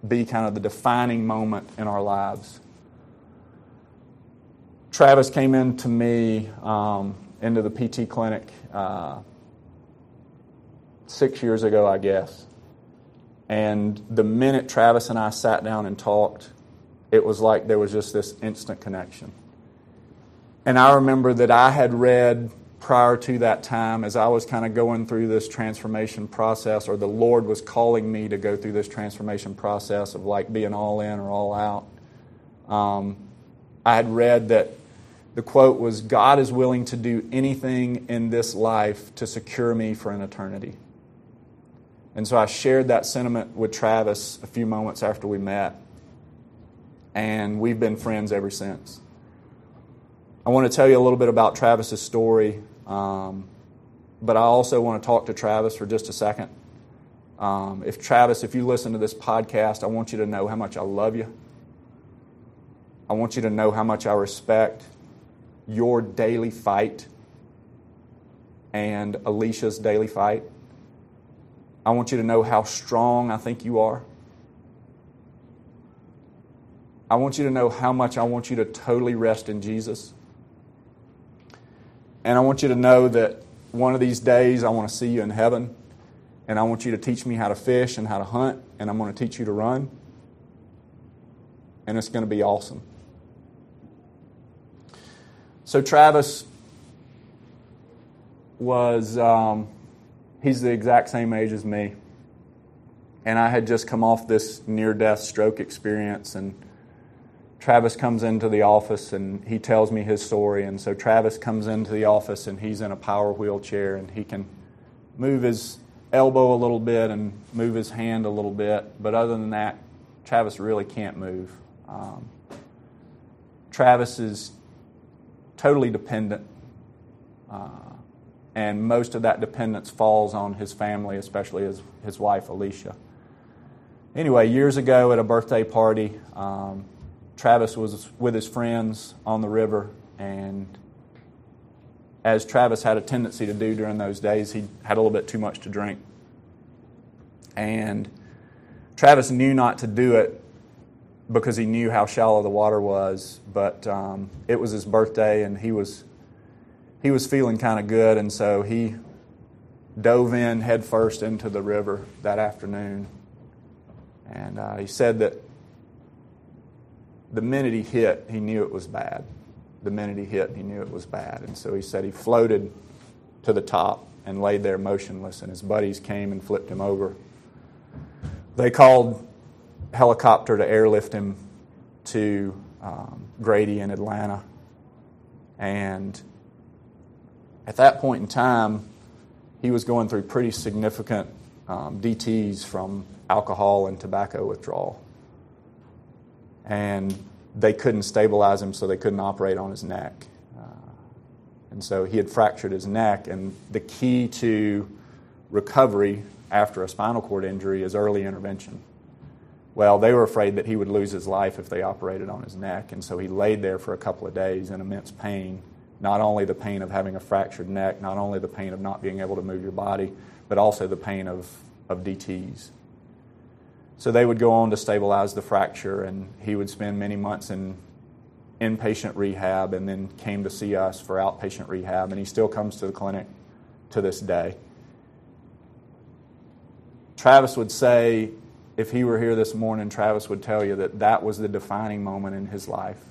be 0.07 0.25
kind 0.25 0.47
of 0.47 0.55
the 0.55 0.61
defining 0.61 1.27
moment 1.27 1.69
in 1.79 1.87
our 1.87 2.03
lives. 2.03 2.61
Travis 4.91 5.31
came 5.31 5.55
in 5.55 5.77
to 5.79 5.89
me 5.89 6.49
um, 6.63 7.15
into 7.43 7.63
the 7.63 7.71
PT 7.71 8.09
clinic 8.09 8.49
uh, 8.73 9.21
six 11.07 11.43
years 11.43 11.63
ago, 11.63 11.87
I 11.87 11.99
guess. 11.99 12.47
And 13.49 14.01
the 14.09 14.25
minute 14.25 14.69
Travis 14.69 15.11
and 15.11 15.19
I 15.19 15.31
sat 15.31 15.65
down 15.65 15.87
and 15.87 15.99
talked, 15.99 16.49
it 17.11 17.25
was 17.25 17.41
like 17.41 17.67
there 17.67 17.79
was 17.79 17.93
just 17.93 18.13
this 18.13 18.35
instant 18.43 18.81
connection. 18.81 19.33
And 20.67 20.79
I 20.79 20.95
remember 20.95 21.35
that 21.35 21.51
I 21.51 21.71
had 21.71 21.95
read 21.95 22.51
prior 22.81 23.17
to 23.17 23.39
that 23.39 23.63
time 23.63 24.05
as 24.05 24.15
I 24.15 24.29
was 24.29 24.45
kind 24.45 24.67
of 24.67 24.75
going 24.75 25.07
through 25.07 25.29
this 25.29 25.49
transformation 25.49 26.29
process, 26.29 26.87
or 26.87 26.97
the 26.97 27.09
Lord 27.09 27.47
was 27.47 27.61
calling 27.61 28.11
me 28.11 28.29
to 28.29 28.37
go 28.37 28.57
through 28.57 28.73
this 28.73 28.89
transformation 28.89 29.55
process 29.55 30.15
of 30.15 30.25
like 30.25 30.53
being 30.53 30.75
all 30.75 31.01
in 31.01 31.19
or 31.19 31.31
all 31.31 31.55
out. 31.55 32.73
Um, 32.73 33.17
I 33.87 33.97
had 33.97 34.15
read 34.15 34.49
that 34.49 34.71
the 35.35 35.43
quote 35.43 35.81
was 35.81 36.01
God 36.01 36.39
is 36.39 36.53
willing 36.53 36.85
to 36.87 36.97
do 36.97 37.27
anything 37.33 38.07
in 38.09 38.31
this 38.31 38.55
life 38.55 39.15
to 39.17 39.27
secure 39.27 39.75
me 39.75 39.95
for 39.95 40.13
an 40.13 40.21
eternity. 40.21 40.77
And 42.15 42.29
so 42.29 42.37
I 42.39 42.47
shared 42.47 42.89
that 42.89 43.07
sentiment 43.07 43.57
with 43.57 43.73
Travis 43.73 44.39
a 44.43 44.47
few 44.47 44.67
moments 44.67 45.03
after 45.03 45.27
we 45.27 45.39
met, 45.39 45.75
and 47.15 47.61
we've 47.61 47.79
been 47.79 47.97
friends 47.97 48.33
ever 48.33 48.51
since. 48.51 49.01
I 50.45 50.51
want 50.51 50.71
to 50.71 50.75
tell 50.75 50.89
you 50.89 50.99
a 50.99 51.01
little 51.01 51.19
bit 51.19 51.29
about 51.29 51.57
Travis's 51.57 52.03
story, 52.03 52.61
um, 52.87 53.49
but 54.21 54.37
I 54.37 54.41
also 54.41 54.81
want 54.81 55.03
to 55.03 55.07
talk 55.07 55.27
to 55.27 55.35
Travis 55.35 55.77
for 55.77 55.87
just 55.87 56.09
a 56.09 56.12
second. 56.12 56.51
Um, 57.39 57.83
if 57.87 58.01
Travis, 58.01 58.45
if 58.45 58.55
you 58.55 58.67
listen 58.67 58.93
to 58.93 58.99
this 58.99 59.15
podcast, 59.15 59.83
I 59.83 59.87
want 59.87 60.12
you 60.12 60.19
to 60.19 60.27
know 60.27 60.47
how 60.47 60.57
much 60.57 60.77
I 60.77 60.83
love 60.83 61.17
you. 61.17 61.33
I 63.09 63.12
want 63.15 63.37
you 63.37 63.43
to 63.43 63.51
know 63.51 63.71
how 63.71 63.85
much 63.85 64.07
I 64.07 64.12
respect 64.12 64.83
your 65.67 66.03
daily 66.03 66.51
fight 66.51 67.07
and 68.73 69.17
Alicia's 69.25 69.79
daily 69.79 70.07
fight. 70.07 70.43
I 71.87 71.91
want 71.91 72.12
you 72.12 72.19
to 72.19 72.25
know 72.25 72.43
how 72.43 72.62
strong 72.62 73.31
I 73.31 73.37
think 73.37 73.65
you 73.65 73.79
are. 73.79 74.03
I 77.11 77.17
want 77.17 77.39
you 77.39 77.45
to 77.45 77.51
know 77.51 77.69
how 77.69 77.93
much 77.93 78.17
I 78.17 78.23
want 78.23 78.51
you 78.51 78.57
to 78.57 78.65
totally 78.65 79.15
rest 79.15 79.49
in 79.49 79.61
Jesus. 79.61 80.15
And 82.25 82.39
I 82.39 82.41
want 82.41 82.63
you 82.63 82.69
to 82.69 82.77
know 82.77 83.09
that 83.09 83.43
one 83.73 83.95
of 83.95 84.01
these 84.01 84.21
days 84.21 84.65
I 84.65 84.71
want 84.71 84.89
to 84.89 84.95
see 84.95 85.09
you 85.09 85.23
in 85.23 85.31
heaven. 85.31 85.75
And 86.49 86.59
I 86.59 86.63
want 86.63 86.85
you 86.85 86.91
to 86.91 86.99
teach 86.99 87.27
me 87.27 87.35
how 87.35 87.49
to 87.49 87.55
fish 87.55 87.99
and 87.99 88.09
how 88.09 88.19
to 88.19 88.25
hunt. 88.25 88.63
And 88.79 88.89
I'm 88.89 88.99
going 88.99 89.13
to 89.13 89.19
teach 89.19 89.39
you 89.39 89.45
to 89.45 89.53
run. 89.53 89.91
And 91.87 91.99
it's 91.99 92.09
going 92.09 92.23
to 92.23 92.29
be 92.29 92.43
awesome. 92.43 92.83
So, 95.65 95.83
Travis 95.83 96.45
was, 98.59 99.19
um, 99.19 99.69
he's 100.43 100.61
the 100.61 100.71
exact 100.71 101.09
same 101.09 101.33
age 101.33 101.53
as 101.53 101.65
me. 101.65 101.95
And 103.25 103.39
I 103.39 103.49
had 103.49 103.67
just 103.67 103.87
come 103.87 104.05
off 104.05 104.29
this 104.29 104.67
near 104.67 104.93
death 104.93 105.21
stroke 105.21 105.61
experience. 105.61 106.35
And 106.35 106.55
Travis 107.65 107.97
comes 107.97 108.23
into 108.23 108.51
the 108.51 108.61
office 108.61 109.15
and 109.15 109.43
he 109.47 109.59
tells 109.59 109.91
me 109.91 110.03
his 110.03 110.21
story. 110.21 110.65
And 110.65 110.79
so 110.79 110.93
Travis 110.93 111.39
comes 111.39 111.67
into 111.67 111.93
the 111.93 112.05
office 112.05 112.47
and 112.47 112.61
he's 112.61 112.83
in 112.83 112.93
a 112.93 112.97
power 112.97 113.33
wheelchair 113.33 113.97
and 113.97 114.11
he 114.11 114.23
can 114.23 114.45
move 115.17 115.41
his 115.41 115.79
elbow 116.12 116.53
a 116.55 116.59
little 116.59 116.79
bit 116.79 117.11
and 117.11 117.33
move 117.55 117.75
his 117.75 117.89
hand 117.89 118.27
a 118.27 118.29
little 118.29 118.51
bit. 118.51 119.03
But 119.03 119.15
other 119.15 119.33
than 119.33 119.49
that, 119.51 119.79
Travis 120.27 120.61
really 120.61 120.85
can't 120.85 121.17
move. 121.17 121.51
Um, 121.89 122.29
Travis 123.71 124.19
is 124.19 124.53
totally 125.57 125.89
dependent. 125.89 126.47
Uh, 127.51 127.71
and 128.55 128.85
most 128.85 129.15
of 129.15 129.23
that 129.23 129.41
dependence 129.41 129.89
falls 129.89 130.35
on 130.35 130.53
his 130.53 130.75
family, 130.75 131.17
especially 131.17 131.62
his, 131.62 131.81
his 132.05 132.19
wife, 132.19 132.51
Alicia. 132.51 132.95
Anyway, 134.15 134.51
years 134.51 134.77
ago 134.77 135.12
at 135.12 135.19
a 135.19 135.25
birthday 135.25 135.65
party, 135.65 136.21
um, 136.35 136.85
Travis 137.37 137.76
was 137.76 138.11
with 138.18 138.35
his 138.35 138.47
friends 138.47 139.14
on 139.26 139.41
the 139.41 139.49
river, 139.49 139.91
and 140.18 140.78
as 142.24 142.45
Travis 142.45 142.82
had 142.82 142.97
a 142.97 143.01
tendency 143.01 143.45
to 143.47 143.53
do 143.53 143.74
during 143.74 143.99
those 143.99 144.20
days, 144.20 144.53
he 144.53 144.64
had 144.82 144.97
a 144.97 145.01
little 145.01 145.11
bit 145.11 145.28
too 145.28 145.39
much 145.39 145.61
to 145.61 145.68
drink. 145.68 145.99
And 147.57 148.09
Travis 148.97 149.30
knew 149.30 149.53
not 149.53 149.78
to 149.78 149.87
do 149.87 150.16
it 150.16 150.43
because 151.30 151.57
he 151.57 151.66
knew 151.66 151.91
how 151.91 152.07
shallow 152.07 152.43
the 152.43 152.51
water 152.51 152.80
was, 152.80 153.41
but 153.53 153.87
um, 153.87 154.30
it 154.49 154.59
was 154.61 154.70
his 154.70 154.85
birthday, 154.85 155.43
and 155.43 155.59
he 155.59 155.72
was 155.72 156.05
he 157.03 157.11
was 157.11 157.26
feeling 157.26 157.59
kind 157.59 157.78
of 157.78 157.87
good, 157.87 158.16
and 158.16 158.32
so 158.32 158.62
he 158.62 158.95
dove 160.01 160.32
in 160.32 160.62
headfirst 160.62 161.22
into 161.22 161.51
the 161.51 161.61
river 161.61 162.05
that 162.22 162.39
afternoon. 162.39 163.07
And 164.30 164.59
uh, 164.59 164.76
he 164.78 164.87
said 164.87 165.18
that 165.18 165.35
the 167.35 167.43
minute 167.43 167.72
he 167.72 167.82
hit, 167.82 168.26
he 168.30 168.39
knew 168.39 168.62
it 168.62 168.72
was 168.72 168.87
bad. 168.87 169.24
The 169.82 169.91
minute 169.91 170.16
he 170.16 170.24
hit, 170.24 170.55
he 170.57 170.62
knew 170.62 170.80
it 170.80 170.91
was 170.91 171.05
bad. 171.05 171.43
And 171.43 171.59
so 171.59 171.74
he 171.74 171.82
said 171.82 172.05
he 172.05 172.11
floated 172.11 172.72
to 173.43 173.53
the 173.53 173.61
top 173.61 174.07
and 174.24 174.41
laid 174.41 174.62
there 174.62 174.78
motionless, 174.78 175.43
and 175.43 175.51
his 175.51 175.61
buddies 175.61 176.01
came 176.01 176.32
and 176.32 176.43
flipped 176.43 176.70
him 176.70 176.80
over. 176.80 177.14
They 178.57 178.70
called 178.70 179.26
helicopter 179.93 180.57
to 180.57 180.66
airlift 180.66 181.12
him 181.12 181.37
to 182.07 182.55
um, 182.80 183.26
Grady 183.43 183.80
in 183.80 183.91
Atlanta. 183.91 184.43
And 185.59 186.20
at 187.66 187.76
that 187.76 188.01
point 188.01 188.22
in 188.22 188.28
time, 188.28 188.89
he 189.61 189.70
was 189.70 189.85
going 189.85 190.09
through 190.09 190.22
pretty 190.22 190.53
significant 190.53 191.28
um, 191.68 192.01
DTs 192.01 192.64
from 192.64 193.07
alcohol 193.28 193.87
and 193.87 193.99
tobacco 193.99 194.47
withdrawal 194.47 195.04
and 196.65 197.17
they 197.55 197.73
couldn't 197.73 198.03
stabilize 198.03 198.61
him, 198.61 198.73
so 198.75 198.87
they 198.87 198.97
couldn't 198.97 199.21
operate 199.21 199.59
on 199.59 199.71
his 199.71 199.85
neck. 199.85 200.27
Uh, 200.57 200.62
and 201.71 201.85
so 201.85 202.05
he 202.05 202.17
had 202.17 202.29
fractured 202.31 202.73
his 202.73 202.87
neck, 202.87 203.27
and 203.29 203.55
the 203.71 203.81
key 203.81 204.29
to 204.29 204.89
recovery 205.51 206.23
after 206.51 206.83
a 206.83 206.89
spinal 206.89 207.23
cord 207.23 207.45
injury 207.45 207.83
is 207.83 207.95
early 207.95 208.25
intervention. 208.25 208.81
Well, 209.75 209.99
they 209.99 210.12
were 210.12 210.23
afraid 210.23 210.57
that 210.57 210.67
he 210.67 210.77
would 210.77 210.89
lose 210.89 211.11
his 211.11 211.27
life 211.27 211.59
if 211.59 211.69
they 211.69 211.83
operated 211.83 212.29
on 212.29 212.43
his 212.43 212.55
neck, 212.55 212.93
and 212.93 213.03
so 213.03 213.19
he 213.19 213.29
laid 213.29 213.61
there 213.61 213.79
for 213.79 213.93
a 213.93 213.99
couple 213.99 214.27
of 214.27 214.35
days 214.35 214.71
in 214.71 214.81
immense 214.81 215.11
pain. 215.11 215.62
Not 216.01 216.21
only 216.21 216.45
the 216.45 216.55
pain 216.55 216.83
of 216.83 216.91
having 216.91 217.17
a 217.17 217.21
fractured 217.21 217.69
neck, 217.69 218.01
not 218.01 218.17
only 218.17 218.39
the 218.39 218.49
pain 218.49 218.73
of 218.73 218.81
not 218.81 219.03
being 219.03 219.21
able 219.21 219.37
to 219.37 219.43
move 219.43 219.62
your 219.62 219.73
body, 219.73 220.12
but 220.49 220.59
also 220.59 220.87
the 220.87 220.97
pain 220.97 221.27
of, 221.27 221.51
of 221.89 222.05
DTs. 222.05 222.71
So 223.99 224.12
they 224.12 224.26
would 224.26 224.38
go 224.38 224.53
on 224.53 224.70
to 224.70 224.76
stabilize 224.76 225.34
the 225.34 225.42
fracture, 225.42 226.03
and 226.03 226.28
he 226.40 226.57
would 226.57 226.68
spend 226.68 226.99
many 226.99 227.16
months 227.16 227.51
in 227.51 227.76
inpatient 228.61 229.16
rehab 229.16 229.74
and 229.74 229.88
then 229.88 230.09
came 230.16 230.45
to 230.45 230.51
see 230.51 230.76
us 230.76 231.01
for 231.01 231.16
outpatient 231.16 231.68
rehab, 231.68 232.11
and 232.11 232.18
he 232.18 232.24
still 232.24 232.49
comes 232.49 232.76
to 232.76 232.86
the 232.86 232.92
clinic 232.92 233.26
to 233.90 234.01
this 234.01 234.20
day. 234.20 234.57
Travis 237.16 237.57
would 237.57 237.70
say 237.70 238.30
if 238.76 238.90
he 238.90 239.05
were 239.05 239.18
here 239.18 239.36
this 239.36 239.55
morning, 239.55 239.88
Travis 239.88 240.28
would 240.28 240.42
tell 240.42 240.64
you 240.64 240.76
that 240.76 240.99
that 240.99 241.22
was 241.22 241.38
the 241.38 241.49
defining 241.49 242.03
moment 242.03 242.34
in 242.34 242.49
his 242.49 242.68
life. 242.68 243.03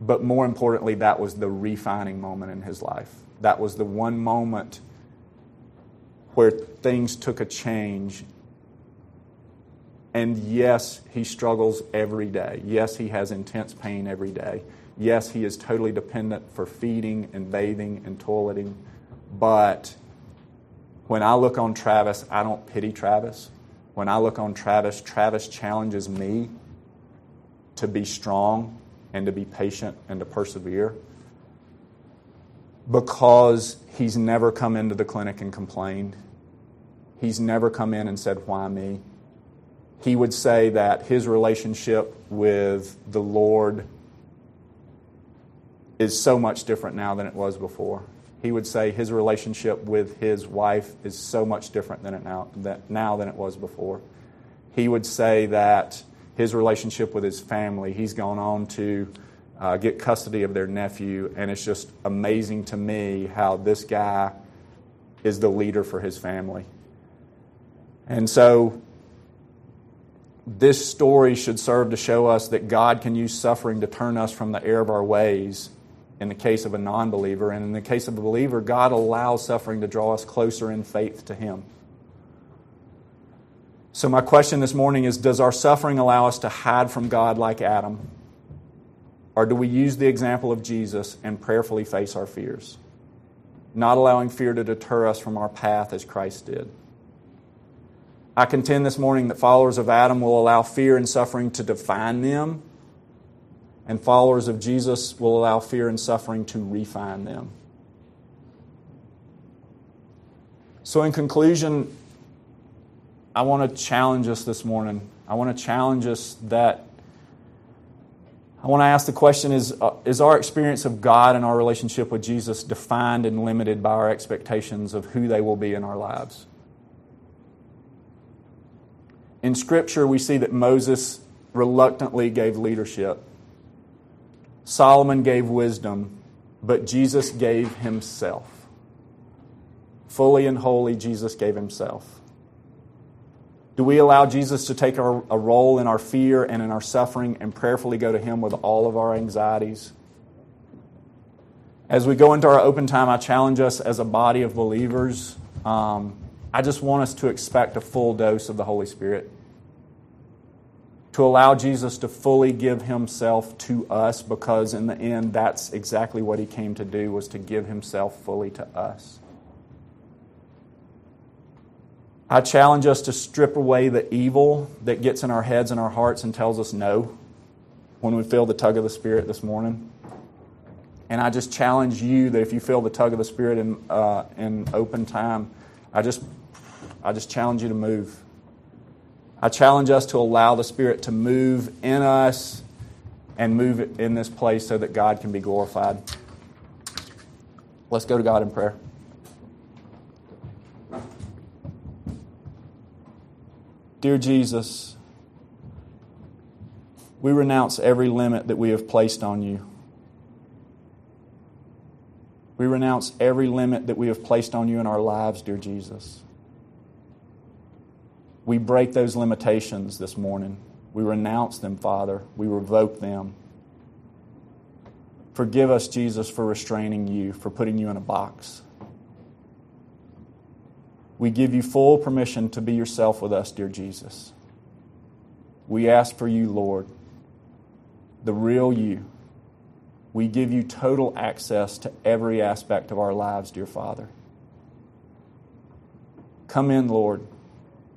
But 0.00 0.24
more 0.24 0.44
importantly, 0.44 0.94
that 0.96 1.20
was 1.20 1.34
the 1.34 1.48
refining 1.48 2.20
moment 2.20 2.50
in 2.50 2.62
his 2.62 2.82
life. 2.82 3.14
That 3.40 3.60
was 3.60 3.76
the 3.76 3.84
one 3.84 4.18
moment 4.18 4.80
where 6.34 6.50
things 6.50 7.14
took 7.14 7.40
a 7.40 7.44
change. 7.44 8.24
And 10.14 10.38
yes, 10.38 11.00
he 11.10 11.24
struggles 11.24 11.82
every 11.94 12.26
day. 12.26 12.62
Yes, 12.64 12.96
he 12.96 13.08
has 13.08 13.30
intense 13.30 13.72
pain 13.72 14.06
every 14.06 14.30
day. 14.30 14.62
Yes, 14.98 15.30
he 15.30 15.44
is 15.44 15.56
totally 15.56 15.92
dependent 15.92 16.52
for 16.54 16.66
feeding 16.66 17.30
and 17.32 17.50
bathing 17.50 18.02
and 18.04 18.18
toileting. 18.18 18.74
But 19.32 19.94
when 21.06 21.22
I 21.22 21.34
look 21.34 21.56
on 21.56 21.72
Travis, 21.72 22.26
I 22.30 22.42
don't 22.42 22.66
pity 22.66 22.92
Travis. 22.92 23.50
When 23.94 24.08
I 24.08 24.18
look 24.18 24.38
on 24.38 24.52
Travis, 24.54 25.00
Travis 25.00 25.48
challenges 25.48 26.08
me 26.08 26.50
to 27.76 27.88
be 27.88 28.04
strong 28.04 28.78
and 29.14 29.26
to 29.26 29.32
be 29.32 29.44
patient 29.44 29.96
and 30.08 30.20
to 30.20 30.26
persevere 30.26 30.94
because 32.90 33.76
he's 33.96 34.16
never 34.16 34.50
come 34.50 34.76
into 34.76 34.94
the 34.94 35.04
clinic 35.04 35.40
and 35.40 35.52
complained. 35.52 36.16
He's 37.20 37.38
never 37.38 37.70
come 37.70 37.94
in 37.94 38.08
and 38.08 38.18
said, 38.18 38.46
Why 38.46 38.68
me? 38.68 39.00
He 40.02 40.16
would 40.16 40.34
say 40.34 40.70
that 40.70 41.06
his 41.06 41.28
relationship 41.28 42.14
with 42.28 42.96
the 43.10 43.20
Lord 43.20 43.86
is 45.98 46.20
so 46.20 46.38
much 46.38 46.64
different 46.64 46.96
now 46.96 47.14
than 47.14 47.26
it 47.26 47.34
was 47.34 47.56
before. 47.56 48.02
He 48.42 48.50
would 48.50 48.66
say 48.66 48.90
his 48.90 49.12
relationship 49.12 49.84
with 49.84 50.18
his 50.18 50.46
wife 50.46 50.90
is 51.04 51.16
so 51.16 51.46
much 51.46 51.70
different 51.70 52.02
than 52.02 52.14
it 52.14 52.24
now, 52.24 52.48
that 52.56 52.90
now 52.90 53.16
than 53.16 53.28
it 53.28 53.36
was 53.36 53.56
before. 53.56 54.00
He 54.74 54.88
would 54.88 55.06
say 55.06 55.46
that 55.46 56.02
his 56.36 56.52
relationship 56.54 57.14
with 57.14 57.22
his 57.22 57.38
family, 57.40 57.92
he's 57.92 58.14
gone 58.14 58.40
on 58.40 58.66
to 58.68 59.12
uh, 59.60 59.76
get 59.76 60.00
custody 60.00 60.42
of 60.42 60.54
their 60.54 60.66
nephew, 60.66 61.32
and 61.36 61.48
it's 61.48 61.64
just 61.64 61.88
amazing 62.04 62.64
to 62.64 62.76
me 62.76 63.26
how 63.26 63.56
this 63.56 63.84
guy 63.84 64.32
is 65.22 65.38
the 65.38 65.48
leader 65.48 65.84
for 65.84 66.00
his 66.00 66.18
family. 66.18 66.64
And 68.08 68.28
so, 68.28 68.82
this 70.46 70.90
story 70.90 71.34
should 71.34 71.60
serve 71.60 71.90
to 71.90 71.96
show 71.96 72.26
us 72.26 72.48
that 72.48 72.68
God 72.68 73.00
can 73.00 73.14
use 73.14 73.38
suffering 73.38 73.80
to 73.80 73.86
turn 73.86 74.16
us 74.16 74.32
from 74.32 74.52
the 74.52 74.64
error 74.64 74.80
of 74.80 74.90
our 74.90 75.04
ways 75.04 75.70
in 76.18 76.28
the 76.28 76.34
case 76.34 76.64
of 76.64 76.74
a 76.74 76.78
non 76.78 77.10
believer. 77.10 77.50
And 77.50 77.64
in 77.64 77.72
the 77.72 77.80
case 77.80 78.08
of 78.08 78.18
a 78.18 78.20
believer, 78.20 78.60
God 78.60 78.92
allows 78.92 79.46
suffering 79.46 79.80
to 79.82 79.86
draw 79.86 80.14
us 80.14 80.24
closer 80.24 80.70
in 80.70 80.82
faith 80.82 81.24
to 81.26 81.34
Him. 81.34 81.64
So, 83.92 84.08
my 84.08 84.20
question 84.20 84.60
this 84.60 84.74
morning 84.74 85.04
is 85.04 85.16
Does 85.16 85.38
our 85.38 85.52
suffering 85.52 85.98
allow 85.98 86.26
us 86.26 86.38
to 86.40 86.48
hide 86.48 86.90
from 86.90 87.08
God 87.08 87.38
like 87.38 87.60
Adam? 87.60 88.08
Or 89.34 89.46
do 89.46 89.54
we 89.54 89.68
use 89.68 89.96
the 89.96 90.08
example 90.08 90.52
of 90.52 90.62
Jesus 90.62 91.16
and 91.22 91.40
prayerfully 91.40 91.84
face 91.84 92.16
our 92.16 92.26
fears, 92.26 92.76
not 93.74 93.96
allowing 93.96 94.28
fear 94.28 94.52
to 94.52 94.62
deter 94.62 95.06
us 95.06 95.18
from 95.18 95.38
our 95.38 95.48
path 95.48 95.92
as 95.92 96.04
Christ 96.04 96.46
did? 96.46 96.70
I 98.36 98.46
contend 98.46 98.86
this 98.86 98.98
morning 98.98 99.28
that 99.28 99.38
followers 99.38 99.78
of 99.78 99.88
Adam 99.88 100.20
will 100.20 100.40
allow 100.40 100.62
fear 100.62 100.96
and 100.96 101.08
suffering 101.08 101.50
to 101.52 101.62
define 101.62 102.22
them 102.22 102.62
and 103.86 104.00
followers 104.00 104.48
of 104.48 104.60
Jesus 104.60 105.18
will 105.18 105.38
allow 105.38 105.60
fear 105.60 105.88
and 105.88 105.98
suffering 105.98 106.44
to 106.46 106.64
refine 106.64 107.24
them. 107.24 107.50
So, 110.84 111.02
in 111.02 111.12
conclusion, 111.12 111.94
I 113.34 113.42
want 113.42 113.68
to 113.68 113.76
challenge 113.76 114.28
us 114.28 114.44
this 114.44 114.64
morning. 114.64 115.08
I 115.26 115.34
want 115.34 115.56
to 115.56 115.64
challenge 115.64 116.06
us 116.06 116.36
that 116.44 116.86
I 118.62 118.68
want 118.68 118.82
to 118.82 118.84
ask 118.84 119.06
the 119.06 119.12
question 119.12 119.50
is, 119.50 119.72
uh, 119.80 119.94
is 120.04 120.20
our 120.20 120.36
experience 120.36 120.84
of 120.84 121.00
God 121.00 121.34
and 121.34 121.44
our 121.44 121.56
relationship 121.56 122.10
with 122.12 122.22
Jesus 122.22 122.62
defined 122.62 123.26
and 123.26 123.44
limited 123.44 123.82
by 123.82 123.90
our 123.90 124.08
expectations 124.08 124.94
of 124.94 125.06
who 125.06 125.26
they 125.26 125.40
will 125.40 125.56
be 125.56 125.74
in 125.74 125.82
our 125.82 125.96
lives? 125.96 126.46
In 129.42 129.54
Scripture, 129.54 130.06
we 130.06 130.18
see 130.18 130.38
that 130.38 130.52
Moses 130.52 131.20
reluctantly 131.52 132.30
gave 132.30 132.56
leadership. 132.56 133.22
Solomon 134.64 135.22
gave 135.22 135.48
wisdom, 135.48 136.22
but 136.62 136.86
Jesus 136.86 137.30
gave 137.30 137.76
himself. 137.76 138.66
Fully 140.08 140.46
and 140.46 140.58
wholly, 140.58 140.94
Jesus 140.94 141.34
gave 141.34 141.56
himself. 141.56 142.20
Do 143.74 143.84
we 143.84 143.98
allow 143.98 144.26
Jesus 144.26 144.66
to 144.66 144.74
take 144.74 144.98
our, 144.98 145.24
a 145.30 145.38
role 145.38 145.78
in 145.78 145.86
our 145.86 145.98
fear 145.98 146.44
and 146.44 146.62
in 146.62 146.70
our 146.70 146.80
suffering 146.80 147.38
and 147.40 147.54
prayerfully 147.54 147.96
go 147.96 148.12
to 148.12 148.18
Him 148.18 148.42
with 148.42 148.52
all 148.52 148.86
of 148.86 148.96
our 148.96 149.14
anxieties? 149.14 149.92
As 151.88 152.06
we 152.06 152.14
go 152.14 152.34
into 152.34 152.48
our 152.48 152.60
open 152.60 152.86
time, 152.86 153.08
I 153.08 153.16
challenge 153.16 153.60
us 153.60 153.80
as 153.80 153.98
a 153.98 154.04
body 154.04 154.42
of 154.42 154.54
believers. 154.54 155.36
Um, 155.64 156.16
I 156.54 156.62
just 156.62 156.82
want 156.82 157.02
us 157.02 157.14
to 157.14 157.28
expect 157.28 157.76
a 157.76 157.80
full 157.80 158.14
dose 158.14 158.48
of 158.48 158.56
the 158.56 158.64
Holy 158.64 158.86
Spirit 158.86 159.30
to 161.12 161.24
allow 161.24 161.54
Jesus 161.54 161.98
to 161.98 162.08
fully 162.08 162.52
give 162.52 162.82
himself 162.82 163.56
to 163.58 163.86
us 163.88 164.22
because 164.22 164.72
in 164.72 164.86
the 164.86 164.96
end 164.96 165.32
that's 165.32 165.72
exactly 165.72 166.22
what 166.22 166.38
he 166.38 166.46
came 166.46 166.74
to 166.74 166.84
do 166.84 167.12
was 167.12 167.28
to 167.28 167.38
give 167.38 167.66
himself 167.66 168.22
fully 168.22 168.50
to 168.50 168.66
us. 168.68 169.18
I 172.30 172.40
challenge 172.40 172.86
us 172.86 173.02
to 173.02 173.12
strip 173.12 173.56
away 173.56 173.90
the 173.90 174.12
evil 174.12 174.70
that 174.84 175.02
gets 175.02 175.22
in 175.22 175.30
our 175.30 175.42
heads 175.42 175.70
and 175.70 175.78
our 175.78 175.90
hearts 175.90 176.24
and 176.24 176.34
tells 176.34 176.58
us 176.58 176.72
no 176.72 177.16
when 178.00 178.16
we 178.16 178.22
feel 178.22 178.46
the 178.46 178.54
tug 178.54 178.78
of 178.78 178.84
the 178.84 178.90
Spirit 178.90 179.26
this 179.26 179.42
morning. 179.42 179.90
And 181.10 181.20
I 181.20 181.28
just 181.28 181.52
challenge 181.52 182.00
you 182.00 182.30
that 182.30 182.40
if 182.40 182.54
you 182.54 182.58
feel 182.58 182.80
the 182.80 182.88
tug 182.88 183.12
of 183.12 183.18
the 183.18 183.24
Spirit 183.26 183.58
in, 183.58 183.76
uh, 183.90 184.24
in 184.38 184.66
open 184.72 185.04
time, 185.04 185.50
I 185.92 186.00
just, 186.00 186.22
I 187.04 187.12
just 187.12 187.30
challenge 187.30 187.62
you 187.62 187.68
to 187.68 187.74
move. 187.74 188.22
I 189.40 189.48
challenge 189.48 189.90
us 189.90 190.06
to 190.06 190.18
allow 190.18 190.54
the 190.54 190.64
Spirit 190.64 191.02
to 191.02 191.12
move 191.12 191.72
in 191.82 192.02
us 192.02 192.62
and 193.36 193.56
move 193.56 193.98
in 193.98 194.14
this 194.14 194.28
place 194.28 194.66
so 194.66 194.78
that 194.78 194.92
God 194.92 195.20
can 195.20 195.32
be 195.32 195.40
glorified. 195.40 196.02
Let's 197.90 198.04
go 198.04 198.16
to 198.16 198.22
God 198.22 198.42
in 198.42 198.50
prayer. 198.50 198.76
Dear 204.00 204.18
Jesus, 204.18 204.96
we 207.20 207.32
renounce 207.32 207.78
every 207.78 208.08
limit 208.08 208.48
that 208.48 208.56
we 208.56 208.70
have 208.70 208.88
placed 208.88 209.22
on 209.22 209.42
you. 209.42 209.66
We 212.58 212.66
renounce 212.66 213.12
every 213.18 213.48
limit 213.48 213.86
that 213.88 213.96
we 213.96 214.08
have 214.08 214.22
placed 214.22 214.54
on 214.54 214.68
you 214.68 214.78
in 214.78 214.86
our 214.86 215.00
lives, 215.00 215.42
dear 215.42 215.56
Jesus. 215.56 216.22
We 218.44 218.58
break 218.58 218.92
those 218.92 219.14
limitations 219.14 219.98
this 219.98 220.16
morning. 220.16 220.58
We 220.92 221.02
renounce 221.02 221.58
them, 221.58 221.76
Father. 221.76 222.22
We 222.36 222.46
revoke 222.46 223.00
them. 223.00 223.34
Forgive 225.34 225.70
us, 225.70 225.88
Jesus, 225.88 226.28
for 226.28 226.44
restraining 226.44 227.08
you, 227.08 227.32
for 227.32 227.50
putting 227.50 227.78
you 227.78 227.88
in 227.88 227.96
a 227.96 228.00
box. 228.00 228.62
We 231.18 231.30
give 231.30 231.54
you 231.54 231.62
full 231.62 231.98
permission 231.98 232.50
to 232.50 232.60
be 232.60 232.74
yourself 232.74 233.22
with 233.22 233.32
us, 233.32 233.52
dear 233.52 233.68
Jesus. 233.68 234.32
We 235.68 235.88
ask 235.88 236.16
for 236.16 236.28
you, 236.28 236.50
Lord, 236.50 236.88
the 238.24 238.34
real 238.34 238.72
you. 238.72 239.06
We 240.12 240.28
give 240.28 240.52
you 240.52 240.62
total 240.62 241.14
access 241.16 241.78
to 241.78 241.92
every 242.04 242.42
aspect 242.42 242.90
of 242.90 242.98
our 242.98 243.14
lives, 243.14 243.50
dear 243.50 243.66
Father. 243.66 244.08
Come 246.48 246.70
in, 246.70 246.88
Lord. 246.88 247.26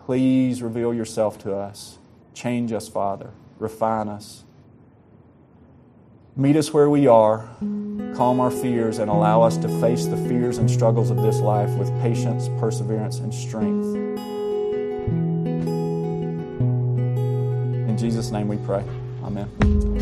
Please 0.05 0.61
reveal 0.61 0.93
yourself 0.93 1.39
to 1.39 1.55
us. 1.55 1.97
Change 2.35 2.71
us, 2.71 2.87
Father. 2.87 3.31
Refine 3.57 4.07
us. 4.07 4.43
Meet 6.35 6.57
us 6.57 6.71
where 6.71 6.91
we 6.91 7.07
are, 7.07 7.49
calm 8.15 8.39
our 8.39 8.51
fears, 8.51 8.99
and 8.99 9.09
allow 9.09 9.41
us 9.41 9.57
to 9.57 9.67
face 9.81 10.05
the 10.05 10.17
fears 10.17 10.59
and 10.59 10.69
struggles 10.69 11.09
of 11.09 11.23
this 11.23 11.39
life 11.39 11.71
with 11.71 11.89
patience, 12.01 12.49
perseverance, 12.59 13.17
and 13.17 13.33
strength. 13.33 13.95
In 17.89 17.97
Jesus' 17.97 18.29
name 18.29 18.47
we 18.47 18.57
pray. 18.57 18.83
Amen. 19.23 19.94